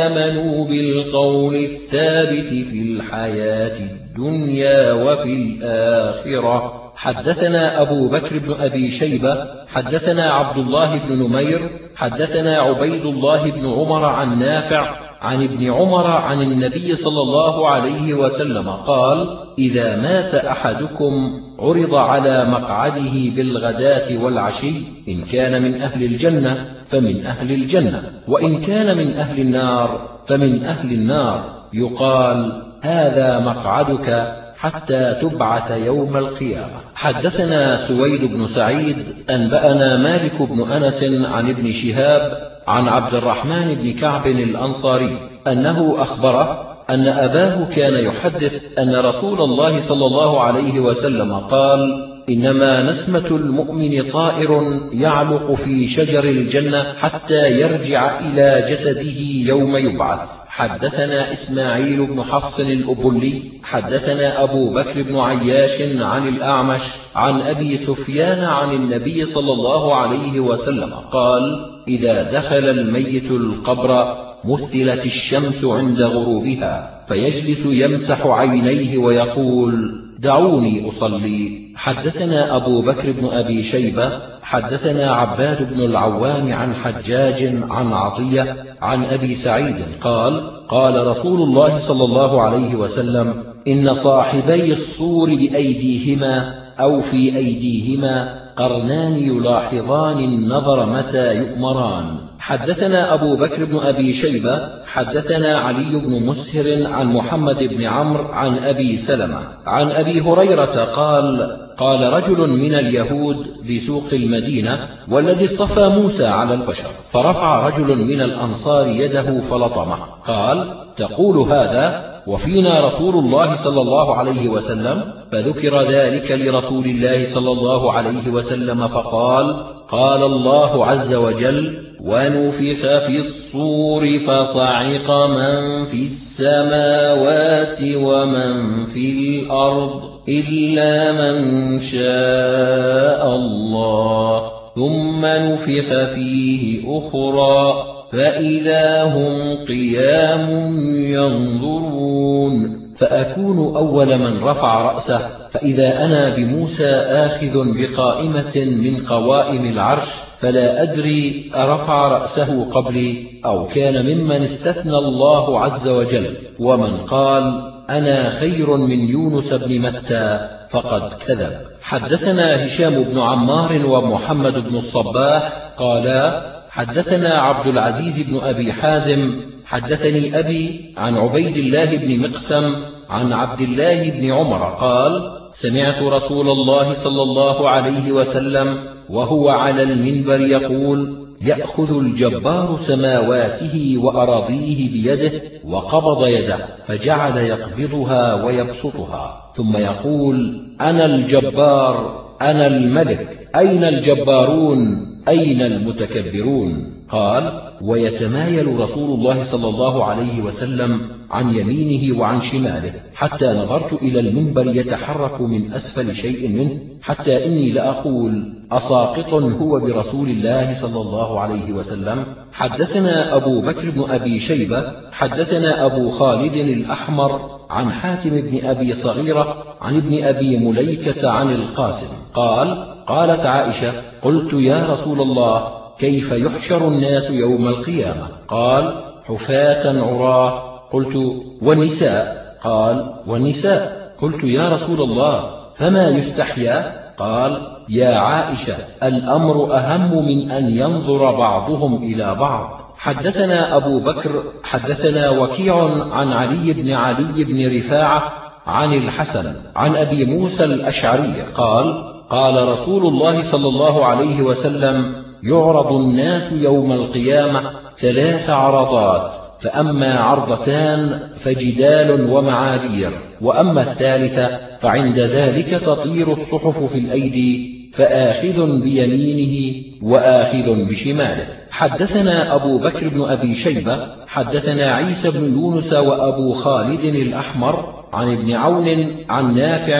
[0.00, 6.82] آمنوا بالقول الثابت في الحياة الدنيا وفي الآخرة.
[6.96, 11.60] حدثنا أبو بكر بن أبي شيبة حدثنا عبد الله بن نمير
[11.96, 18.14] حدثنا عبيد الله بن عمر عن نافع عن ابن عمر عن النبي صلى الله عليه
[18.14, 21.12] وسلم قال إذا مات أحدكم
[21.58, 24.72] عرض على مقعده بالغداة والعشي
[25.08, 30.92] إن كان من أهل الجنة فمن أهل الجنة وإن كان من أهل النار فمن أهل
[30.92, 31.62] النار.
[31.72, 36.80] يقال هذا مقعدك حتى تبعث يوم القيامة.
[36.94, 38.96] حدثنا سويد بن سعيد
[39.30, 46.72] أنبأنا مالك بن أنس عن ابن شهاب عن عبد الرحمن بن كعب الأنصاري أنه أخبره
[46.90, 51.80] أن أباه كان يحدث أن رسول الله صلى الله عليه وسلم قال
[52.28, 60.41] إنما نسمة المؤمن طائر يعلق في شجر الجنة حتى يرجع إلى جسده يوم يبعث.
[60.54, 66.82] حدثنا إسماعيل بن حفص الأبلي حدثنا أبو بكر بن عياش عن الأعمش
[67.14, 71.42] عن أبي سفيان عن النبي صلى الله عليه وسلم قال
[71.88, 81.61] إذا دخل الميت القبر مثلت الشمس عند غروبها فيجلس يمسح عينيه ويقول دعوني أصلي.
[81.76, 84.12] حدثنا أبو بكر بن أبي شيبة
[84.42, 91.78] حدثنا عباد بن العوام عن حجاج عن عطية عن أبي سعيد قال قال رسول الله
[91.78, 101.36] صلى الله عليه وسلم إن صاحبي الصور بأيديهما أو في أيديهما قرنان يلاحظان النظر متى
[101.36, 102.18] يؤمران.
[102.38, 108.58] حدثنا أبو بكر بن أبي شيبة حدثنا علي بن مسهر عن محمد بن عمرو عن
[108.58, 116.26] أبي سلمة عن أبي هريرة قال قال رجل من اليهود بسوق المدينة والذي اصطفى موسى
[116.26, 123.80] على البشر فرفع رجل من الأنصار يده فلطمه قال تقول هذا وفينا رسول الله صلى
[123.80, 131.14] الله عليه وسلم؟ فذكر ذلك لرسول الله صلى الله عليه وسلم فقال قال الله عز
[131.14, 144.52] وجل ونفخ في الصور فصعق من في السماوات ومن في الأرض إلا من شاء الله
[144.74, 150.50] ثم نفخ فيه أخرى فإذا هم قيام
[150.96, 155.18] ينظرون فأكون أول من رفع رأسه
[155.50, 164.06] فإذا أنا بموسى آخذ بقائمة من قوائم العرش فلا أدري أرفع رأسه قبلي أو كان
[164.06, 171.52] ممن استثنى الله عز وجل ومن قال أنا خير من يونس بن متى فقد كذب.
[171.82, 180.38] حدثنا هشام بن عمار ومحمد بن الصباح قالا حدثنا عبد العزيز بن أبي حازم حدثني
[180.38, 182.74] أبي عن عبيد الله بن مقسم
[183.08, 188.78] عن عبد الله بن عمر قال سمعت رسول الله صلى الله عليه وسلم
[189.10, 199.52] وهو على المنبر يقول يأخذ الجبار سماواته وأراضيه بيده وقبض يده فجعل يقبضها ويبسطها.
[199.54, 209.68] ثم يقول أنا الجبار أنا الملك أين الجبارون؟ أين المتكبرون؟ قال ويتمايل رسول الله صلى
[209.68, 211.00] الله عليه وسلم
[211.30, 217.70] عن يمينه وعن شماله حتى نظرت إلى المنبر يتحرك من أسفل شيء منه حتى إني
[217.70, 224.92] لأقول أساقط هو برسول الله صلى الله عليه وسلم؟ حدثنا أبو بكر بن أبي شيبة
[225.12, 232.16] حدثنا أبو خالد الأحمر عن حاتم بن أبي صغيرة عن ابن أبي مليكة عن القاسم.
[232.34, 240.72] قال قالت عائشة قلت يا رسول الله كيف يحشر الناس يوم القيامة؟ قال حفاة عراه.
[240.92, 241.16] قلت
[241.62, 250.50] والنساء قال والنساء قلت يا رسول الله فما يستحيا؟ قال يا عائشة الأمر أهم من
[250.50, 252.91] أن ينظر بعضهم إلى بعض.
[253.02, 255.74] حدثنا أبو بكر حدثنا وكيع
[256.12, 258.32] عن علي بن علي بن رفاعة
[258.66, 265.92] عن الحسن عن أبي موسى الأشعري قال قال رسول الله صلى الله عليه وسلم يعرض
[265.92, 273.10] الناس يوم القيامة ثلاث عرضات فأما عرضتان فجدال ومعاذير
[273.40, 281.46] وأما الثالثة فعند ذلك تطير الصحف في الأيدي فآخذ بيمينه وآخذ بشماله.
[281.70, 288.52] حدثنا أبو بكر بن أبي شيبة حدثنا عيسى بن يونس وأبو خالد الأحمر عن ابن
[288.52, 289.96] عون عن نافع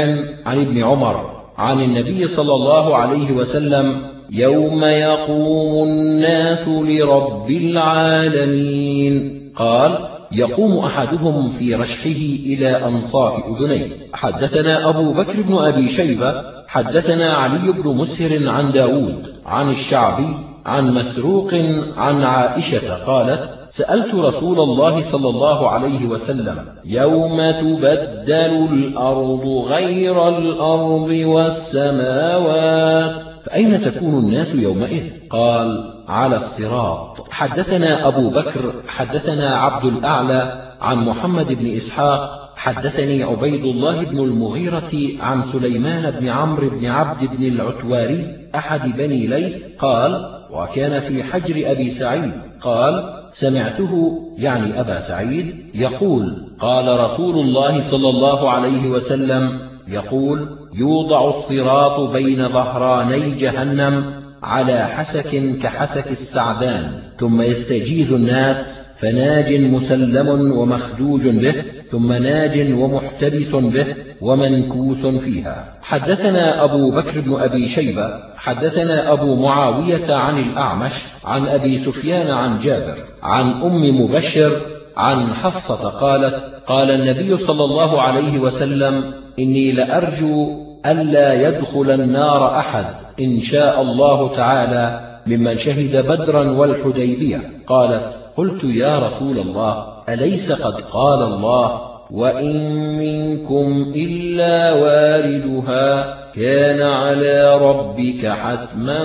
[0.46, 9.42] عن ابن عمر عن النبي صلى الله عليه وسلم يوم يقوم الناس لرب العالمين.
[9.56, 13.86] قال يقوم أحدهم في رشحه إلى أنصاف أذنيه.
[14.12, 20.36] حدثنا أبو بكر بن أبي شيبة حدثنا علي بن مسهر عن داود عن الشعبي
[20.66, 21.54] عن مسروق
[21.96, 31.10] عن عائشة قالت سألت رسول الله صلى الله عليه وسلم يوم تبدل الأرض غير الأرض
[31.24, 37.26] والسماوات؟ فأين تكون الناس يومئذ؟ قال على الصراط.
[37.30, 44.92] حدثنا أبو بكر حدثنا عبد الأعلى عن محمد بن إسحاق حدثني عبيد الله بن المغيرة
[45.20, 51.70] عن سليمان بن عمرو بن عبد بن العتواري أحد بني ليث قال وكان في حجر
[51.70, 52.32] أبي سعيد.
[52.60, 59.58] قال سمعته يعني أبا سعيد يقول قال رسول الله صلى الله عليه وسلم
[59.88, 70.52] يقول يوضع الصراط بين ظهراني جهنم على حسك كحسك السعدان ثم يستجيز الناس فناج مسلم
[70.58, 71.54] ومخدوج به
[71.90, 73.86] ثم ناج ومحتبس به
[74.20, 75.74] ومنكوس فيها.
[75.82, 80.92] حدثنا أبو بكر بن أبي شيبة حدثنا أبو معاوية عن الأعمش
[81.24, 84.52] عن أبي سفيان عن جابر عن أم مبشر
[84.96, 92.84] عن حفصة قالت قال النبي صلى الله عليه وسلم إني لأرجو ألا يدخل النار أحد
[93.20, 97.40] إن شاء الله تعالى ممن شهد بدرا والحديبية.
[97.66, 101.80] قالت قلت يا رسول الله أليس قد قال الله
[102.10, 102.56] وإن
[102.98, 109.04] منكم إلا واردها كان على ربك حتما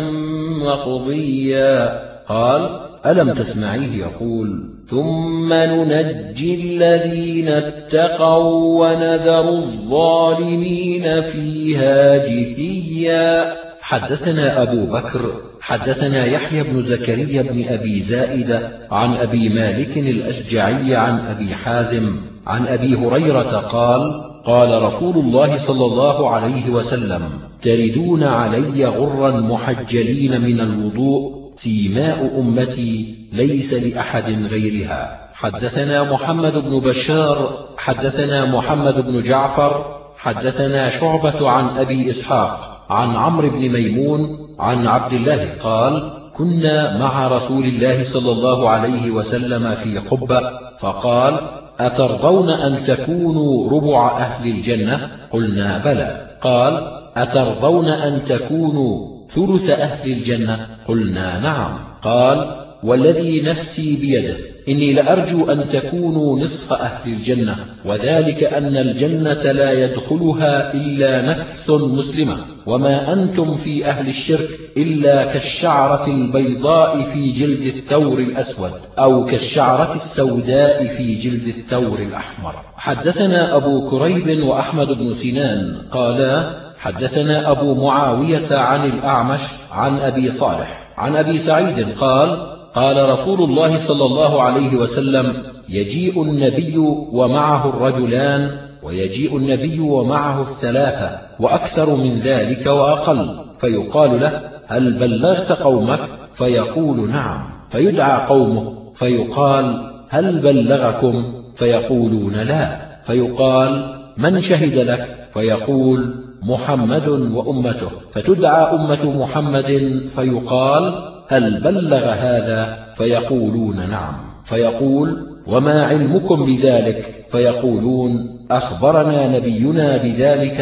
[0.66, 2.00] مقضيا.
[2.28, 13.56] قال ألم تسمعيه يقول ثم ننجي الذين اتقوا ونذر الظالمين فيها جثيا.
[13.82, 21.20] حدثنا أبو بكر حدثنا يحيى بن زكريا بن أبي زائدة عن أبي مالك الأشجعي عن
[21.20, 22.16] أبي حازم
[22.48, 27.22] عن أبي هريرة قال قال رسول الله صلى الله عليه وسلم
[27.62, 35.30] تردون علي غرا محجلين من الوضوء سيماء أمتي ليس لأحد غيرها.
[35.34, 39.86] حدثنا محمد بن بشار حدثنا محمد بن جعفر
[40.18, 47.28] حدثنا شعبة عن أبي إسحاق عن عمرو بن ميمون عن عبد الله قال كنا مع
[47.28, 50.42] رسول الله صلى الله عليه وسلم في قبة.
[50.80, 51.40] فقال
[51.80, 56.38] أترضون أن تكونوا ربع أهل الجنة؟ قلنا بلى.
[56.42, 61.80] قال أترضون أن تكونوا ثلث أهل الجنة؟ قلنا نعم.
[62.02, 64.57] قال والذي نفسي بيده.
[64.70, 72.38] إني لأرجو أن تكونوا نصف أهل الجنة وذلك أن الجنة لا يدخلها إلا نفس مسلمة.
[72.66, 80.88] وما أنتم في أهل الشرك إلا كالشعرة البيضاء في جلد الثور الأسود أو كالشعرة السوداء
[80.88, 82.54] في جلد الثور الأحمر.
[82.76, 89.42] حدثنا أبو كريب وأحمد بن سنان قالا حدثنا أبو معاوية عن الأعمش
[89.72, 96.24] عن أبي صالح عن أبي سعيد قال قال رسول الله صلى الله عليه وسلم يجيء
[96.24, 96.78] النبي
[97.12, 103.40] ومعه الرجلان ويجيء النبي ومعه الثلاثة وأكثر من ذلك وأقل.
[103.60, 106.00] فيقال له هل بلغت قومك؟
[106.34, 107.42] فيقول نعم.
[107.70, 112.80] فيدعى قومه فيقال هل بلغكم؟ فيقولون لا.
[113.04, 117.90] فيقال من شهد لك؟ فيقول محمد وأمته.
[118.12, 124.14] فتدعى أمة محمد فيقال هل بلغ هذا؟ فيقولون نعم.
[124.46, 130.62] فيقول وما علمكم بذلك؟ فيقولون أخبرنا نبينا بذلك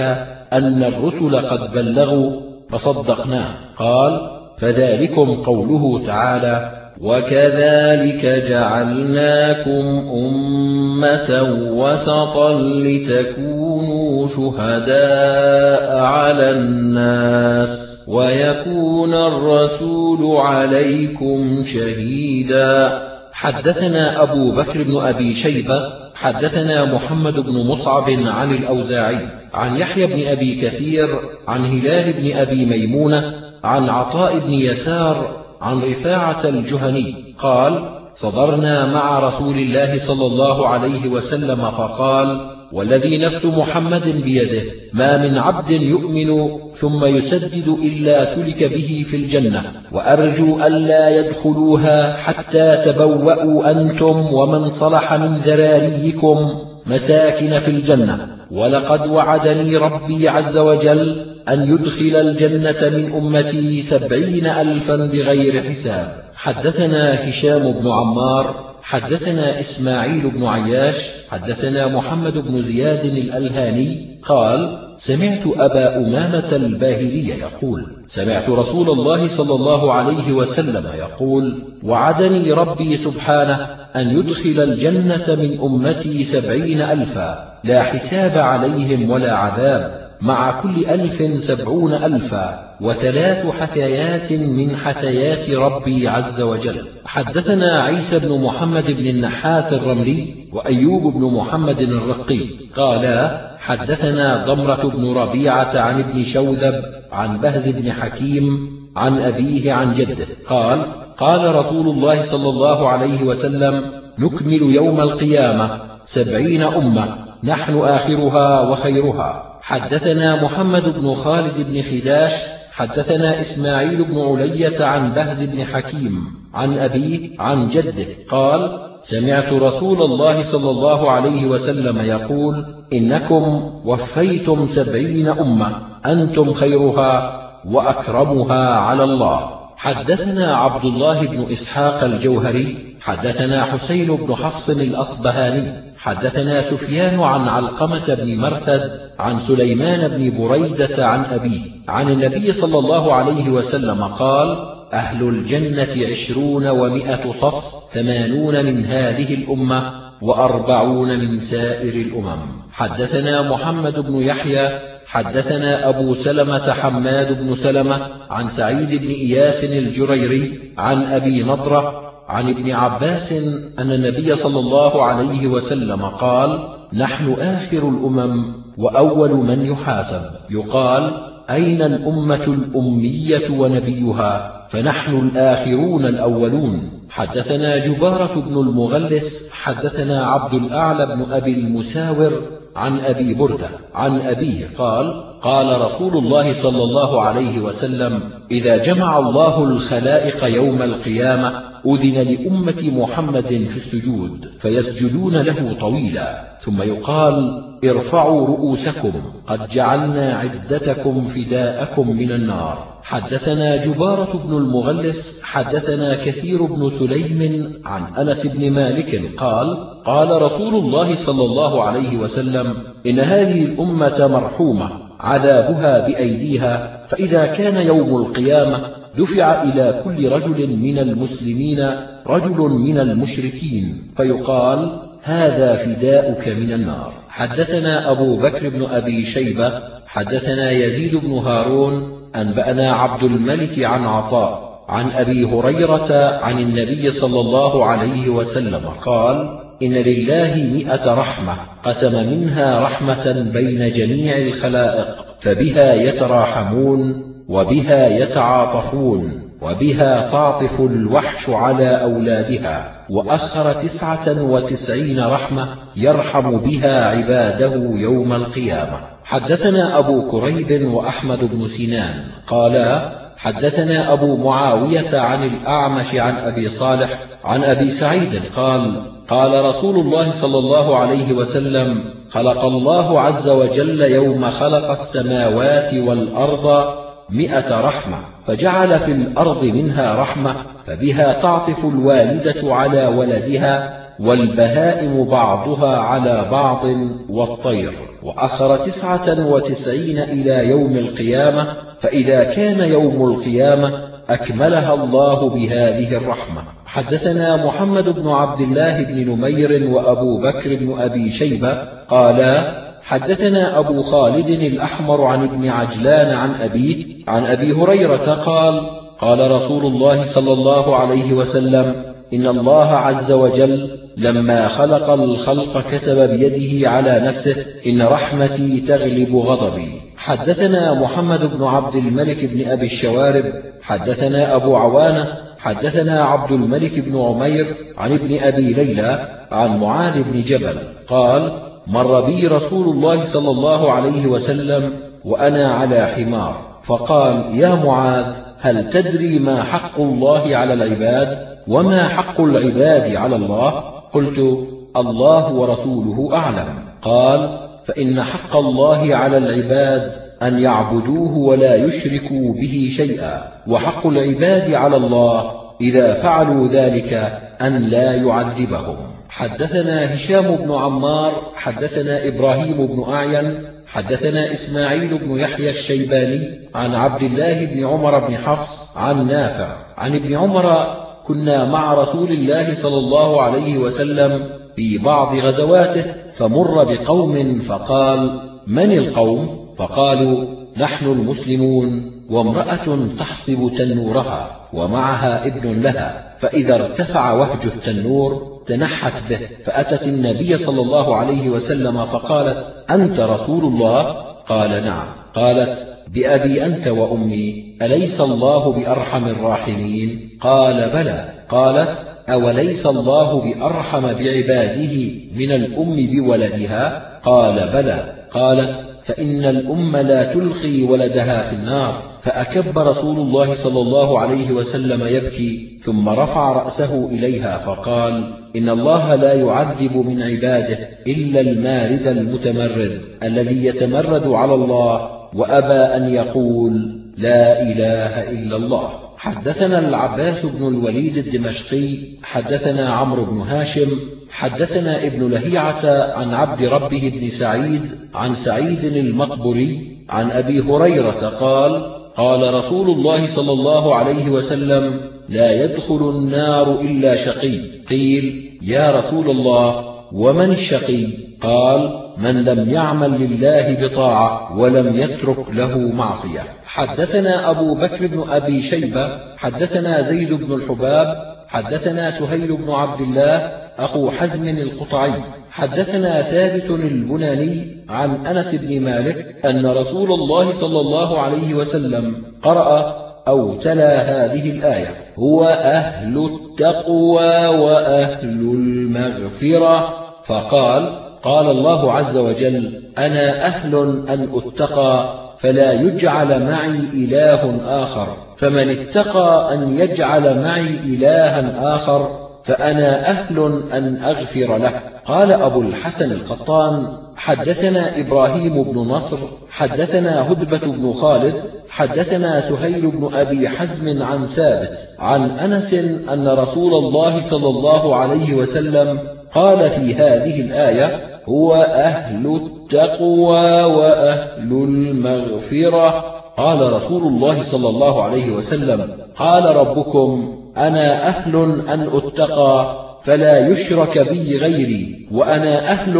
[0.53, 6.71] أن الرسل قد بلغوا فصدقناه قال فذلكم قوله تعالى
[7.01, 11.29] وكذلك جعلناكم أمة
[11.71, 17.94] وسطا لتكونوا شهداء على الناس.
[18.07, 23.01] ويكون الرسول عليكم شهيدا.
[23.31, 30.27] حدثنا أبو بكر بن أبي شيبة حدثنا محمد بن مصعب عن الأوزاعي عن يحيى بن
[30.27, 31.09] أبي كثير
[31.47, 33.33] عن هلال بن أبي ميمونة
[33.63, 41.09] عن عطاء بن يسار عن رفاعة الجهني قال صدرنا مع رسول الله صلى الله عليه
[41.09, 44.61] وسلم فقال والذي نفس محمد بيده
[44.93, 49.63] ما من عبد يؤمن ثم يسدد إلا سلك به في الجنة.
[49.91, 56.37] وأرجو ألا يدخلوها حتى تبوأوا أنتم ومن صلح من ذراريكم
[56.85, 58.37] مساكن في الجنة.
[58.51, 66.07] ولقد وعدني ربي عز وجل أن يدخل الجنة من أمتي سبعين ألفا بغير حساب.
[66.35, 74.59] حدثنا هشام بن عمار حدثنا إسماعيل بن عياش حدثنا محمد بن زياد الألهاني قال
[74.97, 82.97] سمعت أبا أمامة الباهلي يقول سمعت رسول الله صلى الله عليه وسلم يقول وعدني ربي
[82.97, 83.55] سبحانه
[83.95, 90.04] أن يدخل الجنة من أمتي سبعين ألفا لا حساب عليهم ولا عذاب.
[90.21, 96.85] مع كل ألف سبعون ألفا وثلاث حثيات من حثيات ربي عز وجل.
[97.05, 102.39] حدثنا عيسى بن محمد بن النحاس الرملي وأيوب بن محمد الرقي.
[102.75, 109.91] قالا حدثنا ضمرة بن ربيعة عن ابن شوذب عن بهز بن حكيم عن أبيه عن
[109.93, 110.25] جده.
[110.49, 110.85] قال
[111.17, 113.81] قال رسول الله صلى الله عليه وسلم
[114.19, 119.44] نكمل يوم القيامة سبعين أمة نحن آخرها وخيرها.
[119.65, 122.33] حدثنا محمد بن خالد بن خداش
[122.71, 130.01] حدثنا إسماعيل بن علية عن بهز بن حكيم عن أبيه عن جده قال سمعت رسول
[130.01, 133.43] الله صلى الله عليه وسلم يقول إنكم
[133.85, 139.49] وفيتم سبعين أمة أنتم خيرها وأكرمها على الله.
[139.77, 148.13] حدثنا عبد الله بن إسحاق الجوهري حدثنا حسين بن حفص الأصبهاني حدثنا سفيان عن علقمة
[148.13, 154.57] بن مرثد عن سليمان بن بريدة عن أبيه عن النبي صلى الله عليه وسلم قال
[154.93, 162.39] أهل الجنة عشرون ومائة صف ثمانون من هذه الأمة وأربعون من سائر الأمم.
[162.71, 170.73] حدثنا محمد بن يحيى حدثنا أبو سلمة حماد بن سلمة عن سعيد بن إياس الجريري
[170.77, 173.31] عن أبي نضرة عن ابن عباس
[173.79, 180.21] أن النبي صلى الله عليه وسلم قال نحن آخر الأمم وأول من يحاسب.
[180.49, 181.13] يقال
[181.49, 186.95] أين الأمة الأمية ونبيها؟ فنحن الآخرون الأولون.
[187.09, 192.31] حدثنا جبارة بن المغلس حدثنا عبد الأعلى بن أبي المساور
[192.75, 198.19] عن أبي بردة عن أبيه قال قال رسول الله صلى الله عليه وسلم
[198.51, 206.57] إذا جمع الله الخلائق يوم القيامة أذن لأمة محمد في السجود فيسجدون له طويلا.
[206.61, 209.11] ثم يقال ارفعوا رؤوسكم
[209.47, 212.95] قد جعلنا عدتكم فداءكم من النار.
[213.05, 220.75] حدثنا جبارة بن المغلس حدثنا كثير بن سليم عن أنس بن مالك قال قال رسول
[220.75, 222.73] الله صلى الله عليه وسلم
[223.05, 224.89] إن هذه الأمة مرحومة
[225.19, 231.89] عذابها بأيديها فإذا كان يوم القيامة دفع إلى كل رجل من المسلمين
[232.27, 237.13] رجل من المشركين فيقال هذا فداؤك من النار.
[237.29, 239.71] حدثنا أبو بكر بن أبي شيبة
[240.07, 247.39] حدثنا يزيد بن هارون أنبأنا عبد الملك عن عطاء عن أبي هريرة عن النبي صلى
[247.39, 255.93] الله عليه وسلم قال إن لله مئة رحمة قسم منها رحمة بين جميع الخلائق فبها
[255.93, 267.99] يتراحمون وبها يتعاطفون وبها تعطف الوحش على أولادها وأخر تسعة وتسعين رحمة يرحم بها عباده
[267.99, 268.99] يوم القيامة.
[269.23, 272.13] حدثنا أبو كريب وأحمد بن سنان
[272.47, 279.99] قالا حدثنا أبو معاوية عن الأعمش عن أبي صالح عن أبي سعيد قال قال رسول
[279.99, 286.95] الله صلى الله عليه وسلم خلق الله عز وجل يوم خلق السماوات والأرض
[287.29, 296.45] مئة رحمة فجعل في الأرض منها رحمة فبها تعطف الوالدة على ولدها والبهائم بعضها على
[296.51, 296.85] بعض
[297.29, 297.91] والطير.
[298.23, 301.67] وأخر تسعة وتسعين إلى يوم القيامة
[301.99, 303.91] فإذا كان يوم القيامة
[304.29, 306.61] أكملها الله بهذه الرحمة.
[306.85, 314.01] حدثنا محمد بن عبد الله بن نمير وأبو بكر بن أبي شيبة قالا حدثنا أبو
[314.01, 320.53] خالد الأحمر عن ابن عجلان عن أبيه عن أبي هريرة قال قال رسول الله صلى
[320.53, 321.95] الله عليه وسلم
[322.33, 330.01] إن الله عز وجل لما خلق الخلق كتب بيده على نفسه إن رحمتي تغلب غضبي.
[330.17, 333.45] حدثنا محمد بن عبد الملك بن أبي الشوارب
[333.81, 335.27] حدثنا أبو عوانة
[335.57, 337.65] حدثنا عبد الملك بن عمير
[337.97, 340.77] عن ابن أبي ليلى عن معاذ بن جبل
[341.07, 344.93] قال مر بي رسول الله صلى الله عليه وسلم
[345.25, 346.79] وأنا على حمار.
[346.83, 348.25] فقال يا معاذ
[348.59, 353.83] هل تدري ما حق الله على العباد وما حق العباد على الله؟
[354.13, 354.67] قلت
[354.97, 356.75] الله ورسوله أعلم.
[357.01, 360.11] قال فإن حق الله على العباد
[360.43, 365.51] أن يعبدوه ولا يشركوا به شيئا وحق العباد على الله
[365.81, 367.13] إذا فعلوا ذلك
[367.61, 369.14] أن لا يعذبهم.
[369.29, 377.23] حدثنا هشام بن عمار حدثنا إبراهيم بن أعين حدثنا إسماعيل بن يحيى الشيباني عن عبد
[377.23, 382.97] الله بن عمر بن حفص عن نافع عن ابن عمر كنا مع رسول الله صلى
[382.97, 386.03] الله عليه وسلم في بعض غزواته
[386.33, 390.45] فمر بقوم فقال من القوم؟ فقالوا
[390.77, 400.07] نحن المسلمون وامرأة تحصب تنورها ومعها ابن لها فإذا ارتفع وهج التنور تنحت به فأتت
[400.07, 404.03] النبي صلى الله عليه وسلم فقالت أنت رسول الله؟
[404.49, 405.07] قال نعم.
[405.35, 411.29] قالت بأبي أنت وأمي أليس الله بأرحم الراحمين؟ قال بلى.
[411.49, 414.95] قالت أوليس الله بأرحم بعباده
[415.35, 418.15] من الأم بولدها؟ قال بلى.
[418.31, 422.14] قالت فإن الأم لا تلقي ولدها في النار.
[422.25, 429.15] فأكب رسول الله صلى الله عليه وسلم يبكي ثم رفع رأسه إليها فقال إن الله
[429.15, 430.77] لا يعذب من عباده
[431.07, 438.89] إلا المارد المتمرد الذي يتمرد على الله وأبى أن يقول لا إله إلا الله.
[439.17, 443.89] حدثنا العباس بن الوليد الدمشقي حدثنا عمرو بن هاشم
[444.29, 447.81] حدثنا ابن لهيعة عن عبد ربه بن سعيد
[448.13, 455.63] عن سعيد المقبري عن أبي هريرة قال قال رسول الله صلى الله عليه وسلم لا
[455.63, 457.59] يدخل النار إلا شقي.
[457.89, 461.07] قيل يا رسول الله ومن الشقي؟
[461.41, 466.39] قال من لم يعمل لله بطاعة ولم يترك له معصية.
[466.65, 473.37] حدثنا أبو بكر بن أبي شيبة حدثنا زيد بن الحباب حدثنا سهيل بن عبد الله
[473.79, 475.11] أخو حزم القطعي.
[475.51, 483.05] حدثنا ثابت البناني عن أنس بن مالك أن رسول الله صلى الله عليه وسلم قرأ
[483.27, 484.87] أو تلا هذه الآية
[485.19, 493.75] هو أهل التقوى وأهل المغفرة فقال قال الله عز وجل أنا أهل
[494.09, 503.09] أن أتقى فلا يجعل معي إله آخر فمن اتقى أن يجعل معي إلها آخر فأنا
[503.09, 504.81] أهل أن أغفر له.
[505.05, 509.17] قال أبو الحسن القطان حدثنا إبراهيم بن نصر
[509.49, 511.33] حدثنا هدبة بن خالد
[511.69, 515.73] حدثنا سهيل بن أبي حزم عن ثابت عن أنس
[516.09, 518.99] أن رسول الله صلى الله عليه وسلم
[519.33, 526.14] قال في هذه الآية هو أهل التقوى وأهل المغفرة.
[526.37, 531.35] قال رسول الله صلى الله عليه وسلم قال ربكم أنا أهل
[531.67, 535.93] أن أتقى فلا يشرك بي غيري وأنا أهل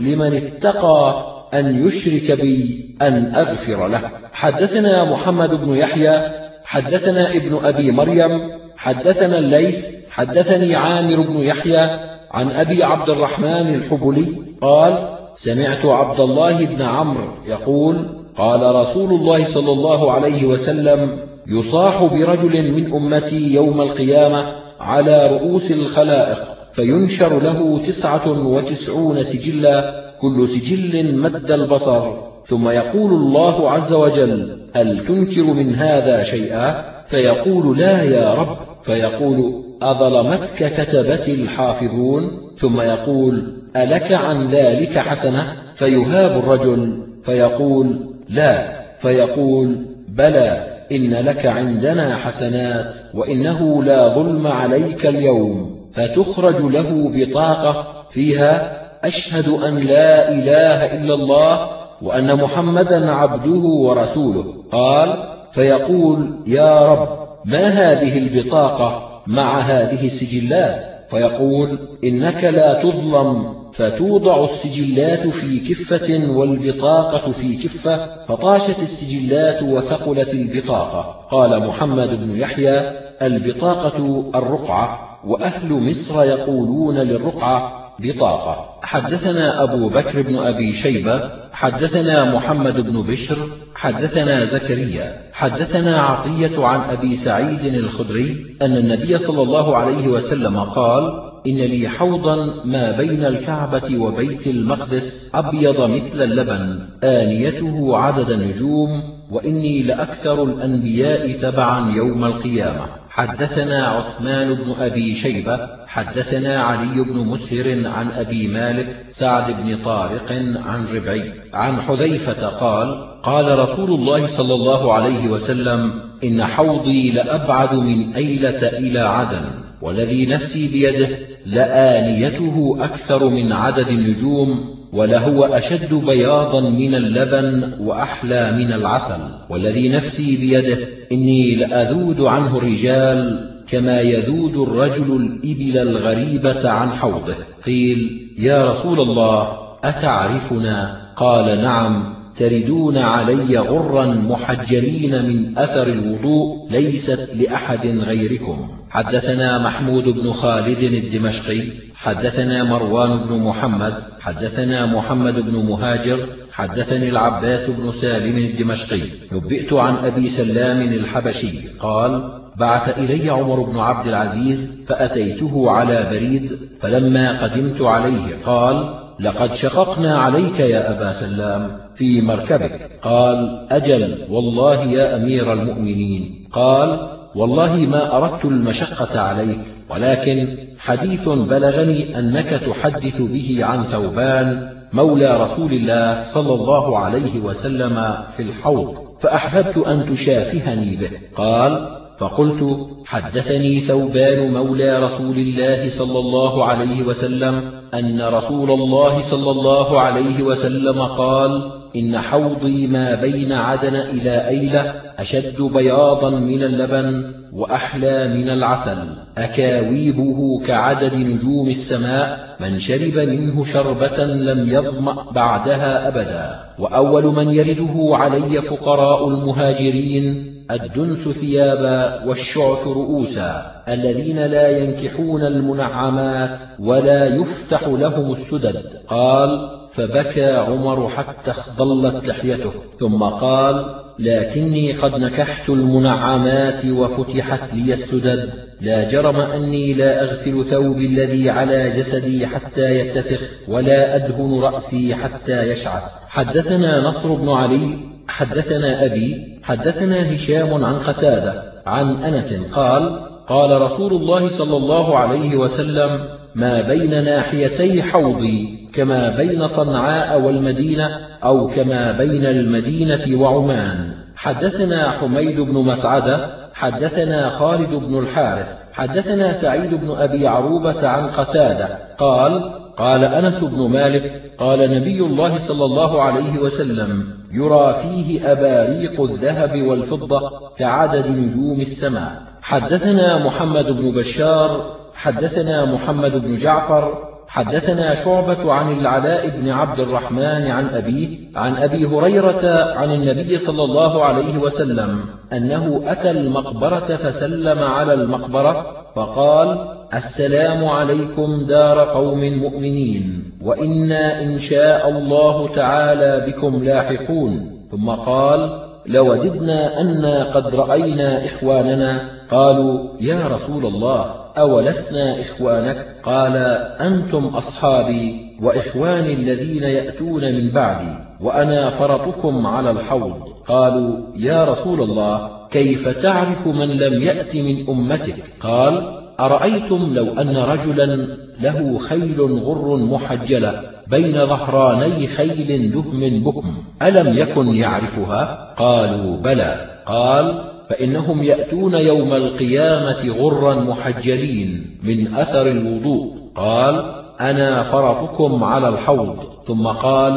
[0.00, 1.24] لمن اتقى
[1.54, 4.00] أن يشرك بي أن أغفر له.
[4.32, 6.20] حدثنا محمد بن يحيى
[6.64, 11.90] حدثنا ابن أبي مريم حدثنا الليث حدثني عامر بن يحيى
[12.30, 14.26] عن أبي عبد الرحمن الحبلي
[14.60, 22.04] قال سمعت عبد الله بن عمرو يقول قال رسول الله صلى الله عليه وسلم يصاح
[22.04, 24.44] برجل من أمتي يوم القيامة
[24.80, 26.38] على رؤوس الخلائق
[26.72, 32.32] فينشر له تسعة وتسعون سجلا كل سجل مد البصر.
[32.46, 38.56] ثم يقول الله عز وجل هل تنكر من هذا شيئا؟ فيقول لا يا رب.
[38.82, 47.02] فيقول أظلمتك كتبت الحافظون؟ ثم يقول ألك عن ذلك حسنة؟ فيهاب الرجل.
[47.22, 48.82] فيقول لا.
[48.98, 55.82] فيقول بلى إن لك عندنا حسنات وإنه لا ظلم عليك اليوم.
[55.92, 61.68] فتخرج له بطاقة فيها أشهد أن لا إله إلا الله
[62.02, 64.54] وأن محمدا عبده ورسوله.
[64.72, 74.44] قال فيقول يا رب ما هذه البطاقة مع هذه السجلات؟ فيقول إنك لا تظلم فتوضع
[74.44, 81.26] السجلات في كفة والبطاقة في كفة فطاشت السجلات وثقلت البطاقة.
[81.30, 82.80] قال محمد بن يحيى
[83.22, 88.78] البطاقة الرقعة وأهل مصر يقولون للرقعة بطاقة.
[88.82, 93.36] حدثنا أبو بكر بن أبي شيبة حدثنا محمد بن بشر
[93.74, 101.32] حدثنا زكريا حدثنا عطية عن أبي سعيد الخدري أن النبي صلى الله عليه وسلم قال
[101.46, 109.82] إن لي حوضا ما بين الكعبة وبيت المقدس أبيض مثل اللبن آنيته عدد نجوم وإني
[109.82, 112.86] لأكثر الأنبياء تبعا يوم القيامة.
[113.08, 120.32] حدثنا عثمان بن أبي شيبة حدثنا علي بن مسهر عن أبي مالك سعد بن طارق
[120.66, 121.32] عن ربعي.
[121.54, 125.92] عن حذيفة قال قال رسول الله صلى الله عليه وسلم
[126.24, 129.44] إن حوضي لأبعد من أيلة إلى عدن
[129.82, 131.08] والذي نفسي بيده
[131.46, 139.22] لآنيته أكثر من عدد النجوم ولهو أشد بياضا من اللبن وأحلى من العسل.
[139.50, 140.78] والذي نفسي بيده
[141.12, 147.34] إني لأذود عنه الرجال كما يذود الرجل الإبل الغريبة عن حوضه.
[147.66, 152.12] قيل يا رسول الله أتعرفنا؟ قال نعم.
[152.36, 158.68] تردون علي غرا محجلين من أثر الوضوء ليست لأحد غيركم.
[158.92, 161.62] حدثنا محمود بن خالد الدمشقي
[161.94, 166.18] حدثنا مروان بن محمد حدثنا محمد بن مهاجر
[166.52, 169.00] حدثني العباس بن سالم الدمشقي.
[169.32, 176.58] نبئت عن أبي سلام الحبشي قال بعث إلي عمر بن عبد العزيز فأتيته على بريد
[176.80, 182.98] فلما قدمت عليه قال لقد شققنا عليك يا أبا سلام في مركبك.
[183.02, 186.48] قال أجل والله يا أمير المؤمنين.
[186.52, 189.58] قال والله ما أردت المشقة عليك
[189.90, 198.16] ولكن حديث بلغني أنك تحدث به عن ثوبان مولى رسول الله صلى الله عليه وسلم
[198.36, 201.10] في الحوض فأحببت أن تشافهني به.
[201.36, 209.50] قال فقلت حدثني ثوبان مولى رسول الله صلى الله عليه وسلم أن رسول الله صلى
[209.50, 214.80] الله عليه وسلم قال إن حوضي ما بين عدن إلى أيلة
[215.18, 218.98] أشد بياضا من اللبن وأحلى من العسل
[219.38, 228.16] أكاويبه كعدد نجوم السماء من شرب منه شربة لم يظمأ بعدها أبدا وأول من يرده
[228.16, 238.92] علي فقراء المهاجرين الدنس ثيابا والشعث رؤوسا الذين لا ينكحون المنعمات ولا يفتح لهم السدد.
[239.08, 248.50] قال فبكى عمر حتى اخضلت لحيته ثم قال لكني قد نكحت المنعمات وفتحت لي السدد
[248.80, 255.62] لا جرم أني لا أغسل ثوبي الذي على جسدي حتى يتسخ ولا أدهن رأسي حتى
[255.62, 256.02] يشعث.
[256.28, 257.96] حدثنا نصر بن علي
[258.28, 265.56] حدثنا أبي حدثنا هشام عن قتادة عن أنس قال قال رسول الله صلى الله عليه
[265.56, 266.20] وسلم
[266.54, 274.12] ما بين ناحيتي حوضي كما بين صنعاء والمدينة أو كما بين المدينة وعمان.
[274.36, 281.98] حدثنا حميد بن مسعدة حدثنا خالد بن الحارث حدثنا سعيد بن أبي عروبة عن قتادة.
[282.18, 282.52] قال
[282.96, 289.82] قال أنس بن مالك قال نبي الله صلى الله عليه وسلم يرى فيه أباريق الذهب
[289.82, 290.40] والفضة
[290.78, 292.42] كعدد نجوم السماء.
[292.62, 300.70] حدثنا محمد بن بشار حدثنا محمد بن جعفر حدثنا شعبة عن العلاء بن عبد الرحمن
[300.70, 307.78] عن أبيه عن أبي هريرة عن النبي صلى الله عليه وسلم أنه أتى المقبرة فسلم
[307.78, 317.72] على المقبرة فقال السلام عليكم دار قوم مؤمنين وإنا إن شاء الله تعالى بكم لاحقون.
[317.90, 322.20] ثم قال لوددنا أنا قد رأينا إخواننا.
[322.50, 324.41] قالوا يا رسول الله.
[324.58, 326.56] أولسنا إخوانك؟ قال
[327.00, 331.08] أنتم أصحابي وإخواني الذين يأتون من بعدي
[331.40, 333.32] وأنا فرطكم على الحوض.
[333.68, 340.56] قالوا يا رسول الله كيف تعرف من لم يأت من أمتك؟ قال أرأيتم لو أن
[340.56, 349.90] رجلا له خيل غر محجلة بين ظهراني خيل دهم بكم ألم يكن يعرفها؟ قالوا بلى.
[350.06, 356.34] قال فإنهم يأتون يوم القيامة غرا محجلين من أثر الوضوء.
[356.56, 359.36] قال أنا فرطكم على الحوض.
[359.64, 360.32] ثم قال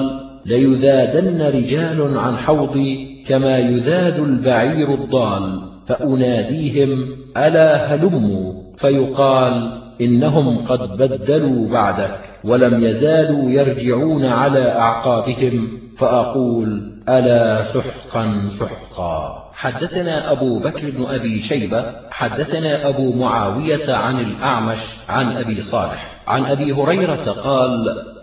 [0.46, 7.08] ليذادن رجال عن حوضي كما يذاد البعير الضال فأناديهم
[7.38, 15.68] ألا هلموا؟ فيقال إنهم قد بدلوا بعدك ولم يزالوا يرجعون على أعقابهم
[15.98, 19.45] فأقول ألا سحقا سحقا.
[19.56, 24.80] حدثنا أبو بكر بن أبي شيبة حدثنا أبو معاوية عن الأعمش
[25.10, 26.15] عن أبي صالح.
[26.28, 27.70] عن أبي هريرة قال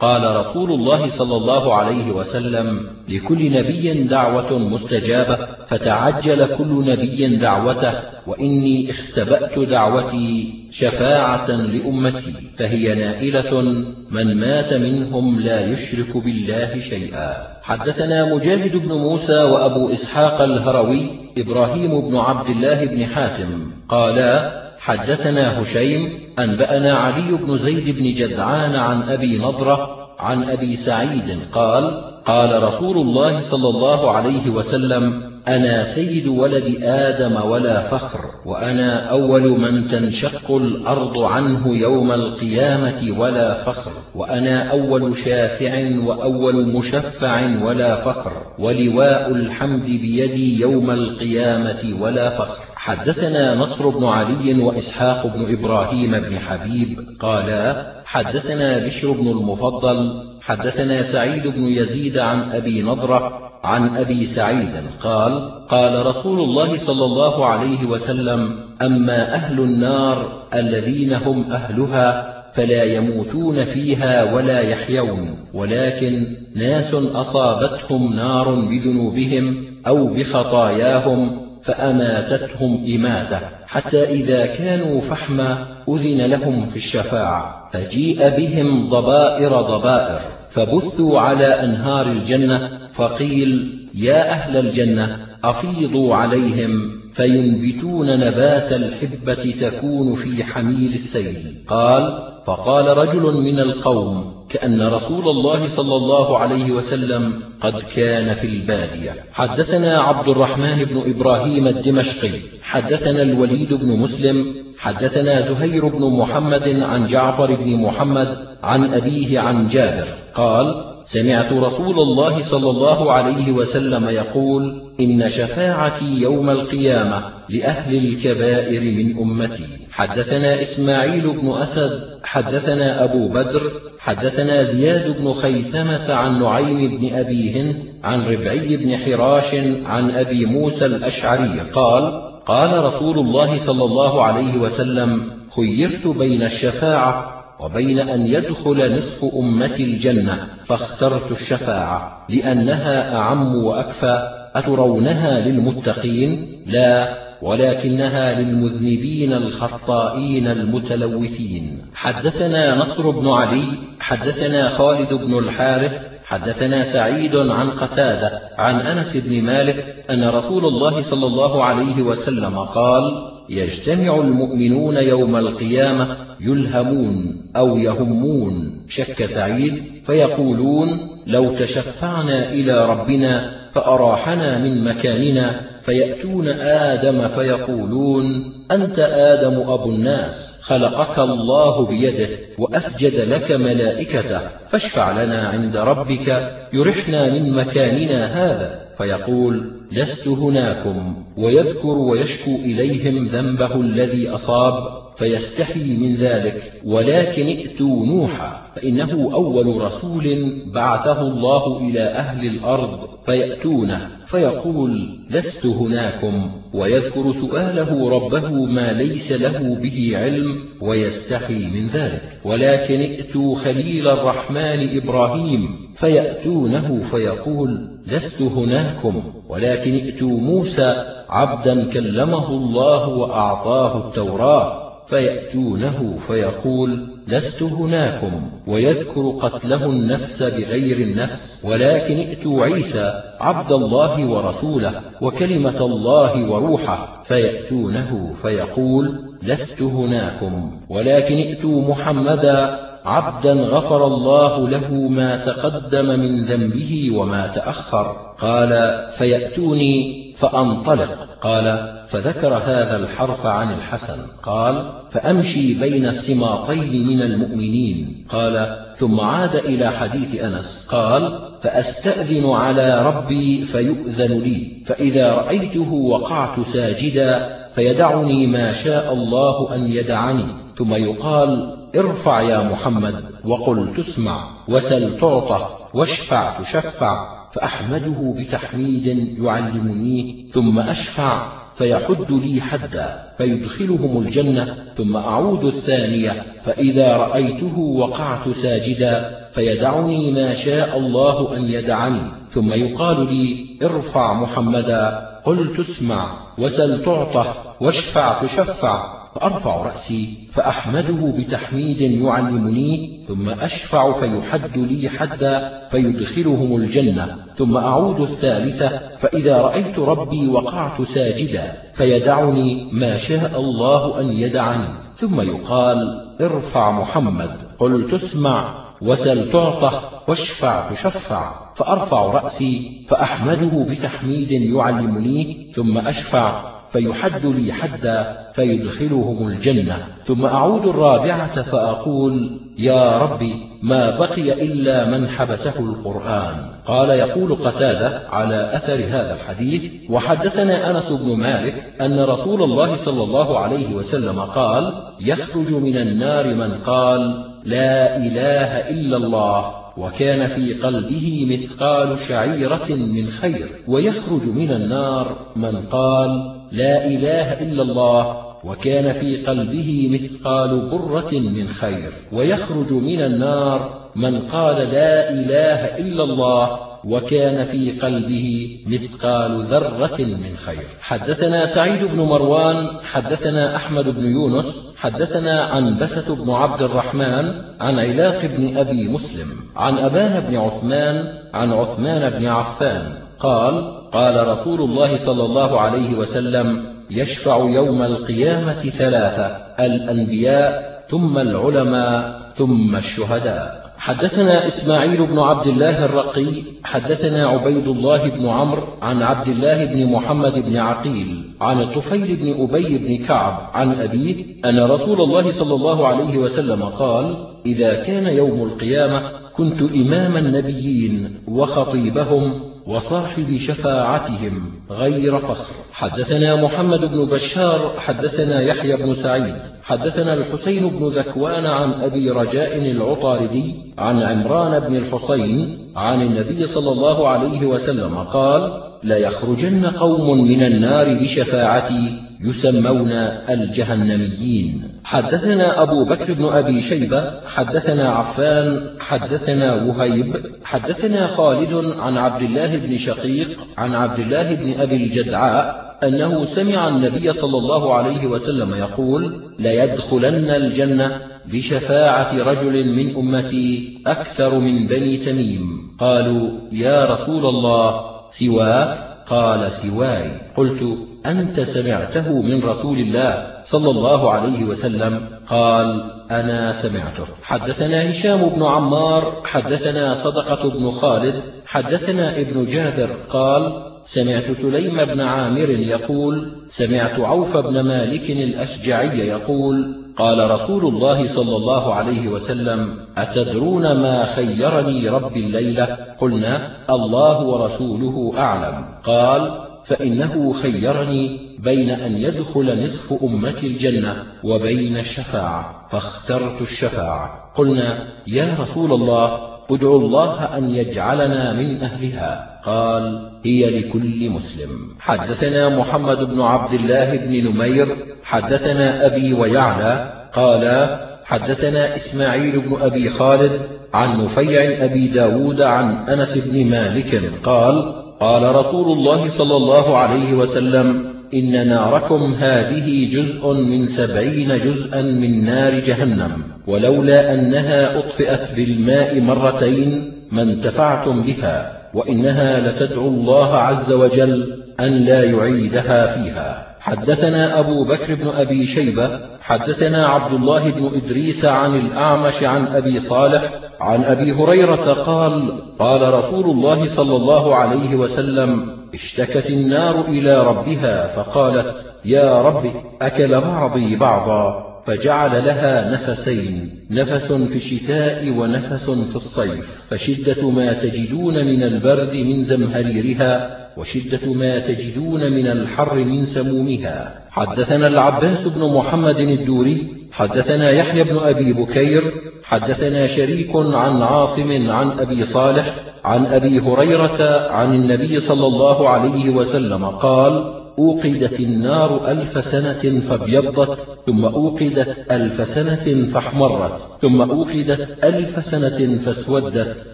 [0.01, 7.93] قال رسول الله صلى الله عليه وسلم لكل نبي دعوة مستجابة فتعجل كل نبي دعوته
[8.27, 13.63] وإني اختبأت دعوتي شفاعة لأمتي فهي نائلة
[14.11, 17.53] من مات منهم لا يشرك بالله شيئا.
[17.63, 25.63] حدثنا مجاهد بن موسى وأبو إسحاق الهروي إبراهيم بن عبد الله بن حاتم قالا حدثنا
[25.63, 32.63] هشيم أنبأنا علي بن زيد بن جدعان عن أبي نضرة عن أبي سعيد قال قال
[32.63, 39.89] رسول الله صلى الله عليه وسلم أنا سيد ولد آدم ولا فخر وأنا أول من
[39.89, 49.31] تنشق الأرض عنه يوم القيامة ولا فخر وأنا أول شافع وأول مشفع ولا فخر ولواء
[49.31, 52.72] الحمد بيدي يوم القيامة ولا فخر.
[52.83, 61.03] حدثنا نصر بن علي وإسحاق بن إبراهيم بن حبيب قالا حدثنا بشر بن المفضل حدثنا
[61.03, 64.71] سعيد بن يزيد عن أبي نضرة عن أبي سعيد
[65.03, 72.85] قال قال رسول الله صلى الله عليه وسلم أما أهل النار الذين هم أهلها فلا
[72.85, 84.47] يموتون فيها ولا يحيون ولكن ناس أصابتهم نار بذنوبهم أو بخطاياهم فأماتتهم إماتة حتى إذا
[84.47, 90.21] كانوا فحما أذن لهم في الشفاعة فجيء بهم ضبائر ضبائر
[90.51, 96.71] فبثوا على أنهار الجنة فقيل يا أهل الجنة أفيضوا عليهم
[97.13, 101.65] فينبتون نبات الحبة تكون في حميل السيل.
[101.69, 108.47] قال فقال رجل من القوم كأن رسول الله صلى الله عليه وسلم قد كان في
[108.47, 109.25] البادية.
[109.33, 117.07] حدثنا عبد الرحمن بن إبراهيم الدمشقي حدثنا الوليد بن مسلم حدثنا زهير بن محمد عن
[117.07, 124.09] جعفر بن محمد عن أبيه عن جابر قال سمعت رسول الله صلى الله عليه وسلم
[124.09, 129.65] يقول إن شفاعتي يوم القيامة لأهل الكبائر من أمتي.
[129.91, 137.61] حدثنا إسماعيل بن أسد حدثنا أبو بدر حدثنا زياد بن خيثمة عن نعيم بن أبي
[137.61, 139.55] هند عن ربعي بن حراش
[139.85, 141.61] عن أبي موسى الأشعري.
[141.73, 149.35] قال قال رسول الله صلى الله عليه وسلم خيرت بين الشفاعة وبين أن يدخل نصف
[149.35, 154.42] أمتي الجنة فاخترت الشفاعة لأنها أعم وأكفى.
[154.55, 161.79] أترونها للمتقين؟ لا ولكنها للمذنبين الخطائين المتلوثين.
[161.95, 163.65] حدثنا نصر بن علي
[164.01, 171.01] حدثنا خالد بن الحارث حدثنا سعيد عن قتادة عن أنس بن مالك أن رسول الله
[171.01, 173.03] صلى الله عليه وسلم قال
[173.49, 178.85] يجتمع المؤمنون يوم القيامة يلهمون أو يهمون.
[178.89, 180.89] شك سعيد فيقولون
[181.27, 191.19] لو تشفعنا إلى ربنا فأراحنا من مكاننا فيأتون آدم فيقولون أنت آدم أبو الناس خلقك
[191.19, 192.29] الله بيده
[192.59, 198.83] وأسجد لك ملائكته فاشفع لنا عند ربك يرحنا من مكاننا هذا.
[198.99, 205.02] فيقول لست هناكم ويذكر ويشكو إليهم ذنبه الذي أصاب.
[205.17, 206.73] فيستحي من ذلك.
[206.85, 216.51] ولكن ائتوا نوحا فإنه أول رسول بعثه الله إلى أهل الأرض فيأتونه فيقول لست هناكم.
[216.75, 222.41] ويذكر سؤاله ربه ما ليس له به علم ويستحي من ذلك.
[222.45, 229.23] ولكن ائتوا خليل الرحمن إبراهيم فيأتونه فيقول لست هناكم.
[229.49, 234.82] ولكن ائتوا موسى عبدا كلمه الله وأعطاه التوراة
[235.13, 245.01] فيأتونه فيقول لست هناكم ويذكر قتله النفس بغير النفس ولكن ائتوا عيسى عبد الله ورسوله
[245.21, 255.37] وكلمة الله وروحه فيأتونه فيقول لست هناكم ولكن ائتوا محمدا عبدا غفر الله له ما
[255.37, 258.17] تقدم من ذنبه وما تأخر.
[258.41, 258.71] قال
[259.13, 261.27] فيأتوني فأنطلق.
[261.43, 268.27] قال فذكر هذا الحرف عن الحسن قال فأمشي بين السماطين من المؤمنين.
[268.29, 276.61] قال ثم عاد إلى حديث أنس قال فأستأذن على ربي فيؤذن لي فإذا رأيته وقعت
[276.61, 280.47] ساجدا فيدعني ما شاء الله أن يدعني.
[280.77, 289.07] ثم يقال ارفع يا محمد وقل تسمع وسل تعطى واشفع تشفع فأحمده بتحميد
[289.39, 299.43] يعلمنيه ثم أشفع فيحد لي حدا فيدخلهم الجنة ثم أعود الثانية فإذا رأيته وقعت ساجدا
[299.55, 306.27] فيدعني ما شاء الله أن يدعني ثم يقال لي ارفع محمدا قل تسمع
[306.59, 309.22] وسل تعطى واشفع تشفع.
[309.35, 319.17] فأرفع رأسي فأحمده بتحميد يعلمني ثم أشفع فيحد لي حدا فيدخلهم الجنة ثم أعود الثالثة
[319.19, 325.99] فإذا رأيت ربي وقعت ساجدا فيدعني ما شاء الله أن يدعني ثم يقال
[326.41, 336.73] ارفع محمد قل تسمع وسل تعطى واشفع تشفع فأرفع رأسي فأحمده بتحميد يعلمني ثم أشفع
[336.93, 340.07] فيحد لي حدا فيدخلهم الجنة.
[340.25, 346.73] ثم أعود الرابعة فأقول يا ربي ما بقي إلا من حبسه القرآن.
[346.87, 353.23] قال يقول قتادة على أثر هذا الحديث وحدثنا أنس بن مالك أن رسول الله صلى
[353.23, 360.75] الله عليه وسلم قال يخرج من النار من قال لا إله إلا الله وكان في
[360.75, 369.13] قلبه مثقال شعيرة من خير ويخرج من النار من قال لا إله إلا الله وكان
[369.13, 376.79] في قلبه مثقال برة من خير ويخرج من النار من قال لا إله إلا الله
[377.05, 380.87] وكان في قلبه مثقال ذرة من خير.
[381.01, 387.99] حدثنا سعيد بن مروان حدثنا أحمد بن يونس حدثنا عن بسة بن عبد الرحمن عن
[387.99, 393.22] علاق بن أبي مسلم عن أبان بن عثمان عن عثمان بن عفان.
[393.43, 399.47] قال قال رسول الله صلى الله عليه وسلم يشفع يوم القيامة ثلاثة
[399.81, 403.83] الأنبياء ثم العلماء ثم الشهداء.
[403.97, 410.13] حدثنا إسماعيل بن عبد الله الرقي حدثنا عبيد الله بن عمرو عن عبد الله بن
[410.13, 415.75] محمد بن عقيل عن الطفيل بن أبي بن كعب عن أبيه أن رسول الله صلى
[415.75, 419.23] الله عليه وسلم قال إذا كان يوم القيامة
[419.57, 425.75] كنت إمام النبيين وخطيبهم وصاحب شفاعتهم غير فخر.
[425.93, 432.91] حدثنا محمد بن بشار حدثنا يحيى بن سعيد حدثنا الحسين بن ذكوان عن أبي رجاء
[432.91, 440.63] العطاردي عن عمران بن الحسين عن النبي صلى الله عليه وسلم قال ليخرجن قوم من
[440.63, 443.13] النار بشفاعتي يسمون
[443.51, 444.83] الجهنميين.
[445.05, 452.77] حدثنا أبو بكر بن أبي شيبة حدثنا عفان حدثنا وهيب حدثنا خالد عن عبد الله
[452.77, 458.75] بن شقيق عن عبد الله بن أبي الجدعاء أنه سمع النبي صلى الله عليه وسلم
[458.75, 461.21] يقول ليدخلن الجنة
[461.53, 468.01] بشفاعة رجل من أمتي أكثر من بني تميم قالوا يا رسول الله
[468.31, 470.83] سواك قال سواي قلت
[471.27, 477.27] أنت سمعته من رسول الله صلى الله عليه وسلم؟ قال أنا سمعته.
[477.43, 485.21] حدثنا هشام بن عمار حدثنا صدقة بن خالد حدثنا ابن جابر قال سمعت سليم بن
[485.21, 492.97] عامر يقول سمعت عوف بن مالك الأشجعي يقول قال رسول الله صلى الله عليه وسلم
[493.17, 498.85] أتدرون ما خيرني ربي الليلة؟ قلنا الله ورسوله أعلم.
[499.05, 507.53] قال فإنه خيرني بين أن يدخل نصف أمتي الجنة وبين الشفاعة فاخترت الشفاعة.
[507.55, 509.39] قلنا يا رسول الله
[509.71, 512.52] ادعو الله أن يجعلنا من أهلها.
[512.65, 514.69] قال هي لكل مسلم.
[515.01, 517.87] حدثنا محمد بن عبد الله بن نمير
[518.25, 523.61] حدثنا أبي ويعلى قال حدثنا إسماعيل بن أبي خالد
[523.95, 530.35] عن نفيع أبي داود عن أنس بن مالك قال قال رسول الله صلى الله عليه
[530.35, 539.21] وسلم إن ناركم هذه جزء من سبعين جزءا من نار جهنم ولولا أنها أطفئت بالماء
[539.21, 541.82] مرتين ما انتفعتم بها.
[541.95, 546.73] وإنها لتدعو الله عز وجل أن لا يعيدها فيها.
[546.81, 553.01] حدثنا أبو بكر بن أبي شيبة حدثنا عبد الله بن إدريس عن الأعمش عن أبي
[553.01, 560.47] صالح عن أبي هريرة قال قال رسول الله صلى الله عليه وسلم اشتكت النار إلى
[560.47, 569.17] ربها فقالت يا رب أكل بعضي بعضا؟ فجعل لها نفسين نفس في الشتاء ونفس في
[569.17, 569.87] الصيف.
[569.91, 577.23] فشدة ما تجدون من البرد من زمهريرها وشدة ما تجدون من الحر من سمومها.
[577.31, 582.03] حدثنا العباس بن محمد الدوري حدثنا يحيى بن أبي بكير
[582.45, 589.31] حدثنا شريك عن عاصم عن أبي صالح عن أبي هريرة عن النبي صلى الله عليه
[589.31, 598.45] وسلم قال أوقدت النار ألف سنة فابيضت ثم أوقدت ألف سنة فاحمرت ثم أوقدت ألف
[598.45, 599.77] سنة فاسودت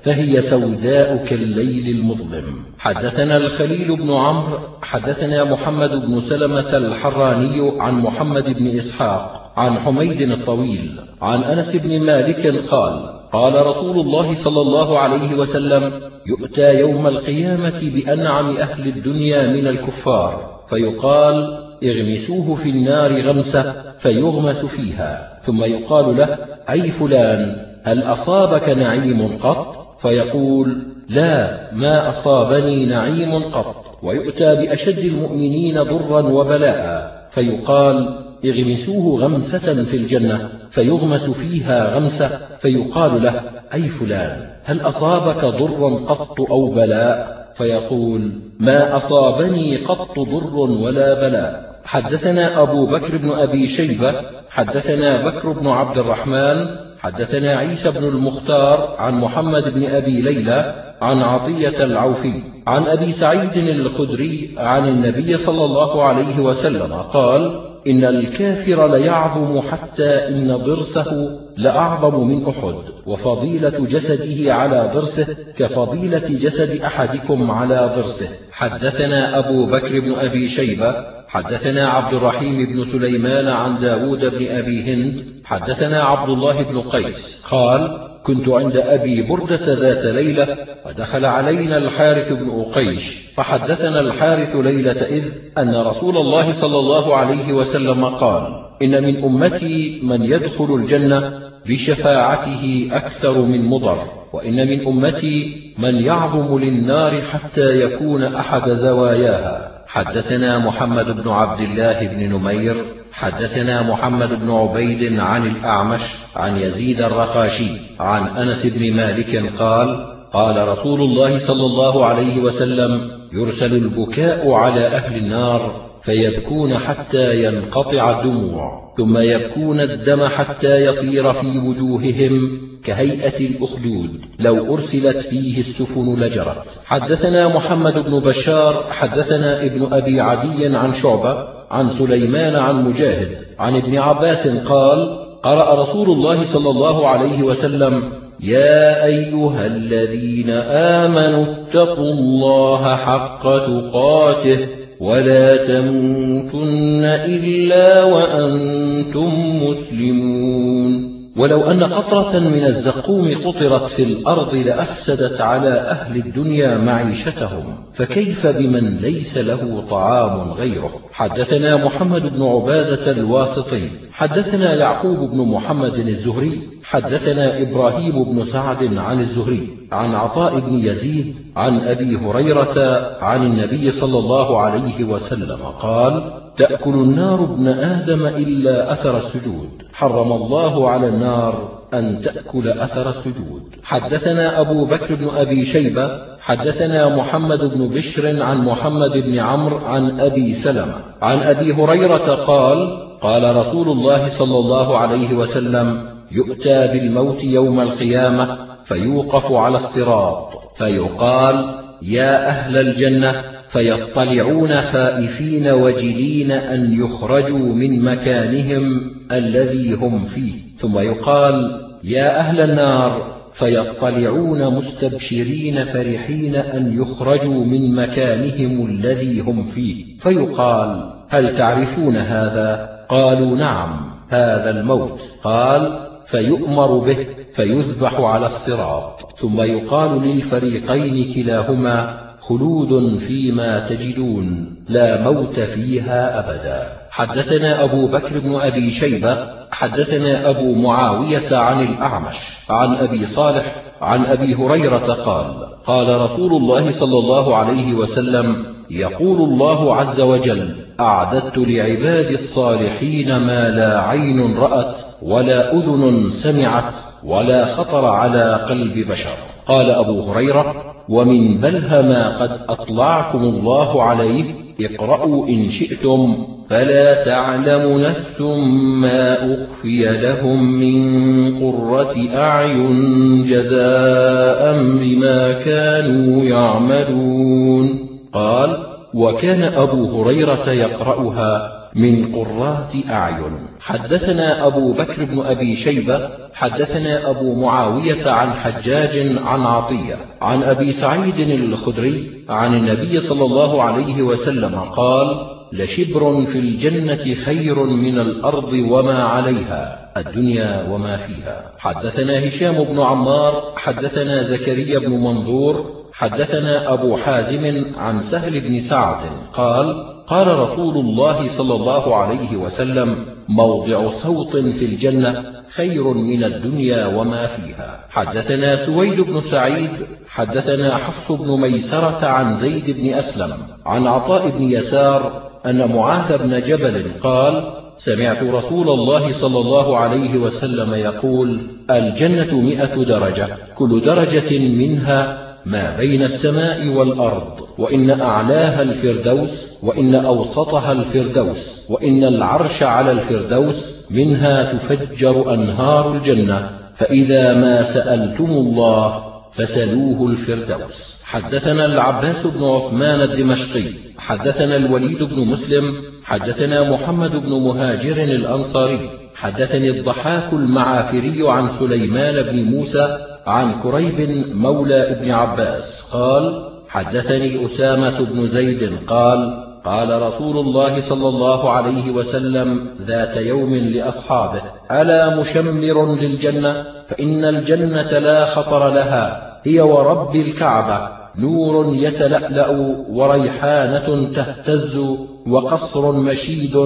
[0.03, 2.45] فهي سوداء كالليل المظلم.
[2.79, 10.21] حدثنا الخليل بن عمرو حدثنا محمد بن سلمة الحراني عن محمد بن إسحاق عن حميد
[10.21, 17.07] الطويل عن أنس بن مالك قال قال رسول الله صلى الله عليه وسلم يؤتى يوم
[17.07, 20.58] القيامة بأنعم أهل الدنيا من الكفار.
[20.71, 25.41] فيقال اغمسوه في النار غمسة فيغمس فيها.
[25.43, 26.39] ثم يقال له
[26.71, 33.75] أي فلان هل أصابك نعيم قط؟ فيقول لا ما أصابني نعيم قط.
[34.03, 37.13] ويؤتى بأشد المؤمنين ضرا وبلاء.
[37.31, 42.31] فيقال اغمسوه غمسة في الجنة فيغمس فيها غمسة.
[42.59, 43.43] فيقال له
[43.75, 51.81] أي فلان هل أصابك ضر قط أو بلاء؟ فيقول ما أصابني قط ضر ولا بلاء.
[51.85, 54.13] حدثنا أبو بكر بن أبي شيبة
[54.51, 56.67] حدثنا بكر بن عبد الرحمن
[56.99, 62.33] حدثنا عيسى بن المختار عن محمد بن أبي ليلى عن عطية العوفي
[62.67, 70.29] عن أبي سعيد الخدري عن النبي صلى الله عليه وسلم قال إن الكافر ليعظم حتى
[70.29, 72.75] إن ضرسه لأعظم من أحد
[73.07, 78.29] وفضيلة جسده على ضرسه كفضيلة جسد أحدكم على ضرسه.
[78.53, 80.95] حدثنا أبو بكر بن أبي شيبة
[81.29, 87.45] حدثنا عبد الرحيم بن سليمان عن داود بن أبي هند حدثنا عبد الله بن قيس
[87.51, 90.57] قال كنت عند أبي بردة ذات ليلة
[90.87, 95.25] ودخل علينا الحارث بن أقيش فحدثنا الحارث ليلة إذ
[95.59, 102.89] أن رسول الله صلى الله عليه وسلم قال إن من أمتي من يدخل الجنة بشفاعته
[102.93, 103.99] أكثر من مضر
[104.33, 109.85] وإن من أمتي من يعظم للنار حتى يكون أحد زواياها.
[109.87, 112.75] حدثنا محمد بن عبد الله بن نمير
[113.13, 120.69] حدثنا محمد بن عبيد عن الأعمش عن يزيد الرقاشي عن أنس بن مالك قال قال
[120.69, 128.93] رسول الله صلى الله عليه وسلم يرسل البكاء على أهل النار فيبكون حتى ينقطع الدموع
[128.97, 134.11] ثم يبكون الدم حتى يصير في وجوههم كهيئة الأخدود.
[134.39, 136.81] لو أرسلت فيه السفن لجرت.
[136.85, 143.77] حدثنا محمد بن بشار حدثنا ابن أبي عدي عن شعبة عن سليمان عن مجاهد عن
[143.77, 150.51] ابن عباس قال قرأ رسول الله صلى الله عليه وسلم يا أيها الذين
[151.01, 154.78] آمنوا اتقوا الله حق تقاته.
[155.01, 159.31] ولا تموتن إلا وأنتم
[159.65, 161.19] مسلمون.
[161.37, 167.65] ولو أن قطرة من الزقوم قطرت في الأرض لأفسدت على أهل الدنيا معيشتهم
[167.95, 173.89] فكيف بمن ليس له طعام غيره؟ حدثنا محمد بن عبادة الواسطي
[174.19, 181.35] حدثنا يعقوب بن محمد الزهري حدثنا إبراهيم بن سعد عن الزهري عن عطاء بن يزيد
[181.57, 182.77] عن أبي هريرة
[183.21, 190.33] عن النبي صلى الله عليه وسلم قال تأكل النار ابن آدم إلا أثر السجود حرم
[190.33, 193.63] الله على النار أن تأكل أثر السجود.
[193.83, 200.21] حدثنا أبو بكر بن أبي شيبة حدثنا محمد بن بشر عن محمد بن عمرو عن
[200.21, 207.45] أبي سلمة عن أبي هريرة قال قال رسول الله صلى الله عليه وسلم يؤتى بالموت
[207.45, 218.05] يوم القيامة فيوقف على الصراط فيقال يا أهل الجنة فيطلعون خائفين وجلين أن يخرجوا من
[218.05, 220.53] مكانهم الذي هم فيه.
[220.79, 230.05] ثم يقال يا أهل النار فيطلعون مستبشرين فرحين أن يخرجوا من مكانهم الذي هم فيه.
[230.21, 235.21] فيقال هل تعرفون هذا؟ قالوا نعم هذا الموت.
[235.45, 239.39] قال فيؤمر به فيذبح على الصراط.
[239.39, 246.99] ثم يقال للفريقين كلاهما خلود فيما تجدون لا موت فيها أبدا.
[247.11, 252.37] حدثنا أبو بكر بن أبي شيبة حدثنا أبو معاوية عن الأعمش
[252.71, 259.51] عن أبي صالح عن أبي هريرة قال قال رسول الله صلى الله عليه وسلم يقول
[259.51, 260.71] الله عز وجل
[261.01, 266.95] أعددت لعبادي الصالحين ما لا عين رأت ولا أذن سمعت
[267.25, 269.31] ولا خطر على قلب بشر.
[269.67, 274.45] قال أبو هريرة ومن بلها ما قد أطلعكم الله عليه
[274.81, 278.41] اقرأوا إن شئتم فلا تعلم نفس
[279.01, 288.08] ما أخفي لهم من قرة أعين جزاء بما كانوا يعملون.
[288.33, 293.69] قال وكان أبو هريرة يقرأها من قرات أعين.
[293.81, 300.93] حدثنا أبو بكر بن أبي شيبة حدثنا أبو معاوية عن حجاج عن عطية عن أبي
[300.93, 308.73] سعيد الخدري عن النبي صلى الله عليه وسلم قال لشبر في الجنة خير من الأرض
[308.73, 311.63] وما عليها الدنيا وما فيها.
[311.79, 319.31] حدثنا هشام بن عمار حدثنا زكريا بن منظور حدثنا أبو حازم عن سهل بن سعد
[319.53, 319.87] قال
[320.27, 327.47] قال رسول الله صلى الله عليه وسلم موضع صوت في الجنة خير من الدنيا وما
[327.47, 328.05] فيها.
[328.11, 329.91] حدثنا سويد بن سعيد
[330.29, 336.63] حدثنا حفص بن ميسرة عن زيد بن أسلم عن عطاء بن يسار أن معاذ بن
[336.63, 344.59] جبل قال سمعت رسول الله صلى الله عليه وسلم يقول الجنة مئة درجة كل درجة
[344.59, 354.07] منها ما بين السماء والأرض وإن أعلاها الفردوس وإن أوسطها الفردوس وإن العرش على الفردوس
[354.11, 361.23] منها تفجر أنهار الجنة فإذا ما سألتم الله فسلوه الفردوس.
[361.25, 363.85] حدثنا العباس بن عثمان الدمشقي
[364.19, 365.85] حدثنا الوليد بن مسلم
[366.25, 373.19] حدثنا محمد بن مهاجر الأنصاري حدثني الضحاك المعافري عن سليمان بن موسى
[373.49, 381.29] عن كريب مولى ابن عباس قال حدثني أسامة بن زيد قال قال رسول الله صلى
[381.29, 389.81] الله عليه وسلم ذات يوم لأصحابه ألا مشمر للجنة؟ فإن الجنة لا خطر لها هي
[389.81, 391.09] ورب الكعبة
[391.39, 392.71] نور يتلألأ
[393.11, 394.97] وريحانة تهتز
[395.47, 396.77] وقصر مشيد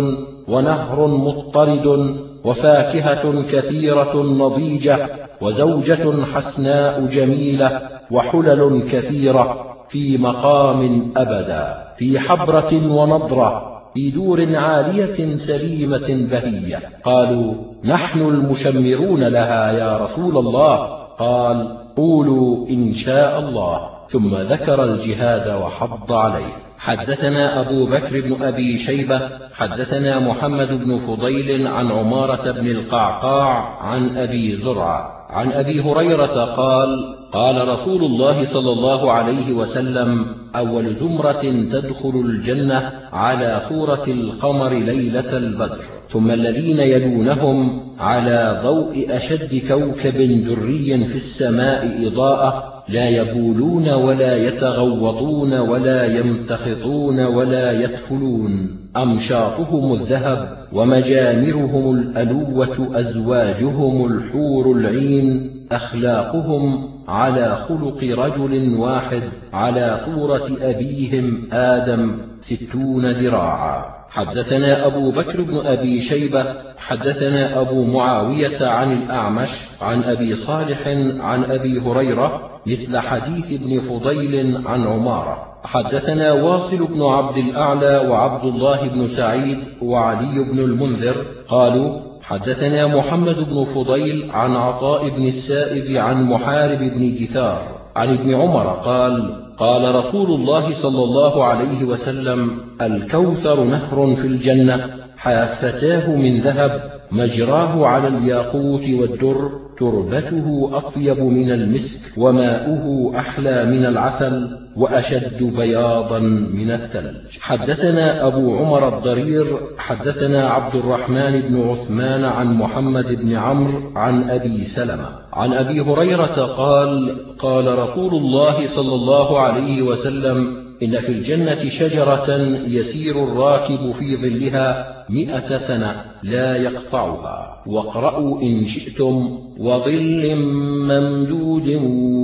[0.48, 5.08] ونهر مضطرد وفاكهة كثيرة نضيجة
[5.40, 16.28] وزوجة حسناء جميلة وحلل كثيرة في مقام أبدا في حبرة ونضرة في دور عالية سليمة
[16.30, 16.80] بهية.
[17.04, 17.54] قالوا
[17.84, 20.76] نحن المشمرون لها يا رسول الله.
[21.18, 23.90] قال قولوا إن شاء الله.
[24.08, 26.71] ثم ذكر الجهاد وحض عليه.
[26.82, 29.20] حدثنا أبو بكر بن أبي شيبة
[29.54, 35.26] حدثنا محمد بن فضيل عن عمارة بن القعقاع عن أبي زرعة.
[35.30, 36.88] عن أبي هريرة قال
[37.32, 40.26] قال رسول الله صلى الله عليه وسلم
[40.56, 41.42] أول زمرة
[41.72, 45.78] تدخل الجنة على صورة القمر ليلة البدر
[46.10, 55.58] ثم الذين يلونهم على ضوء أشد كوكب دري في السماء إضاءة لا يبولون ولا يتغوطون
[55.58, 65.50] ولا يمتخطون ولا يدخلون أمشاطهم الذهب ومجامرهم الألوة أزواجهم الحور العين.
[65.72, 69.22] أخلاقهم على خلق رجل واحد
[69.52, 74.01] على صورة أبيهم آدم ستون ذراعا.
[74.12, 76.44] حدثنا أبو بكر بن أبي شيبة
[76.78, 80.88] حدثنا أبو معاوية عن الأعمش عن أبي صالح
[81.20, 85.52] عن أبي هريرة مثل حديث ابن فضيل عن عمارة.
[85.64, 91.16] حدثنا واصل بن عبد الأعلى وعبد الله بن سعيد وعلي بن المنذر
[91.48, 97.62] قالوا حدثنا محمد بن فضيل عن عطاء بن السائب عن محارب بن جثار
[97.96, 104.90] عن ابن عمر قال قال رسول الله صلى الله عليه وسلم الكوثر نهر في الجنة
[105.16, 109.61] حافتاه من ذهب مجراه على الياقوت والدر.
[109.78, 116.18] تربته أطيب من المسك وماؤه أحلى من العسل وأشد بياضا
[116.52, 117.38] من الثلج.
[117.40, 119.44] حدثنا أبو عمر الضرير
[119.78, 125.08] حدثنا عبد الرحمن بن عثمان عن محمد بن عمرو عن أبي سلمة.
[125.32, 132.36] عن أبي هريرة قال قال رسول الله صلى الله عليه وسلم إن في الجنة شجرة
[132.66, 137.62] يسير الراكب في ظلها مئة سنة لا يقطعها.
[137.66, 140.36] واقرأوا إن شئتم وظل
[140.88, 141.78] ممدود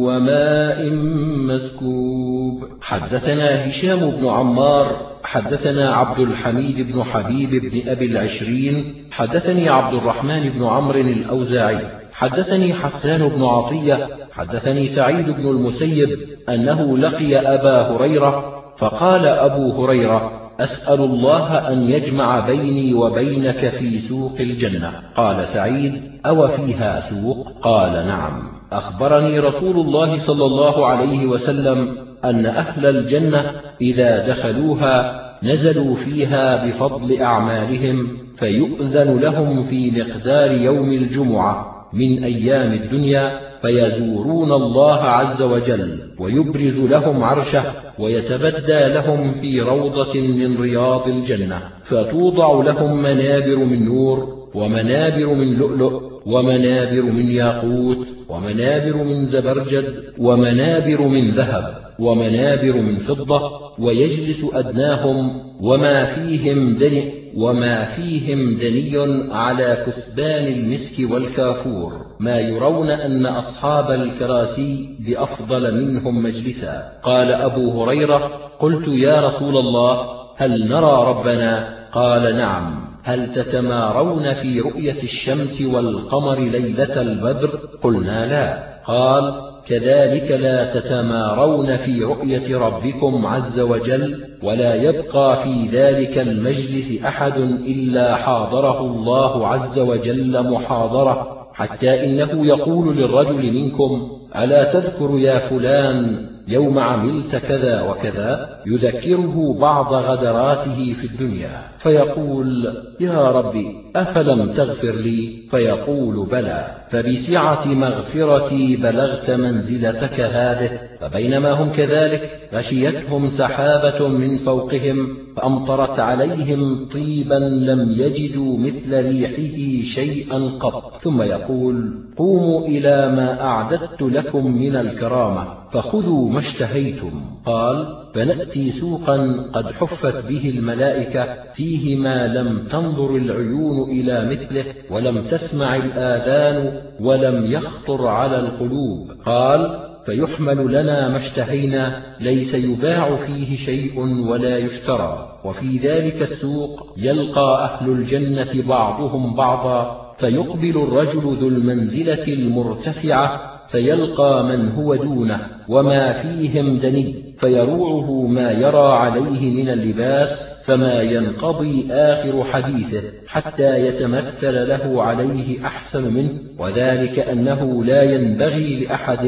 [0.06, 0.90] وماء
[1.36, 2.64] مسكوب.
[2.80, 10.48] حدثنا هشام بن عمار حدثنا عبد الحميد بن حبيب بن أبي العشرين حدثني عبد الرحمن
[10.48, 11.78] بن عمرو الأوزاعي
[12.12, 14.09] حدثني حسان بن عطية
[14.39, 22.40] حدثني سعيد بن المسيب أنه لقي أبا هريرة فقال أبو هريرة أسأل الله أن يجمع
[22.40, 24.93] بيني وبينك في سوق الجنة.
[25.16, 28.43] قال سعيد أو فيها سوق؟ قال نعم.
[28.73, 37.23] أخبرني رسول الله صلى الله عليه وسلم أن أهل الجنة إذا دخلوها نزلوا فيها بفضل
[37.23, 46.90] أعمالهم فيؤذن لهم في مقدار يوم الجمعة من أيام الدنيا فيزورون الله عز وجل ويبرز
[46.90, 47.62] لهم عرشه
[47.98, 56.02] ويتبدى لهم في روضة من رياض الجنة فتوضع لهم منابر من نور ومنابر من لؤلؤ
[56.26, 59.84] ومنابر من ياقوت ومنابر من زبرجد
[60.18, 61.88] ومنابر من ذهب.
[61.99, 63.41] ومنابر من فضة
[63.78, 71.93] ويجلس أدناهم وما فيهم دني وما فيهم دني على كثبان المسك والكافور.
[72.20, 76.93] ما يرون أن أصحاب الكراسي بأفضل منهم مجلسا.
[77.02, 82.89] قال أبو هريرة قلت يا رسول الله هل نرى ربنا؟ قال نعم.
[83.02, 87.49] هل تتمارون في رؤية الشمس والقمر ليلة البدر؟
[87.83, 88.78] قلنا لا.
[88.85, 97.36] قال كذلك لا تتمارون في رؤية ربكم عز وجل ولا يبقى في ذلك المجلس أحد
[97.66, 106.26] إلا حاضره الله عز وجل محاضرة حتى إنه يقول للرجل منكم ألا تذكر يا فلان
[106.49, 115.39] يوم عملت كذا وكذا يذكره بعض غدراته في الدنيا فيقول يا ربي أفلم تغفر لي؟
[115.51, 116.75] فيقول بلى.
[116.89, 127.35] فبسعة مغفرتي بلغت منزلتك هذه فبينما هم كذلك غشيتهم سحابة من فوقهم فأمطرت عليهم طيبا
[127.35, 131.01] لم يجدوا مثل ريحه شيئا قط.
[131.01, 137.23] ثم يقول قوموا إلى ما أعددت لكم من الكرامة فخذوا ما اشتهيتم.
[137.47, 145.26] قال فنأتي سوقا قد حفت به الملائكة فيه ما لم تنظر العيون إلى مثله ولم
[145.26, 149.12] تسمع الآذان ولم يخطر على القلوب.
[149.26, 155.41] قال فيحمل لنا ما اشتهينا ليس يباع فيه شيء ولا يشترى.
[155.44, 164.68] وفي ذلك السوق يلقى أهل الجنة بعضهم بعضا فيقبل الرجل ذو المنزلة المرتفعة فيلقى من
[164.68, 173.02] هو دونه وما فيهم دني فيروعه ما يرى عليه من اللباس فما ينقضي آخر حديثه
[173.26, 179.24] حتى يتمثل له عليه أحسن منه وذلك أنه لا ينبغي لأحد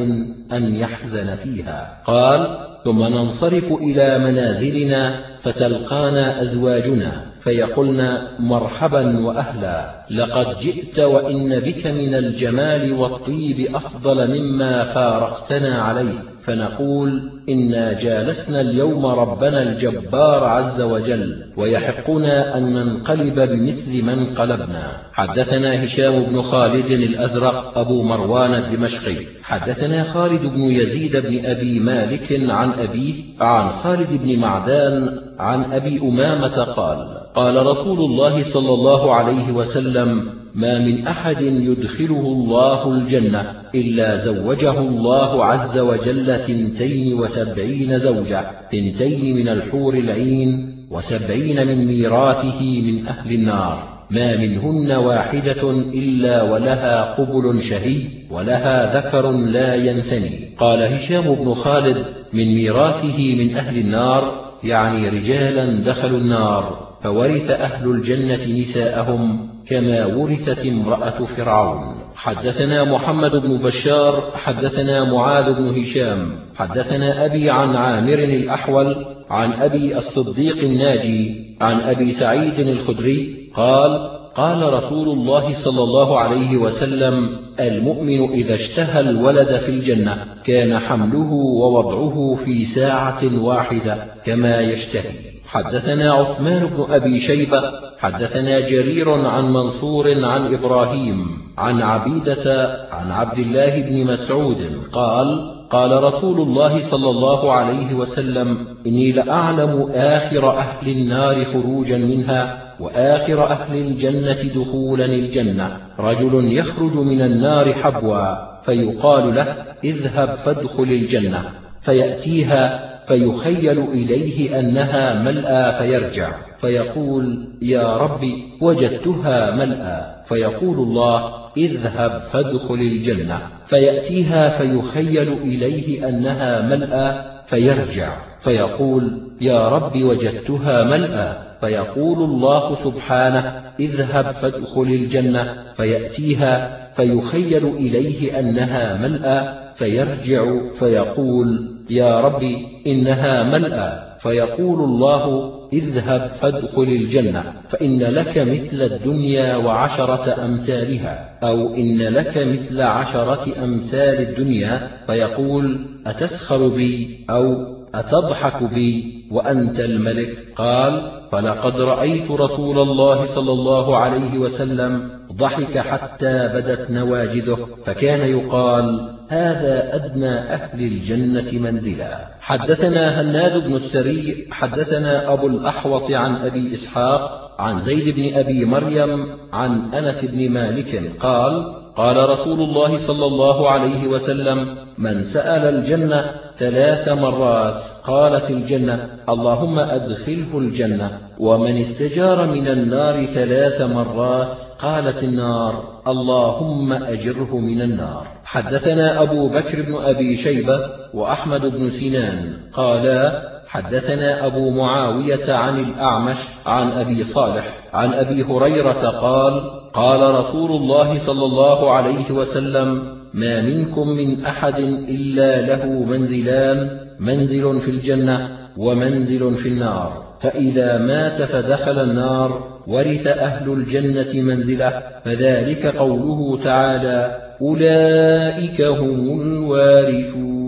[0.52, 2.02] أن يحزن فيها.
[2.06, 10.04] قال ثم ننصرف إلى منازلنا فتلقانا أزواجنا فيقولن مرحبا وأهلا.
[10.10, 16.30] لقد جئت وإن بك من الجمال والطيب أفضل مما فارقتنا عليه.
[16.42, 25.02] فنقول إنا جالسنا اليوم ربنا الجبار عز وجل ويحقنا أن ننقلب بمثل من قلبنا.
[25.12, 29.16] حدثنا هشام بن خالد الأزرق أبو مروان الدمشقي.
[29.42, 36.00] حدثنا خالد بن يزيد بن أبي مالك عن أبيه عن خالد بن معدان عن أبي
[36.02, 36.98] أمامة قال
[37.34, 44.78] قال رسول الله صلى الله عليه وسلم ما من أحد يدخله الله الجنة إلا زوجه
[44.78, 53.32] الله عز وجل ثنتين وسبعين زوجة ثنتين من الحور العين وسبعين من ميراثه من أهل
[53.32, 54.00] النار.
[54.10, 57.96] ما منهن واحدة إلا ولها قبل شهي
[58.30, 60.30] ولها ذكر لا ينثني.
[60.58, 67.90] قال هشام بن خالد من ميراثه من أهل النار يعني رجالا دخلوا النار فورث أهل
[67.90, 71.94] الجنة نساءهم كما ورثت امرأة فرعون.
[72.14, 79.98] حدثنا محمد بن بشار حدثنا معاذ بن هشام حدثنا أبي عن عامر الأحول عن أبي
[79.98, 88.30] الصديق الناجي عن أبي سعيد الخدري قال قال رسول الله صلى الله عليه وسلم المؤمن
[88.30, 95.30] إذا اشتهى الولد في الجنة كان حمله ووضعه في ساعة واحدة كما يشتهي.
[95.46, 97.62] حدثنا عثمان بن أبي شيبة
[97.98, 101.26] حدثنا جرير عن منصور عن إبراهيم
[101.58, 104.56] عن عبيدة عن عبد الله بن مسعود
[104.92, 105.26] قال
[105.70, 113.46] قال رسول الله صلى الله عليه وسلم إني لأعلم آخر أهل النار خروجا منها وآخر
[113.46, 115.80] أهل الجنة دخولا الجنة.
[115.98, 121.44] رجل يخرج من النار حبوا فيقال له اذهب فادخل الجنة.
[121.80, 126.28] فيأتيها فيخيل إليه أنها ملأى فيرجع.
[126.60, 130.24] فيقول يا ربي وجدتها ملأى.
[130.24, 133.38] فيقول الله اذهب فادخل الجنة.
[133.66, 138.08] فيأتيها فيخيل إليه أنها ملأى فيرجع.
[138.40, 141.49] فيقول يا رب وجدتها ملأى.
[141.60, 152.66] فيقول الله سبحانه اذهب فادخل الجنة فيأتيها فيخيل إليه أنها ملأى فيرجع فيقول يا ربي
[152.86, 154.10] إنها ملأى.
[154.20, 162.80] فيقول الله اذهب فادخل الجنة فإن لك مثل الدنيا وعشرة أمثالها أو إن لك مثل
[162.80, 172.78] عشرة أمثال الدنيا فيقول أتسخر بي؟ أو أتضحك بي وأنت الملك؟ قال فلقد رأيت رسول
[172.78, 181.70] الله صلى الله عليه وسلم ضحك حتى بدت نواجذه فكان يقال هذا أدنى أهل الجنة
[181.70, 182.26] منزلا.
[182.40, 189.26] حدثنا هناد بن السري حدثنا أبو الأحوص عن أبي إسحاق عن زيد بن أبي مريم
[189.52, 196.39] عن أنس بن مالك قال قال رسول الله صلى الله عليه وسلم من سأل الجنة
[196.56, 201.18] ثلاث مرات قالت الجنة اللهم أدخله الجنة.
[201.38, 208.26] ومن استجار من النار ثلاث مرات قالت النار اللهم أجره من النار.
[208.44, 210.78] حدثنا أبو بكر بن أبي شيبة
[211.14, 219.08] وأحمد بن سنان قالا حدثنا أبو معاوية عن الأعمش عن أبي صالح عن أبي هريرة
[219.08, 224.78] قال قال رسول الله صلى الله عليه وسلم ما منكم من أحد
[225.08, 230.36] إلا له منزلان منزل في الجنة ومنزل في النار.
[230.40, 235.02] فإذا مات فدخل النار ورث أهل الجنة منزله.
[235.24, 240.59] فذلك قوله تعالى أولئك هم الوارثون.